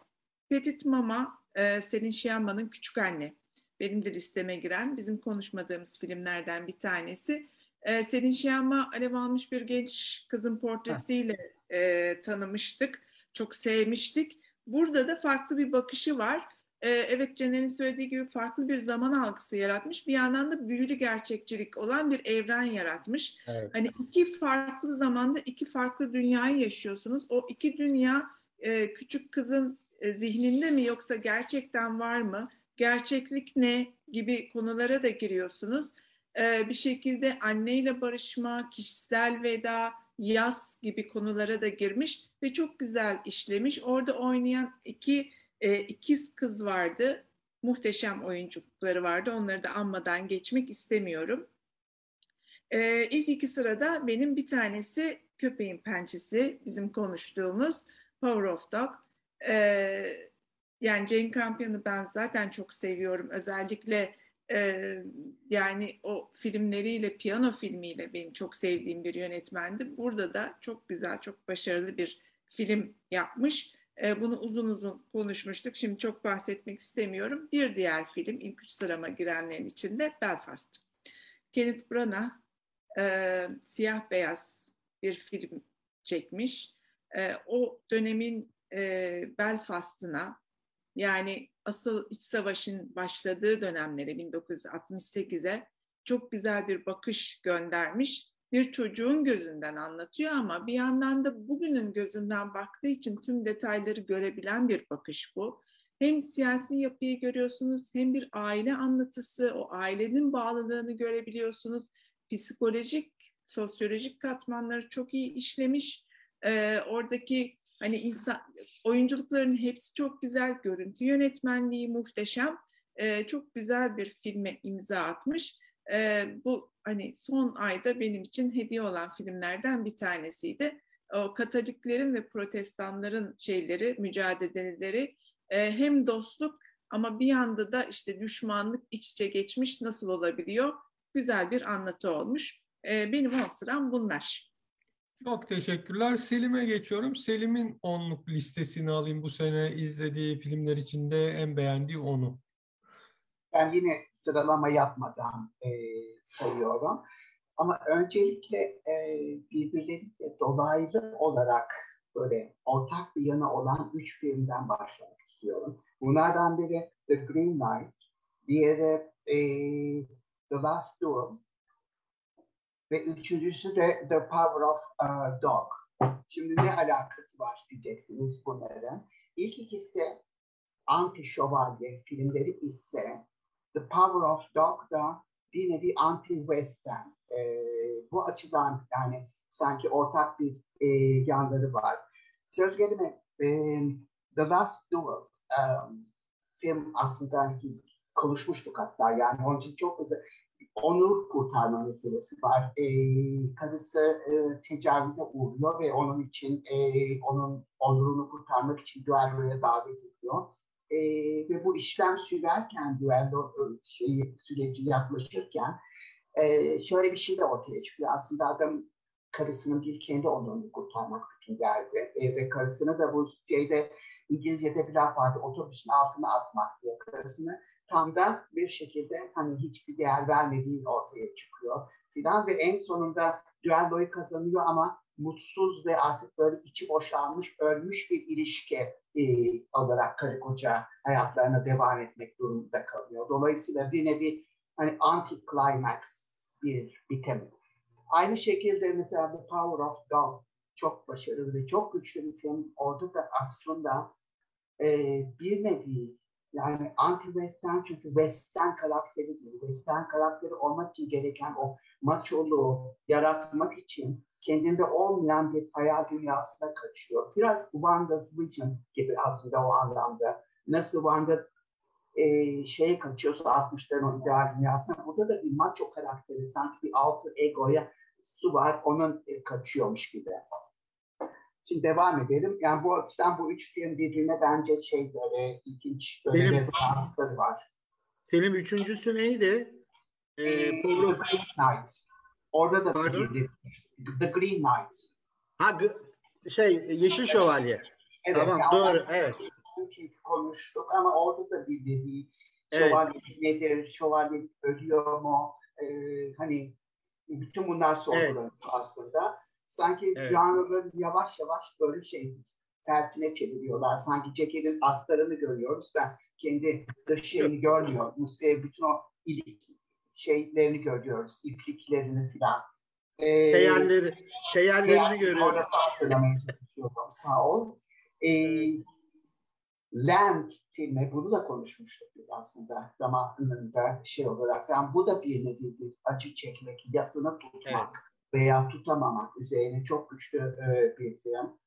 Petit 0.50 0.86
Mama, 0.86 1.39
e, 1.56 1.82
Selin 1.82 2.10
Şiyanma'nın 2.10 2.68
Küçük 2.68 2.98
Anne. 2.98 3.34
Benim 3.80 4.06
de 4.06 4.14
listeme 4.14 4.56
giren 4.56 4.98
bizim 4.98 5.18
konuşmadığımız 5.18 6.00
filmlerden 6.00 6.68
bir 6.68 6.78
tanesi. 6.78 7.50
E, 7.82 8.04
Selin 8.04 8.32
Şiyanma 8.32 8.90
alev 8.94 9.14
almış 9.14 9.52
bir 9.52 9.62
genç 9.62 10.26
kızın 10.28 10.58
portresiyle 10.58 11.52
e, 11.70 12.22
tanımıştık. 12.22 13.02
Çok 13.34 13.56
sevmiştik. 13.56 14.40
Burada 14.68 15.08
da 15.08 15.16
farklı 15.16 15.58
bir 15.58 15.72
bakışı 15.72 16.18
var 16.18 16.50
e, 16.82 16.90
evet 16.90 17.38
Caner'in 17.38 17.68
söylediği 17.68 18.10
gibi 18.10 18.30
farklı 18.30 18.68
bir 18.68 18.80
zaman 18.80 19.14
algısı 19.14 19.58
yaratmış. 19.58 20.08
Bir 20.08 20.14
yandan 20.14 20.52
da 20.52 20.70
büyülü 20.70 20.94
gerçekçilik 20.94 21.78
olan 21.78 22.12
bir 22.12 22.26
evren 22.26 22.64
yaratmış. 22.64 23.38
Evet. 23.48 23.70
Hani 23.74 23.90
iki 24.00 24.38
farklı 24.38 24.96
zamanda 24.96 25.40
iki 25.40 25.66
farklı 25.66 26.14
dünyayı 26.14 26.58
yaşıyorsunuz. 26.58 27.26
O 27.30 27.48
iki 27.50 27.78
dünya 27.78 28.28
e, 28.60 28.94
küçük 28.94 29.32
kızın 29.32 29.80
zihninde 30.04 30.72
mi 30.72 30.84
yoksa 30.84 31.16
gerçekten 31.16 32.00
var 32.00 32.22
mı? 32.22 32.50
Gerçeklik 32.78 33.56
ne 33.56 33.88
gibi 34.12 34.50
konulara 34.54 35.04
da 35.04 35.10
giriyorsunuz. 35.10 35.90
E, 36.40 36.70
bir 36.70 36.74
şekilde 36.74 37.40
anneyle 37.40 38.02
barışma, 38.02 38.70
kişisel 38.70 39.44
veda, 39.44 39.92
yaz 40.20 40.78
gibi 40.82 41.08
konulara 41.08 41.62
da 41.62 41.68
girmiş 41.68 42.22
ve 42.44 42.54
çok 42.54 42.80
güzel 42.80 43.20
işlemiş. 43.26 43.80
Orada 43.84 44.14
oynayan 44.14 44.74
iki 44.86 45.32
e, 45.62 45.80
ikiz 45.80 46.36
kız 46.36 46.66
vardı. 46.66 47.26
Muhteşem 47.64 48.24
oyunculukları 48.24 49.04
vardı. 49.04 49.32
Onları 49.32 49.64
da 49.64 49.70
anmadan 49.70 50.28
geçmek 50.28 50.70
istemiyorum. 50.70 51.48
E, 52.72 53.06
ilk 53.06 53.30
iki 53.30 53.48
sırada 53.48 54.08
benim 54.08 54.36
bir 54.36 54.48
tanesi 54.48 55.20
Köpeğin 55.38 55.78
Pençesi, 55.78 56.60
bizim 56.66 56.90
konuştuğumuz 56.90 57.76
Power 58.22 58.44
of 58.44 58.72
Dog. 58.72 58.90
E, 59.48 60.30
yani 60.82 61.08
Jane 61.08 61.32
Campion'ı 61.32 61.86
ben 61.86 62.06
zaten 62.06 62.50
çok 62.50 62.74
seviyorum. 62.74 63.30
Özellikle 63.30 64.16
e, 64.52 64.94
yani 65.50 66.00
o 66.04 66.32
filmleriyle, 66.34 67.18
piyano 67.18 67.52
filmiyle 67.52 68.14
benim 68.14 68.34
çok 68.34 68.56
sevdiğim 68.56 69.04
bir 69.04 69.16
yönetmendi. 69.16 69.98
Burada 69.98 70.34
da 70.34 70.58
çok 70.62 70.88
güzel, 70.88 71.22
çok 71.22 71.48
başarılı 71.48 71.98
bir 71.98 72.20
film 72.50 72.94
yapmış. 73.12 73.74
E, 74.04 74.22
bunu 74.22 74.40
uzun 74.40 74.70
uzun 74.70 75.06
konuşmuştuk. 75.12 75.76
Şimdi 75.76 75.98
çok 75.98 76.24
bahsetmek 76.24 76.80
istemiyorum. 76.80 77.50
Bir 77.52 77.76
diğer 77.76 78.12
film 78.12 78.40
ilk 78.40 78.64
üç 78.64 78.70
sırama 78.70 79.08
girenlerin 79.08 79.66
içinde 79.66 80.14
Belfast. 80.22 80.78
Kenneth 81.52 81.92
Branagh 81.92 82.32
e, 83.00 83.48
siyah 83.64 84.12
beyaz 84.12 84.72
bir 85.04 85.14
film 85.14 85.64
çekmiş. 86.04 86.74
E, 87.18 87.34
o 87.46 87.80
dönemin 87.92 88.52
e, 88.74 89.22
Belfast'ına 89.38 90.38
yani 90.96 91.50
asıl 91.66 92.08
iç 92.10 92.22
savaşın 92.22 92.96
başladığı 92.96 93.62
dönemlere 93.62 94.12
1968'e 94.12 95.68
çok 96.04 96.32
güzel 96.32 96.68
bir 96.68 96.86
bakış 96.86 97.42
göndermiş 97.44 98.30
bir 98.52 98.72
çocuğun 98.72 99.24
gözünden 99.24 99.76
anlatıyor 99.76 100.32
ama 100.32 100.68
bir 100.68 100.74
yandan 100.74 101.26
da 101.26 101.48
bugünün 101.48 101.94
gözünden 101.94 102.54
baktığı 102.54 102.88
için 102.88 103.16
tüm 103.16 103.46
detayları 103.46 104.02
görebilen 104.02 104.70
bir 104.70 104.90
bakış 104.90 105.36
bu. 105.36 105.62
Hem 106.00 106.22
siyasi 106.22 106.76
yapıyı 106.76 107.20
görüyorsunuz 107.20 107.96
hem 107.96 108.14
bir 108.14 108.30
aile 108.32 108.74
anlatısı, 108.74 109.54
o 109.56 109.72
ailenin 109.72 110.34
bağlılığını 110.34 110.92
görebiliyorsunuz. 110.92 111.84
Psikolojik, 112.32 113.14
sosyolojik 113.48 114.20
katmanları 114.20 114.90
çok 114.90 115.14
iyi 115.14 115.34
işlemiş. 115.34 116.06
Ee, 116.46 116.80
oradaki 116.80 117.59
hani 117.80 117.98
insan 117.98 118.42
oyunculukların 118.84 119.58
hepsi 119.58 119.94
çok 119.94 120.22
güzel, 120.22 120.54
görüntü 120.64 121.06
yönetmenliği 121.06 121.88
muhteşem. 121.88 122.58
Ee, 122.96 123.28
çok 123.28 123.56
güzel 123.56 123.98
bir 123.98 124.18
filme 124.24 124.60
imza 124.64 125.00
atmış. 125.00 125.56
Ee, 125.92 126.26
bu 126.46 126.72
hani 126.84 127.14
son 127.16 127.56
ayda 127.56 128.00
benim 128.00 128.24
için 128.24 128.56
hediye 128.56 128.82
olan 128.82 129.12
filmlerden 129.14 129.86
bir 129.86 129.96
tanesiydi. 129.96 130.82
o 131.14 131.34
Katoliklerin 131.34 132.14
ve 132.14 132.28
Protestanların 132.28 133.36
şeyleri, 133.40 133.96
mücadeleleri 134.00 135.16
e, 135.50 135.72
hem 135.72 136.08
dostluk 136.08 136.60
ama 136.90 137.20
bir 137.20 137.26
yanda 137.26 137.72
da 137.72 137.84
işte 137.84 138.20
düşmanlık 138.20 138.84
iç 138.92 139.12
içe 139.12 139.28
geçmiş 139.28 139.82
nasıl 139.82 140.10
olabiliyor? 140.10 140.74
Güzel 141.14 141.52
bir 141.52 141.62
anlatı 141.62 142.12
olmuş. 142.12 142.62
E, 142.86 143.12
benim 143.14 143.44
o 143.44 143.50
sıram 143.50 143.92
bunlar. 143.92 144.49
Çok 145.24 145.48
teşekkürler. 145.48 146.18
Selim'e 146.18 146.66
geçiyorum. 146.66 147.16
Selim'in 147.16 147.80
onluk 147.82 148.30
listesini 148.30 148.92
alayım 148.92 149.24
bu 149.24 149.30
sene 149.30 149.76
izlediği 149.76 150.40
filmler 150.40 150.78
içinde 150.78 151.28
en 151.28 151.58
beğendiği 151.58 152.00
onu. 152.00 152.40
Ben 153.54 153.72
yine 153.74 154.06
sıralama 154.12 154.70
yapmadan 154.70 155.52
e, 155.62 155.70
sayıyorum. 156.22 157.02
Ama 157.58 157.80
öncelikle 157.88 158.58
e, 158.88 159.18
birbirleriyle 159.52 160.40
dolaylı 160.40 161.16
olarak 161.20 161.72
böyle 162.16 162.56
ortak 162.66 163.16
bir 163.16 163.22
yanı 163.22 163.54
olan 163.54 163.92
üç 163.94 164.20
filmden 164.20 164.70
başlamak 164.70 165.22
istiyorum. 165.22 165.82
Bunlardan 166.02 166.58
biri 166.58 166.92
The 167.08 167.16
Green 167.16 167.60
Knight, 167.60 167.96
diğeri 168.48 169.12
e, 169.28 169.36
The 170.50 170.56
Last 170.56 171.02
Duel 171.02 171.38
ve 172.92 173.04
üçüncüsü 173.04 173.76
de 173.76 174.08
The 174.10 174.28
Power 174.28 174.62
of 174.62 174.80
uh, 175.04 175.42
Dog. 175.42 175.68
Şimdi 176.30 176.56
ne 176.56 176.76
alakası 176.76 177.40
var 177.40 177.66
diyeceksiniz 177.70 178.46
bunların. 178.46 179.08
İlk 179.36 179.60
ikisi 179.60 180.22
anti 180.88 181.26
şövalye 181.26 182.02
filmleri 182.06 182.52
ise 182.52 183.26
The 183.74 183.88
Power 183.88 184.30
of 184.30 184.56
Dog 184.56 184.92
da 184.92 185.24
bir 185.54 185.70
nevi 185.70 185.94
anti-western. 185.94 187.14
E, 187.32 187.40
bu 188.12 188.26
açıdan 188.26 188.88
yani 188.92 189.30
sanki 189.50 189.90
ortak 189.90 190.40
bir 190.40 190.58
e, 190.82 190.88
yanları 191.26 191.74
var. 191.74 191.96
Söz 192.50 192.78
gelimi 192.78 193.22
e, 193.44 193.48
The 194.36 194.50
Last 194.50 194.92
Duel 194.92 195.22
um, 195.60 196.06
film 196.56 196.92
aslında 196.96 197.60
konuşmuştuk 198.16 198.80
hatta 198.80 199.12
yani 199.12 199.46
onun 199.46 199.60
için 199.60 199.76
çok 199.76 200.00
hızlı 200.00 200.24
onur 200.76 201.30
kurtarma 201.30 201.84
meselesi 201.84 202.36
var. 202.44 202.74
E, 202.78 202.86
karısı 203.56 204.00
e, 204.00 204.62
tecavüze 204.62 205.24
uğruyor 205.34 205.80
ve 205.80 205.94
onun 205.94 206.24
için 206.24 206.64
e, 206.72 206.78
onun 207.22 207.66
onurunu 207.80 208.30
kurtarmak 208.30 208.80
için 208.80 209.06
düelloya 209.06 209.62
davet 209.62 209.98
ediyor. 209.98 210.46
E, 210.90 210.98
ve 211.50 211.66
bu 211.66 211.76
işlem 211.76 212.18
sürerken 212.18 213.00
düello 213.00 213.54
şey, 213.84 214.36
süreci 214.42 214.90
yaklaşırken 214.90 215.80
e, 216.36 216.80
şöyle 216.82 217.12
bir 217.12 217.18
şey 217.18 217.38
de 217.38 217.46
ortaya 217.46 217.84
çıkıyor. 217.84 218.10
Aslında 218.14 218.48
adam 218.48 218.84
karısının 219.32 219.82
bir 219.82 220.00
kendi 220.00 220.28
onurunu 220.28 220.72
kurtarmak 220.72 221.24
için 221.42 221.58
geldi. 221.58 222.12
E, 222.16 222.36
ve 222.36 222.50
karısını 222.50 223.00
da 223.00 223.14
bu 223.14 223.30
şeyde 223.50 223.92
İngilizce'de 224.30 224.88
bir 224.88 224.94
laf 224.94 225.18
vardı 225.18 225.40
otobüsün 225.40 225.92
altına 225.92 226.28
atmak 226.34 226.84
diye 226.84 226.98
karısını 227.00 227.62
tam 227.90 228.16
da 228.16 228.46
bir 228.56 228.68
şekilde 228.68 229.32
hani 229.36 229.58
hiçbir 229.58 229.98
değer 229.98 230.28
vermediği 230.28 230.84
ortaya 230.88 231.36
çıkıyor 231.36 231.92
filan 232.14 232.48
ve 232.48 232.54
en 232.54 232.78
sonunda 232.78 233.42
düelloyu 233.64 234.12
kazanıyor 234.12 234.62
ama 234.66 235.02
mutsuz 235.18 235.86
ve 235.86 235.98
artık 235.98 236.38
böyle 236.38 236.62
içi 236.64 236.90
boşalmış, 236.90 237.56
ölmüş 237.60 238.12
bir 238.12 238.28
ilişki 238.28 238.80
e, 239.16 239.24
olarak 239.74 240.20
karı 240.20 240.40
koca 240.40 240.86
hayatlarına 241.06 241.66
devam 241.66 242.02
etmek 242.02 242.40
durumunda 242.40 242.86
kalıyor. 242.86 243.30
Dolayısıyla 243.30 243.92
bir 243.92 244.06
nevi 244.06 244.46
hani 244.78 244.98
anti-climax 245.00 246.00
bir 246.64 247.06
bitim. 247.10 247.52
Aynı 248.10 248.38
şekilde 248.38 248.88
mesela 248.88 249.32
The 249.32 249.38
Power 249.38 249.86
of 249.86 250.10
Dog 250.12 250.44
çok 250.76 251.08
başarılı 251.08 251.54
ve 251.54 251.68
çok 251.68 251.94
güçlü 251.94 252.24
bir 252.24 252.38
film. 252.38 252.74
Orada 252.76 253.14
da 253.14 253.30
aslında 253.44 254.12
e, 254.82 254.88
bir 255.40 255.64
nevi 255.64 256.18
yani 256.54 256.94
anti-western 256.98 257.84
çünkü 257.88 258.04
western 258.04 258.76
karakteri 258.76 259.28
değil. 259.28 259.60
Western 259.60 260.08
karakteri 260.08 260.54
olmak 260.54 260.92
için 260.92 261.10
gereken 261.10 261.56
o 261.58 261.78
macholuğu 262.02 262.96
yaratmak 263.08 263.78
için 263.78 264.24
kendinde 264.42 264.84
olmayan 264.84 265.54
bir 265.54 265.70
hayal 265.74 266.10
dünyasına 266.10 266.74
kaçıyor. 266.74 267.36
Biraz 267.36 267.72
Wanda's 267.72 268.38
Vision 268.38 268.78
gibi 268.94 269.16
aslında 269.20 269.68
o 269.68 269.72
anlamda. 269.72 270.44
Nasıl 270.68 270.98
Wanda 271.02 271.48
e, 272.16 272.66
şeye 272.66 273.00
kaçıyorsa 273.00 273.44
60'ların 273.44 274.14
o 274.16 274.22
ideal 274.22 274.56
dünyasına 274.58 275.06
burada 275.06 275.30
da 275.30 275.44
bir 275.44 275.56
macho 275.56 275.92
karakteri 275.92 276.46
sanki 276.46 276.78
bir 276.84 276.92
alter 276.94 277.32
egoya 277.36 277.92
su 278.22 278.54
var 278.54 278.82
onun 278.84 279.24
e, 279.28 279.44
kaçıyormuş 279.44 280.12
gibi. 280.12 280.30
Şimdi 281.70 281.84
devam 281.84 282.20
edelim. 282.20 282.58
Yani 282.62 282.84
bu 282.84 282.96
açıdan 282.96 283.38
bu 283.40 283.52
üç 283.52 283.74
film 283.74 283.98
birbirine 283.98 284.40
bence 284.42 284.82
şey 284.82 285.14
böyle 285.14 285.62
ilginç 285.66 286.22
böyle 286.26 286.44
Benim- 286.44 286.54
rezonansları 286.54 287.38
var. 287.38 287.72
Film 288.28 288.56
üçüncüsü 288.56 289.16
neydi? 289.16 289.74
Ee, 290.38 290.44
Ee, 290.44 290.70
of- 290.70 290.84
Green 290.84 291.18
Knight. 291.56 291.92
Orada 292.52 292.86
da 292.86 292.94
Pardon? 292.94 293.28
The 294.20 294.26
Green 294.26 294.64
Knight. 294.64 294.96
ha, 295.58 295.78
şey 296.50 296.74
Yeşil 296.90 297.26
Şövalye. 297.26 297.82
Evet, 298.26 298.38
tamam 298.38 298.60
yani 298.60 298.72
doğru 298.72 299.06
evet. 299.12 299.36
çünkü 299.96 300.22
konuştuk 300.24 300.88
ama 300.96 301.16
orada 301.26 301.50
da 301.50 301.68
bir 301.68 301.80
nevi 301.86 302.28
Evet. 302.72 302.90
şövalyelik 302.90 303.42
nedir, 303.42 303.92
şövalyelik 303.98 304.52
ölüyor 304.64 305.22
mu? 305.22 305.54
Ee, 305.82 305.86
hani 306.38 306.74
bütün 307.30 307.68
bunlar 307.68 307.96
sorgulanıyor 307.96 308.52
aslında. 308.62 309.38
Sanki 309.80 310.14
Evet. 310.18 310.32
janrları 310.32 310.92
yavaş 310.94 311.40
yavaş 311.40 311.64
böyle 311.80 312.04
şey 312.04 312.38
tersine 312.86 313.36
çeviriyorlar. 313.36 313.98
Sanki 313.98 314.30
Jekyll'in 314.36 314.78
astarını 314.82 315.34
görüyoruz 315.34 315.96
da 315.96 316.18
kendi 316.38 316.86
dış 317.08 317.24
şeyini 317.24 317.60
görmüyoruz. 317.62 318.38
E, 318.42 318.64
bütün 318.64 318.84
o 318.84 319.02
ilik 319.26 319.62
şeylerini 320.12 320.82
görüyoruz, 320.82 321.42
ipliklerini 321.44 322.32
filan. 322.32 322.62
Ee, 323.20 323.52
Teyelleri, 323.52 324.14
teyellerini 324.54 325.20
görüyoruz. 325.20 325.66
Sağ 327.12 327.50
ol. 327.50 327.76
Ee, 328.22 328.66
Land 329.94 330.52
filmi, 330.72 331.10
bunu 331.14 331.32
da 331.32 331.44
konuşmuştuk 331.44 332.08
biz 332.16 332.26
aslında 332.30 332.94
zamanında 332.98 334.02
şey 334.06 334.28
olarak. 334.28 334.70
Yani 334.70 334.94
bu 334.94 335.08
da 335.08 335.22
bir 335.24 335.46
nevi 335.46 335.80
bir 335.80 335.94
acı 336.04 336.36
çekmek, 336.36 336.86
yasını 336.94 337.40
tutmak 337.40 338.09
veya 338.34 338.68
tutamamak 338.68 339.38
üzerine 339.38 339.84
çok 339.84 340.10
güçlü 340.10 340.38
e, 340.40 340.98
bir 340.98 341.18
film. 341.18 341.58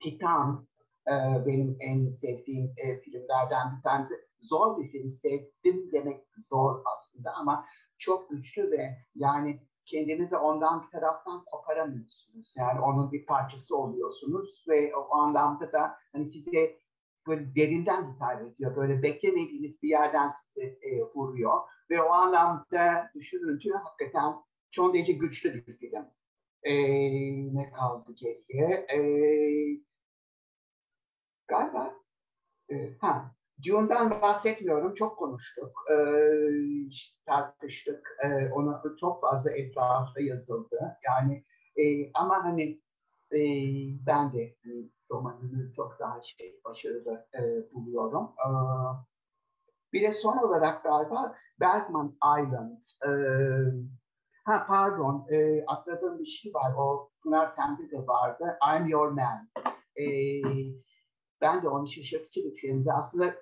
Titan 0.00 0.66
e, 1.08 1.46
benim 1.46 1.76
en 1.80 2.08
sevdiğim 2.08 2.74
e, 2.76 3.00
filmlerden 3.00 3.76
bir 3.76 3.82
tanesi. 3.82 4.14
Zor 4.40 4.78
bir 4.78 4.88
film, 4.88 5.10
sevdim 5.10 5.92
demek 5.92 6.26
zor 6.42 6.82
aslında 6.92 7.34
ama 7.34 7.66
çok 7.98 8.30
güçlü 8.30 8.70
ve 8.70 8.96
yani 9.14 9.60
kendinizi 9.86 10.36
ondan 10.36 10.82
bir 10.82 10.90
taraftan 10.90 11.44
koparamıyorsunuz. 11.44 12.54
Yani 12.56 12.80
onun 12.80 13.12
bir 13.12 13.26
parçası 13.26 13.76
oluyorsunuz 13.76 14.64
ve 14.68 14.96
o 14.96 15.14
anlamda 15.14 15.72
da 15.72 15.94
hani 16.12 16.26
size 16.26 16.76
böyle 17.26 17.54
derinden 17.54 18.14
hitap 18.14 18.42
ediyor. 18.42 18.76
Böyle 18.76 19.02
beklemediğiniz 19.02 19.82
bir 19.82 19.88
yerden 19.88 20.28
sizi 20.28 20.78
e, 20.82 21.02
vuruyor. 21.14 21.60
Ve 21.90 22.02
o 22.02 22.12
anlamda 22.12 23.10
düşününce 23.14 23.70
hakikaten 23.70 24.34
çok 24.70 24.94
derece 24.94 25.12
güçlü 25.12 25.54
bir 25.54 25.76
film. 25.76 26.06
E, 26.62 26.74
ne 27.54 27.70
kaldı 27.70 28.12
geriye? 28.14 28.86
E, 28.94 28.98
galiba 31.48 31.94
e, 32.70 32.96
ha, 33.00 33.34
Dune'dan 33.66 34.10
bahsetmiyorum. 34.10 34.94
Çok 34.94 35.18
konuştuk. 35.18 35.84
E, 35.90 35.96
tartıştık. 37.26 38.16
E, 38.24 38.52
ona 38.52 38.82
çok 39.00 39.20
fazla 39.20 39.50
etrafta 39.50 40.20
yazıldı. 40.20 40.98
Yani 41.04 41.44
e, 41.76 42.10
ama 42.14 42.44
hani 42.44 42.80
e, 43.32 43.40
ben 44.06 44.32
de 44.32 44.56
hani, 44.64 44.90
romanını 45.10 45.72
çok 45.72 45.98
daha 46.00 46.22
şey 46.22 46.60
başarılı 46.64 47.26
e, 47.34 47.72
buluyorum. 47.74 48.24
E, 48.24 48.48
bir 49.92 50.02
de 50.02 50.14
son 50.14 50.36
olarak 50.36 50.84
galiba 50.84 51.36
Bergman 51.60 52.16
Island. 52.40 52.84
E, 53.06 53.10
ha 54.50 54.66
pardon, 54.66 55.26
e, 55.30 55.64
atladığım 55.66 56.18
bir 56.18 56.26
şey 56.26 56.54
var. 56.54 56.74
O 56.78 57.10
Pınar 57.22 57.46
sende 57.46 57.90
de 57.90 58.06
vardı. 58.06 58.58
I'm 58.74 58.86
Your 58.86 59.08
Man. 59.08 59.48
E, 59.96 60.04
ben 61.40 61.62
de 61.62 61.68
onu 61.68 61.88
şaşırtıcı 61.88 62.40
bir 62.44 62.56
filmdi. 62.56 62.92
Aslında 62.92 63.34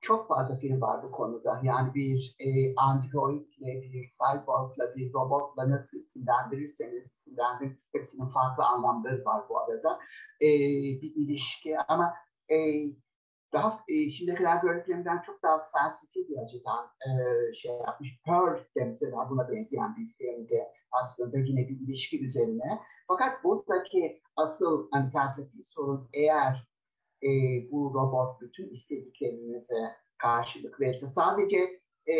çok 0.00 0.28
fazla 0.28 0.56
film 0.56 0.80
var 0.80 1.02
bu 1.02 1.10
konuda. 1.10 1.60
Yani 1.62 1.94
bir 1.94 2.36
e, 2.38 2.74
androidle, 2.76 3.82
bir 3.82 4.10
cyborgla, 4.10 4.96
bir 4.96 5.12
robotla 5.12 5.70
nasıl 5.70 5.98
isimlendirirseniz 5.98 7.12
isimlendirin. 7.12 7.80
Hepsinin 7.92 8.26
farklı 8.26 8.64
anlamları 8.64 9.24
var 9.24 9.44
bu 9.48 9.58
arada. 9.58 9.98
E, 10.40 10.48
bir 11.02 11.12
ilişki 11.16 11.78
ama 11.88 12.14
e, 12.50 12.56
daha 13.52 13.80
e, 13.88 14.10
şimdiye 14.10 14.36
kadar 14.36 14.62
gördüklerimden 14.62 15.20
çok 15.20 15.42
daha 15.42 15.70
felsefi 15.72 16.28
bir 16.28 16.36
açıdan 16.36 16.86
e, 17.06 17.12
şey 17.54 17.72
yapmış. 17.72 18.20
Pearl 18.24 18.58
de 18.76 18.84
mesela 18.84 19.30
buna 19.30 19.50
benzeyen 19.50 19.96
bir 19.96 20.14
filmde 20.18 20.72
aslında 20.92 21.38
yine 21.38 21.68
bir 21.68 21.80
ilişki 21.80 22.24
üzerine. 22.24 22.80
Fakat 23.08 23.44
buradaki 23.44 24.22
asıl 24.36 24.88
hani, 24.90 25.10
felsefi 25.10 25.64
sorun 25.64 26.08
eğer 26.12 26.68
e, 27.22 27.28
bu 27.70 27.94
robot 27.94 28.40
bütün 28.40 28.68
istediklerinize 28.68 29.96
karşılık 30.18 30.80
verirse 30.80 31.08
sadece 31.08 31.80
e, 32.06 32.14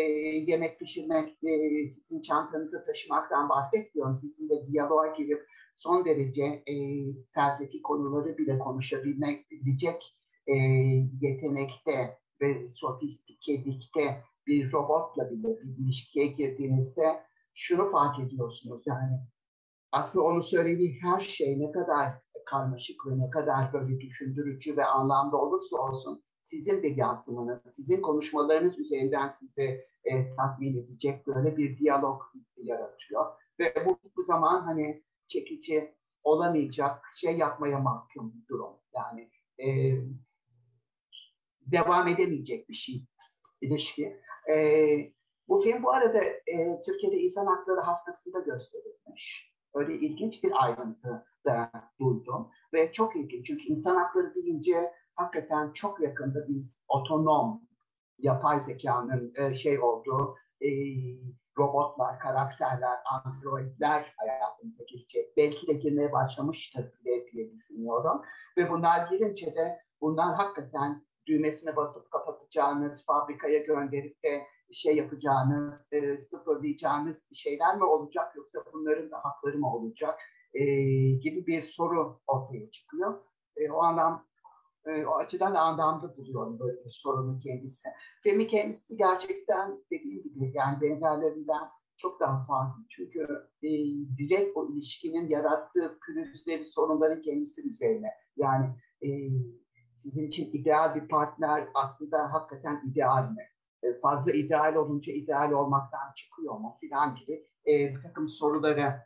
yemek 0.47 0.79
pişirmek, 0.79 1.43
e, 1.43 1.87
sizin 1.87 2.21
çantanızı 2.21 2.85
taşımaktan 2.85 3.49
bahsetmiyorum. 3.49 4.15
Sizinle 4.15 4.67
diyaloğa 4.67 5.07
girip 5.07 5.47
son 5.75 6.05
derece 6.05 6.43
e, 6.43 6.75
felsefi 7.33 7.81
konuları 7.81 8.37
bile 8.37 8.59
konuşabilmek 8.59 9.51
bilecek 9.51 10.17
e, 10.47 10.55
yetenekte 11.21 12.17
ve 12.41 12.67
sofistikelikte 12.67 14.23
bir 14.47 14.71
robotla 14.71 15.31
bile 15.31 15.47
bir 15.47 15.77
ilişkiye 15.77 16.27
girdiğinizde 16.27 17.23
şunu 17.53 17.91
fark 17.91 18.19
ediyorsunuz 18.19 18.83
yani 18.85 19.19
aslında 19.91 20.25
onu 20.25 20.43
söylediği 20.43 20.99
her 21.01 21.21
şey 21.21 21.59
ne 21.59 21.71
kadar 21.71 22.13
karmaşık 22.45 23.07
ve 23.07 23.19
ne 23.19 23.29
kadar 23.29 23.73
böyle 23.73 24.01
düşündürücü 24.01 24.77
ve 24.77 24.85
anlamda 24.85 25.37
olursa 25.37 25.77
olsun 25.77 26.23
sizin 26.41 26.83
bir 26.83 26.97
yansımanız, 26.97 27.61
sizin 27.75 28.01
konuşmalarınız 28.01 28.79
üzerinden 28.79 29.29
size 29.29 29.85
e, 30.03 30.35
tatmin 30.35 30.77
edecek 30.77 31.27
böyle 31.27 31.57
bir 31.57 31.77
diyalog 31.77 32.21
yaratıyor. 32.57 33.25
Ve 33.59 33.73
bu, 33.85 33.97
bu 34.17 34.23
zaman 34.23 34.61
hani 34.61 35.03
çekici 35.27 35.95
olamayacak 36.23 37.01
şey 37.15 37.37
yapmaya 37.37 37.79
mahkum 37.79 38.33
durum. 38.49 38.73
Yani 38.93 39.29
e, 39.59 39.97
devam 41.65 42.07
edemeyecek 42.07 42.69
bir 42.69 42.73
şey 42.73 43.05
ilişki. 43.61 44.19
E, 44.49 44.55
bu 45.47 45.61
film 45.61 45.83
bu 45.83 45.91
arada 45.91 46.23
e, 46.23 46.81
Türkiye'de 46.85 47.17
İnsan 47.17 47.45
Hakları 47.45 47.79
Haftası'nda 47.79 48.39
gösterilmiş. 48.39 49.55
Öyle 49.73 49.93
ilginç 49.93 50.43
bir 50.43 50.63
ayrıntı 50.63 51.25
da 51.45 51.71
duydum. 51.99 52.49
Ve 52.73 52.91
çok 52.91 53.15
ilginç 53.15 53.47
çünkü 53.47 53.63
insan 53.63 53.95
hakları 53.95 54.35
deyince 54.35 54.91
hakikaten 55.15 55.73
çok 55.73 56.01
yakında 56.01 56.47
biz 56.47 56.83
otonom 56.87 57.61
yapay 58.19 58.61
zekanın 58.61 59.33
e, 59.35 59.55
şey 59.55 59.79
olduğu 59.79 60.35
e, 60.61 60.69
robotlar, 61.57 62.19
karakterler, 62.19 62.97
androidler 63.05 64.13
hayatımıza 64.17 64.83
girecek. 64.83 65.37
Belki 65.37 65.67
de 65.67 65.73
girmeye 65.73 66.11
başlamıştır 66.11 66.83
bile 66.83 67.31
diye 67.31 67.51
düşünüyorum. 67.51 68.21
Ve 68.57 68.69
bunlar 68.71 69.07
girince 69.07 69.55
de 69.55 69.79
bunlar 70.01 70.35
hakikaten 70.35 71.05
düğmesine 71.27 71.75
basıp 71.75 72.11
kapatacağınız, 72.11 73.05
fabrikaya 73.05 73.59
gönderip 73.59 74.23
de 74.23 74.47
şey 74.71 74.95
yapacağınız, 74.95 75.93
e, 75.93 76.17
sıfırlayacağınız 76.17 77.27
şeyler 77.33 77.77
mi 77.77 77.83
olacak 77.83 78.35
yoksa 78.35 78.59
bunların 78.73 79.11
da 79.11 79.17
hakları 79.17 79.57
mı 79.57 79.75
olacak 79.75 80.19
e, 80.53 80.63
gibi 81.11 81.47
bir 81.47 81.61
soru 81.61 82.19
ortaya 82.27 82.71
çıkıyor. 82.71 83.23
E, 83.57 83.71
o 83.71 83.83
anlam 83.83 84.25
e, 84.85 85.05
o 85.05 85.15
açıdan 85.15 85.55
anlamda 85.55 86.17
buluyorum 86.17 86.59
böyle 86.59 86.85
bir 86.85 86.91
sorunun 86.91 87.39
kendisi. 87.39 87.89
Femi 88.23 88.47
kendisi 88.47 88.97
gerçekten 88.97 89.83
dediğim 89.91 90.23
gibi 90.23 90.51
yani 90.53 90.81
benzerlerinden 90.81 91.69
çok 91.97 92.19
daha 92.19 92.39
farklı. 92.39 92.83
Çünkü 92.89 93.27
e, 93.63 93.69
direkt 94.17 94.57
o 94.57 94.69
ilişkinin 94.69 95.29
yarattığı 95.29 95.99
pürüzleri, 96.05 96.65
sorunların 96.65 97.21
kendisi 97.21 97.69
üzerine. 97.69 98.09
Yani 98.37 98.65
e, 99.03 99.07
sizin 100.05 100.27
için 100.27 100.51
ideal 100.53 100.95
bir 100.95 101.07
partner 101.07 101.67
aslında 101.73 102.33
hakikaten 102.33 102.81
ideal 102.91 103.31
mi? 103.31 103.49
E, 103.83 103.99
fazla 103.99 104.31
ideal 104.31 104.75
olunca 104.75 105.13
ideal 105.13 105.51
olmaktan 105.51 106.13
çıkıyor 106.15 106.53
mu 106.53 106.77
filan 106.81 107.15
gibi 107.15 107.47
e, 107.67 107.95
bir 107.95 108.01
takım 108.01 108.29
soruları 108.29 109.01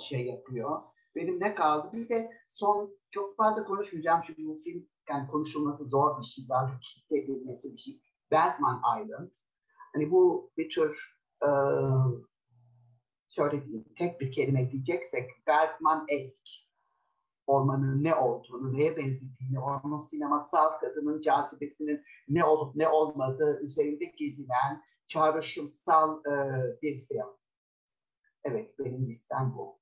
şey 0.00 0.26
yapıyor. 0.26 0.82
Benim 1.16 1.40
ne 1.40 1.54
kaldı? 1.54 1.90
Bir 1.92 2.08
de 2.08 2.30
son 2.48 2.98
çok 3.10 3.36
fazla 3.36 3.64
konuşmayacağım 3.64 4.22
çünkü 4.26 4.46
bu 4.46 4.60
film 4.64 4.86
yani 5.08 5.28
konuşulması 5.28 5.84
zor 5.84 6.20
bir 6.20 6.26
şey, 6.26 6.48
daha 6.48 6.80
hissedilmesi 6.80 7.72
bir 7.72 7.78
şey. 7.78 8.00
Batman 8.32 8.82
Island. 9.02 9.30
Hani 9.92 10.10
bu 10.10 10.50
bir 10.56 10.70
tür 10.70 11.18
e, 11.42 11.48
şöyle 13.28 13.64
diyeyim, 13.64 13.84
tek 13.98 14.20
bir 14.20 14.32
kelime 14.32 14.70
diyeceksek 14.70 15.30
Batman 15.46 16.06
esk 16.08 16.48
ormanın 17.48 18.04
ne 18.04 18.14
olduğunu, 18.14 18.72
neye 18.72 18.96
benzediğini, 18.96 19.60
onun 19.60 19.98
sinemasal 19.98 20.78
kadının 20.80 21.20
cazibesinin 21.20 22.04
ne 22.28 22.44
olup 22.44 22.76
ne 22.76 22.88
olmadığı 22.88 23.60
üzerinde 23.60 24.04
gezinen 24.04 24.82
çağrışımsal 25.08 26.20
e, 26.24 26.32
bir 26.82 27.06
film. 27.06 27.26
Evet, 28.44 28.78
benim 28.78 29.06
listem 29.06 29.54
bu. 29.56 29.78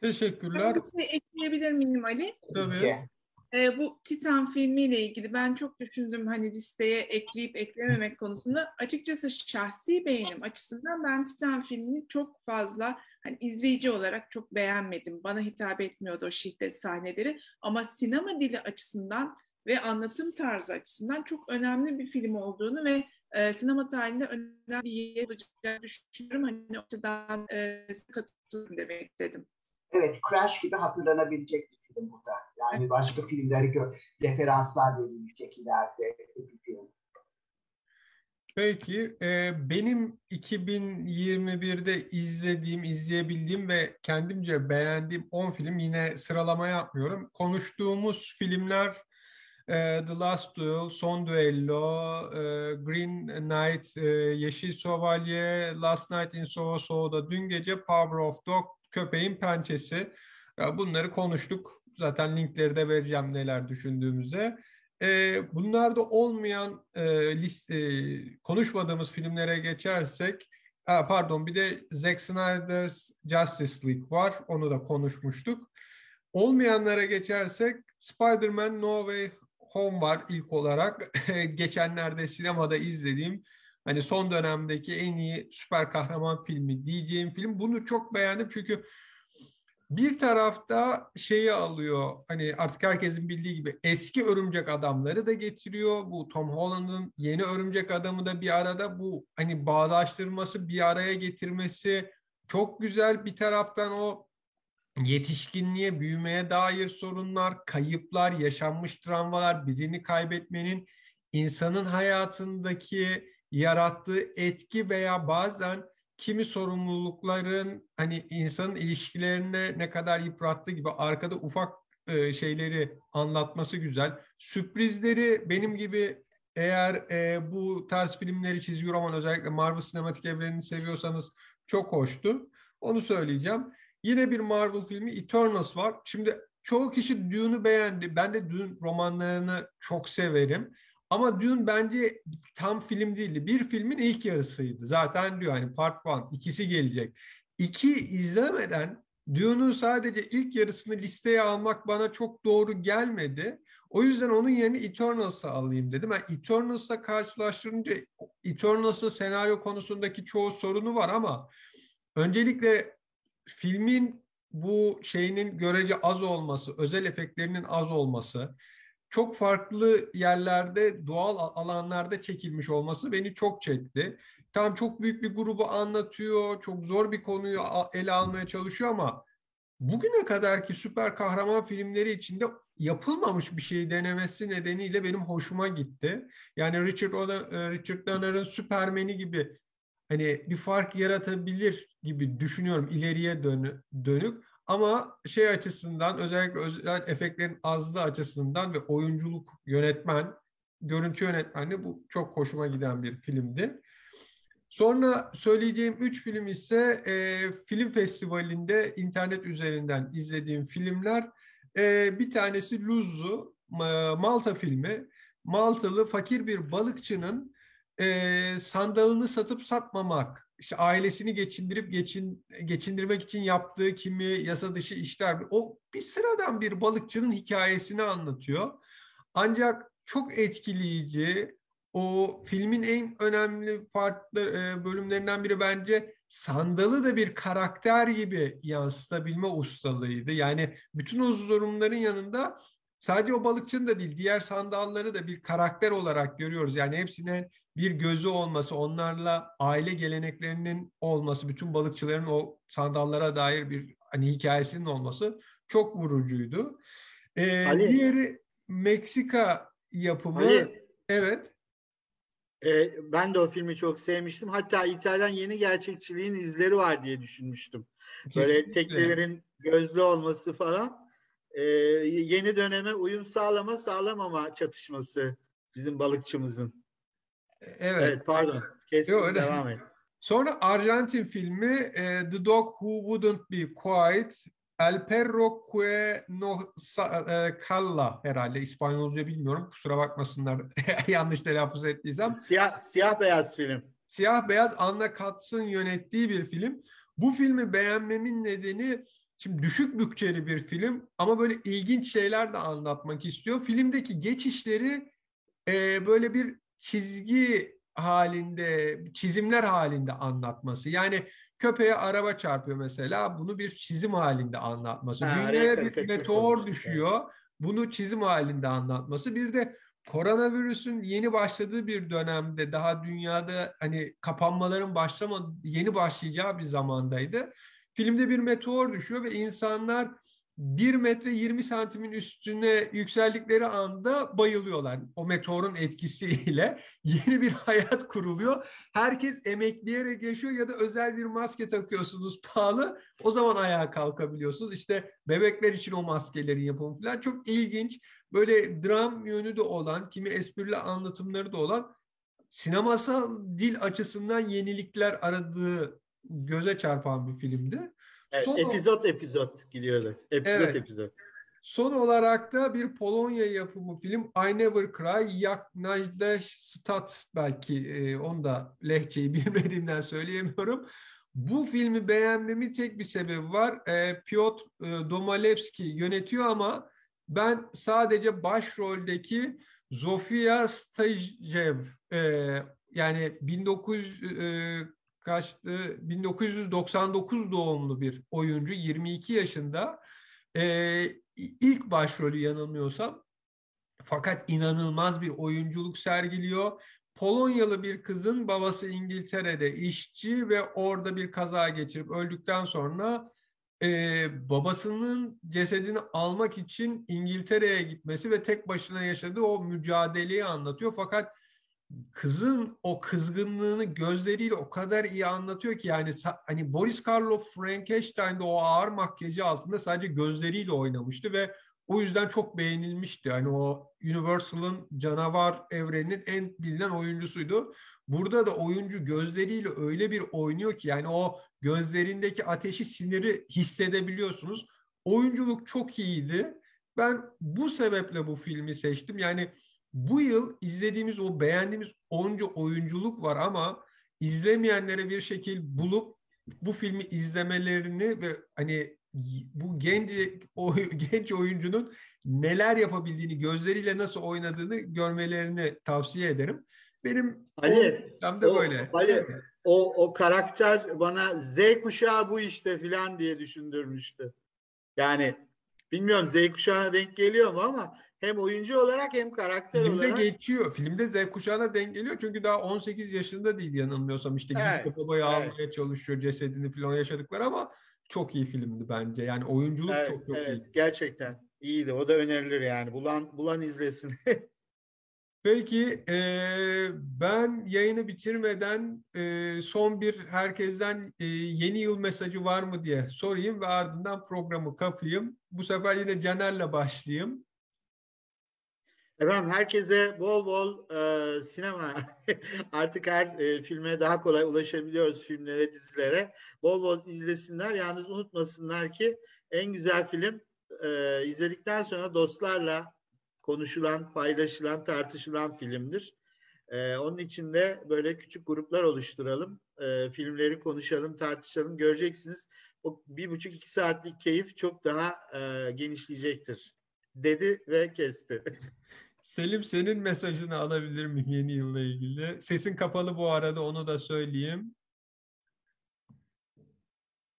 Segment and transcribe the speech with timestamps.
[0.00, 0.74] Teşekkürler.
[0.74, 2.34] Bir şey ekleyebilir miyim Ali?
[2.54, 3.08] Tabii.
[3.54, 8.74] E, bu Titan filmiyle ilgili ben çok düşündüm hani listeye ekleyip eklememek konusunda.
[8.78, 15.24] Açıkçası şahsi beğenim açısından ben Titan filmini çok fazla hani izleyici olarak çok beğenmedim.
[15.24, 17.38] Bana hitap etmiyordu o şiddet sahneleri.
[17.60, 19.34] Ama sinema dili açısından
[19.66, 24.90] ve anlatım tarzı açısından çok önemli bir film olduğunu ve e, sinema tarihinde önemli bir
[24.90, 26.42] yer olacağını düşünüyorum.
[26.42, 29.46] Hani o açıdan e, katılıyorum demek istedim.
[29.92, 32.32] Evet, Crash gibi hatırlanabilecek bir film burada.
[32.60, 33.74] Yani başka filmleri
[34.22, 36.88] referanslar verilecek ileride bir film.
[38.56, 47.30] Peki, e, benim 2021'de izlediğim, izleyebildiğim ve kendimce beğendiğim 10 film yine sıralama yapmıyorum.
[47.34, 48.96] Konuştuğumuz filmler
[49.68, 56.44] e, The Last Duel, Son Duello, e, Green Knight, e, Yeşil Şövalye, Last Night in
[56.44, 60.12] Soho Soho'da dün gece Power of Dog, Köpeğin Pençesi.
[60.58, 61.82] E, bunları konuştuk.
[61.98, 64.56] Zaten linkleri de vereceğim neler düşündüğümüze.
[65.02, 67.02] E, bunlarda olmayan e,
[67.36, 70.48] list, e, konuşmadığımız filmlere geçersek,
[70.86, 74.34] a, pardon bir de Zack Snyder's Justice League var.
[74.48, 75.70] Onu da konuşmuştuk.
[76.32, 81.12] Olmayanlara geçersek Spider-Man No Way Home var ilk olarak.
[81.54, 83.42] Geçenlerde sinemada izlediğim
[83.84, 87.58] hani son dönemdeki en iyi süper kahraman filmi diyeceğim film.
[87.58, 88.84] Bunu çok beğendim çünkü
[89.90, 96.10] bir tarafta şeyi alıyor hani artık herkesin bildiği gibi eski örümcek adamları da getiriyor.
[96.10, 102.10] Bu Tom Holland'ın yeni örümcek adamı da bir arada bu hani bağdaştırması bir araya getirmesi
[102.48, 103.24] çok güzel.
[103.24, 104.26] Bir taraftan o
[105.04, 110.86] yetişkinliğe, büyümeye dair sorunlar, kayıplar, yaşanmış travmalar, birini kaybetmenin
[111.32, 115.82] insanın hayatındaki yarattığı etki veya bazen
[116.18, 121.72] kimi sorumlulukların hani insanın ilişkilerine ne kadar yıprattığı gibi arkada ufak
[122.08, 124.18] e, şeyleri anlatması güzel.
[124.38, 126.22] Sürprizleri benim gibi
[126.56, 131.30] eğer e, bu tarz filmleri çizgi roman özellikle Marvel sinematik evrenini seviyorsanız
[131.66, 132.50] çok hoştu.
[132.80, 133.66] Onu söyleyeceğim.
[134.02, 135.94] Yine bir Marvel filmi Eternals var.
[136.04, 138.16] Şimdi çoğu kişi Dune'u beğendi.
[138.16, 140.74] Ben de Dune romanlarını çok severim.
[141.10, 142.22] Ama Dune bence
[142.54, 143.46] tam film değildi.
[143.46, 144.86] Bir filmin ilk yarısıydı.
[144.86, 147.16] Zaten diyor hani part one, ikisi gelecek.
[147.58, 149.04] İki izlemeden
[149.34, 153.58] Dune'un sadece ilk yarısını listeye almak bana çok doğru gelmedi.
[153.90, 156.10] O yüzden onun yerine Eternals'ı alayım dedim.
[156.10, 157.94] Yani Eternals'la karşılaştırınca
[158.44, 161.48] Eternals'ın senaryo konusundaki çoğu sorunu var ama
[162.16, 162.96] öncelikle
[163.46, 168.54] filmin bu şeyinin görece az olması, özel efektlerinin az olması,
[169.08, 174.18] çok farklı yerlerde, doğal alanlarda çekilmiş olması beni çok çekti.
[174.52, 177.60] Tam çok büyük bir grubu anlatıyor, çok zor bir konuyu
[177.92, 179.24] ele almaya çalışıyor ama
[179.80, 182.46] bugüne kadarki süper kahraman filmleri içinde
[182.78, 186.28] yapılmamış bir şey denemesi nedeniyle benim hoşuma gitti.
[186.56, 189.58] Yani Richard, e, Richard Donner'ın Süpermen'i gibi
[190.08, 193.42] hani bir fark yaratabilir gibi düşünüyorum ileriye
[193.92, 194.44] dönük.
[194.66, 200.34] Ama şey açısından özellikle özel efektlerin azlığı açısından ve oyunculuk, yönetmen,
[200.80, 203.80] görüntü yönetmenliği bu çok hoşuma giden bir filmdi.
[204.68, 207.14] Sonra söyleyeceğim üç film ise e,
[207.66, 211.30] film festivalinde internet üzerinden izlediğim filmler.
[211.76, 213.54] E, bir tanesi Luzzu,
[214.18, 215.06] Malta filmi.
[215.44, 217.54] Maltalı fakir bir balıkçının
[217.98, 225.36] e, sandalını satıp satmamak, işte ailesini geçindirip geçin, geçindirmek için yaptığı kimi yasa dışı işler.
[225.50, 228.72] O bir sıradan bir balıkçının hikayesini anlatıyor.
[229.34, 231.56] Ancak çok etkileyici,
[231.92, 239.46] o filmin en önemli farklı e, bölümlerinden biri bence sandalı da bir karakter gibi yansıtabilme
[239.46, 240.32] ustalığıydı.
[240.32, 242.60] Yani bütün o durumların yanında
[243.06, 246.76] sadece o balıkçının da değil diğer sandalları da bir karakter olarak görüyoruz.
[246.76, 253.94] Yani hepsine bir gözü olması, onlarla aile geleneklerinin olması, bütün balıkçıların o sandallara dair bir
[253.98, 256.78] hani hikayesinin olması çok vurucuydu.
[257.36, 260.38] Ee, diğeri Meksika yapımı.
[260.38, 260.86] Ali.
[261.08, 261.52] Evet.
[262.66, 264.48] E, ben de o filmi çok sevmiştim.
[264.48, 267.86] Hatta İtalyan yeni gerçekçiliğin izleri var diye düşünmüştüm.
[268.24, 268.40] Kesinlikle.
[268.40, 271.05] Böyle teknelerin gözlü olması falan.
[271.56, 275.36] E, yeni döneme uyum sağlama sağlamama çatışması
[275.76, 276.84] bizim balıkçımızın.
[277.60, 277.78] Evet.
[277.80, 278.64] evet pardon.
[278.90, 279.78] Kesin Yo, devam et.
[280.20, 284.44] Sonra Arjantin filmi e, The Dog Who Wouldn't Be Quiet
[284.78, 286.58] El Perro que no
[287.28, 289.70] e, calla herhalde İspanyolca bilmiyorum.
[289.70, 290.62] Kusura bakmasınlar
[291.08, 292.34] yanlış telaffuz ettiysem.
[292.34, 293.82] Siyah, siyah beyaz film.
[294.06, 296.82] Siyah beyaz Anna Katz'ın yönettiği bir film.
[297.18, 299.04] Bu filmi beğenmemin nedeni
[299.38, 303.60] şimdi düşük bütçeli bir film ama böyle ilginç şeyler de anlatmak istiyor.
[303.60, 305.12] Filmdeki geçişleri
[305.68, 310.90] e, böyle bir çizgi halinde, çizimler halinde anlatması.
[310.90, 311.26] Yani
[311.58, 315.24] köpeğe araba çarpıyor mesela, bunu bir çizim halinde anlatması.
[315.24, 317.20] Ha, Dünyaya bir meteor düşüyor,
[317.60, 319.34] bunu çizim halinde anlatması.
[319.34, 319.76] Bir de
[320.08, 327.52] koronavirüsün yeni başladığı bir dönemde daha dünyada hani kapanmaların başlama yeni başlayacağı bir zamandaydı.
[327.96, 330.08] Filmde bir meteor düşüyor ve insanlar
[330.58, 335.00] 1 metre 20 santimin üstüne yükseldikleri anda bayılıyorlar.
[335.16, 338.66] O meteorun etkisiyle yeni bir hayat kuruluyor.
[338.92, 343.00] Herkes emekleyerek yaşıyor ya da özel bir maske takıyorsunuz pahalı.
[343.22, 344.74] O zaman ayağa kalkabiliyorsunuz.
[344.74, 348.00] İşte bebekler için o maskelerin yapımı falan çok ilginç.
[348.32, 351.94] Böyle dram yönü de olan, kimi esprili anlatımları da olan
[352.50, 356.00] sinemasal dil açısından yenilikler aradığı
[356.30, 357.92] göze çarpan bir filmdi.
[358.32, 360.14] Evet, Son epizod epizod gidiyorlar.
[360.30, 360.76] Epizod evet.
[360.76, 361.10] epizod.
[361.62, 365.72] Son olarak da bir Polonya yapımı film I Never Cry, Jak
[366.42, 370.86] Stat belki e, onu da lehçeyi bilmediğimden söyleyemiyorum.
[371.34, 373.88] Bu filmi beğenmemin tek bir sebebi var.
[373.88, 376.90] E, Piotr e, Domalewski yönetiyor ama
[377.28, 379.58] ben sadece başroldeki
[379.90, 381.76] Zofia Stajev
[382.12, 382.18] e,
[382.90, 384.95] yani 1900 e,
[385.26, 385.96] kaçtı?
[386.00, 390.00] 1999 doğumlu bir oyuncu 22 yaşında
[390.56, 393.22] ee, ilk başrolü yanılmıyorsam
[394.04, 396.82] fakat inanılmaz bir oyunculuk sergiliyor.
[397.14, 403.32] Polonyalı bir kızın babası İngiltere'de işçi ve orada bir kaza geçirip öldükten sonra
[403.82, 403.88] e,
[404.50, 410.92] babasının cesedini almak için İngiltere'ye gitmesi ve tek başına yaşadığı o mücadeleyi anlatıyor.
[410.96, 411.35] Fakat
[412.12, 416.14] kızın o kızgınlığını gözleriyle o kadar iyi anlatıyor ki yani
[416.46, 421.54] hani Boris Karloff Frankenstein'de o ağır makyajı altında sadece gözleriyle oynamıştı ve
[421.86, 423.30] o yüzden çok beğenilmişti.
[423.30, 427.74] Hani o Universal'ın canavar evreninin en bilinen oyuncusuydu.
[428.08, 434.66] Burada da oyuncu gözleriyle öyle bir oynuyor ki yani o gözlerindeki ateşi siniri hissedebiliyorsunuz.
[435.04, 436.54] oyunculuk çok iyiydi.
[436.96, 439.18] Ben bu sebeple bu filmi seçtim.
[439.18, 439.52] Yani
[439.96, 443.84] bu yıl izlediğimiz o beğendiğimiz onca oyunculuk var ama
[444.20, 446.16] izlemeyenlere bir şekil bulup
[446.62, 448.96] bu filmi izlemelerini ve hani
[449.54, 450.10] bu genç
[450.56, 450.74] o
[451.10, 451.92] genç oyuncunun
[452.24, 456.66] neler yapabildiğini, gözleriyle nasıl oynadığını görmelerini tavsiye ederim.
[457.04, 458.90] Benim Ali, o, de böyle.
[458.92, 459.26] Ali,
[459.64, 464.32] o, o karakter bana Z kuşağı bu işte filan diye düşündürmüştü.
[464.96, 465.36] Yani
[465.92, 470.18] bilmiyorum Z kuşağına denk geliyor mu ama hem oyuncu olarak hem karakter Filmde olarak.
[470.18, 470.74] geçiyor.
[470.74, 472.16] Filmde Z kuşağına denk geliyor.
[472.20, 474.36] Çünkü daha 18 yaşında değil yanılmıyorsam.
[474.36, 475.34] işte evet, gidip babayı evet.
[475.34, 477.72] almaya çalışıyor cesedini falan yaşadıkları ama
[478.08, 479.22] çok iyi filmdi bence.
[479.22, 480.72] Yani oyunculuk evet, çok çok evet, iyi.
[480.72, 481.92] Gerçekten iyiydi.
[481.92, 482.92] O da önerilir yani.
[482.92, 484.14] Bulan bulan izlesin.
[485.42, 486.18] Peki e,
[486.92, 493.60] ben yayını bitirmeden e, son bir herkesten e, yeni yıl mesajı var mı diye sorayım
[493.60, 495.36] ve ardından programı kapayım.
[495.50, 497.45] Bu sefer yine Caner'le başlayayım.
[499.20, 501.94] Efendim herkese bol bol e, sinema
[502.72, 506.34] artık her e, filme daha kolay ulaşabiliyoruz filmlere, dizilere.
[506.62, 507.74] Bol bol izlesinler.
[507.74, 510.40] Yalnız unutmasınlar ki en güzel film
[510.82, 512.94] e, izledikten sonra dostlarla
[513.42, 516.14] konuşulan, paylaşılan, tartışılan filmdir.
[516.68, 519.60] E, onun için de böyle küçük gruplar oluşturalım.
[519.78, 521.76] E, filmleri konuşalım, tartışalım.
[521.76, 522.48] Göreceksiniz
[522.82, 526.74] o bir buçuk iki saatlik keyif çok daha e, genişleyecektir.
[527.14, 528.44] Dedi ve kesti.
[529.26, 532.42] Selim senin mesajını alabilir miyim yeni yılla ilgili?
[532.42, 534.74] Sesin kapalı bu arada onu da söyleyeyim.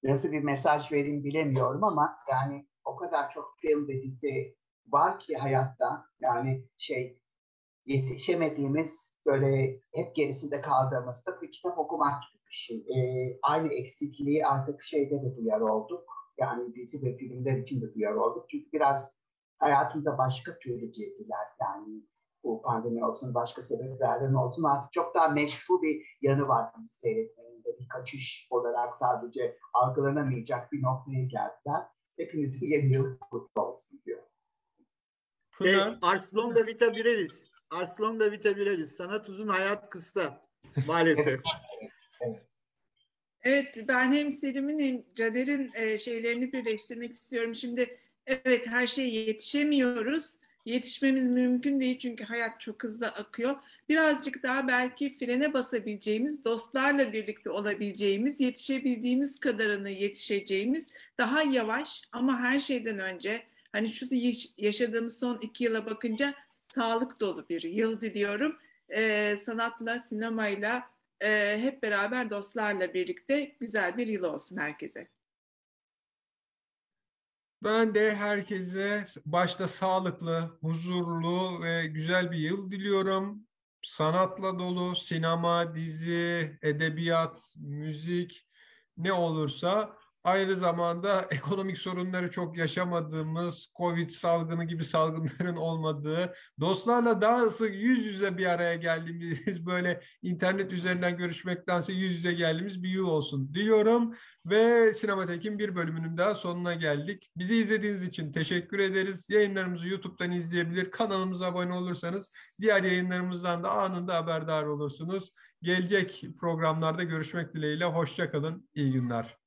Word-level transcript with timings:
Nasıl 0.03 0.31
bir 0.31 0.43
mesaj 0.43 0.91
vereyim 0.91 1.23
bilemiyorum 1.23 1.83
ama 1.83 2.17
yani 2.29 2.67
o 2.85 2.95
kadar 2.95 3.31
çok 3.33 3.55
film 3.61 3.87
ve 3.87 4.03
dizi 4.03 4.55
var 4.87 5.19
ki 5.19 5.35
hayatta 5.35 6.05
yani 6.19 6.67
şey 6.77 7.21
yetişemediğimiz 7.85 9.19
böyle 9.25 9.81
hep 9.93 10.15
gerisinde 10.15 10.61
kaldığımız 10.61 11.25
da 11.25 11.41
bir 11.41 11.51
kitap 11.51 11.77
okumak 11.77 12.23
gibi 12.31 12.43
bir 12.49 12.55
şey. 12.55 12.77
Ee, 12.77 13.39
aynı 13.41 13.73
eksikliği 13.73 14.45
artık 14.45 14.83
şeyde 14.83 15.21
de 15.21 15.37
duyar 15.37 15.59
olduk. 15.59 16.09
Yani 16.37 16.75
dizi 16.75 17.05
ve 17.05 17.17
filmler 17.17 17.57
için 17.57 17.81
de 17.81 17.93
duyar 17.93 18.13
olduk. 18.13 18.45
Çünkü 18.49 18.71
biraz 18.73 19.16
hayatımıza 19.59 20.17
başka 20.17 20.59
türlü 20.59 20.91
girdiler. 20.91 21.47
Yani 21.61 22.01
bu 22.43 22.61
pandemi 22.61 23.05
olsun, 23.05 23.33
başka 23.33 23.61
sebeplerden 23.61 24.33
olsun 24.33 24.63
artık 24.63 24.93
çok 24.93 25.15
daha 25.15 25.27
meşru 25.27 25.81
bir 25.81 26.17
yanı 26.21 26.47
var 26.47 26.71
bizi 26.77 26.89
seyretmenin 26.89 27.63
de 27.63 27.79
bir 27.79 27.87
kaçış 27.87 28.47
olarak 28.49 28.97
sadece 28.97 29.57
algılanamayacak 29.73 30.71
bir 30.71 30.83
noktaya 30.83 31.23
geldiler. 31.23 31.87
Hepinizin 32.17 32.67
yeni 32.67 32.93
yıl 32.93 33.17
kutlu 33.17 33.61
olsun 33.61 34.01
diyor. 34.05 34.23
Şey, 35.57 35.75
Arslan 36.01 36.55
da 36.55 36.67
Vita 36.67 36.95
Birevis. 36.95 37.51
Arslan 37.71 38.19
da 38.19 38.31
Vita 38.31 38.55
Birevis. 38.55 38.95
Sanat 38.95 39.29
uzun, 39.29 39.47
hayat 39.47 39.89
kısa. 39.89 40.41
Maalesef. 40.87 41.41
Evet, 43.43 43.85
ben 43.87 44.13
hem 44.13 44.31
Selim'in 44.31 44.79
hem 44.79 45.03
Caner'in 45.15 45.71
e, 45.75 45.97
şeylerini 45.97 46.53
birleştirmek 46.53 47.13
istiyorum. 47.13 47.55
Şimdi 47.55 47.99
evet 48.27 48.67
her 48.67 48.87
şeye 48.87 49.09
yetişemiyoruz. 49.09 50.35
Yetişmemiz 50.65 51.27
mümkün 51.27 51.79
değil 51.79 51.99
çünkü 51.99 52.23
hayat 52.23 52.61
çok 52.61 52.83
hızlı 52.83 53.07
akıyor. 53.07 53.55
Birazcık 53.89 54.43
daha 54.43 54.67
belki 54.67 55.17
frene 55.17 55.53
basabileceğimiz, 55.53 56.45
dostlarla 56.45 57.13
birlikte 57.13 57.49
olabileceğimiz, 57.49 58.41
yetişebildiğimiz 58.41 59.39
kadarını 59.39 59.89
yetişeceğimiz, 59.89 60.89
daha 61.17 61.43
yavaş 61.43 62.01
ama 62.11 62.39
her 62.39 62.59
şeyden 62.59 62.99
önce 62.99 63.43
hani 63.71 63.93
şu 63.93 64.05
yaşadığımız 64.57 65.19
son 65.19 65.39
iki 65.41 65.63
yıla 65.63 65.85
bakınca 65.85 66.33
sağlık 66.67 67.19
dolu 67.19 67.49
bir 67.49 67.61
yıl 67.63 68.01
diliyorum. 68.01 68.57
Ee, 68.89 69.35
sanatla, 69.45 69.99
sinemayla 69.99 70.89
e, 71.21 71.59
hep 71.61 71.83
beraber 71.83 72.29
dostlarla 72.29 72.93
birlikte 72.93 73.51
güzel 73.59 73.97
bir 73.97 74.07
yıl 74.07 74.23
olsun 74.23 74.57
herkese. 74.57 75.07
Ben 77.63 77.95
de 77.95 78.15
herkese 78.15 79.05
başta 79.25 79.67
sağlıklı, 79.67 80.57
huzurlu 80.61 81.61
ve 81.63 81.87
güzel 81.87 82.31
bir 82.31 82.37
yıl 82.37 82.71
diliyorum. 82.71 83.47
Sanatla 83.81 84.59
dolu, 84.59 84.95
sinema, 84.95 85.75
dizi, 85.75 86.57
edebiyat, 86.61 87.53
müzik 87.55 88.47
ne 88.97 89.13
olursa 89.13 89.97
Aynı 90.27 90.55
zamanda 90.55 91.21
ekonomik 91.31 91.77
sorunları 91.77 92.31
çok 92.31 92.57
yaşamadığımız, 92.57 93.67
Covid 93.77 94.09
salgını 94.09 94.63
gibi 94.63 94.83
salgınların 94.83 95.55
olmadığı, 95.55 96.33
dostlarla 96.59 97.21
daha 97.21 97.49
sık 97.49 97.75
yüz 97.75 98.05
yüze 98.05 98.37
bir 98.37 98.45
araya 98.45 98.75
geldiğimiz, 98.75 99.65
böyle 99.65 100.01
internet 100.21 100.73
üzerinden 100.73 101.17
görüşmektense 101.17 101.93
yüz 101.93 102.13
yüze 102.13 102.33
geldiğimiz 102.33 102.83
bir 102.83 102.89
yıl 102.89 103.07
olsun 103.07 103.53
diyorum. 103.53 104.15
Ve 104.45 104.93
Sinematek'in 104.93 105.59
bir 105.59 105.75
bölümünün 105.75 106.17
daha 106.17 106.35
sonuna 106.35 106.73
geldik. 106.73 107.31
Bizi 107.37 107.55
izlediğiniz 107.55 108.03
için 108.03 108.31
teşekkür 108.31 108.79
ederiz. 108.79 109.25
Yayınlarımızı 109.29 109.87
YouTube'dan 109.87 110.31
izleyebilir, 110.31 110.91
kanalımıza 110.91 111.45
abone 111.45 111.73
olursanız 111.73 112.31
diğer 112.61 112.83
yayınlarımızdan 112.83 113.63
da 113.63 113.71
anında 113.71 114.15
haberdar 114.15 114.63
olursunuz. 114.63 115.33
Gelecek 115.61 116.23
programlarda 116.39 117.03
görüşmek 117.03 117.53
dileğiyle. 117.53 117.85
Hoşçakalın, 117.85 118.69
iyi 118.75 118.91
günler. 118.91 119.46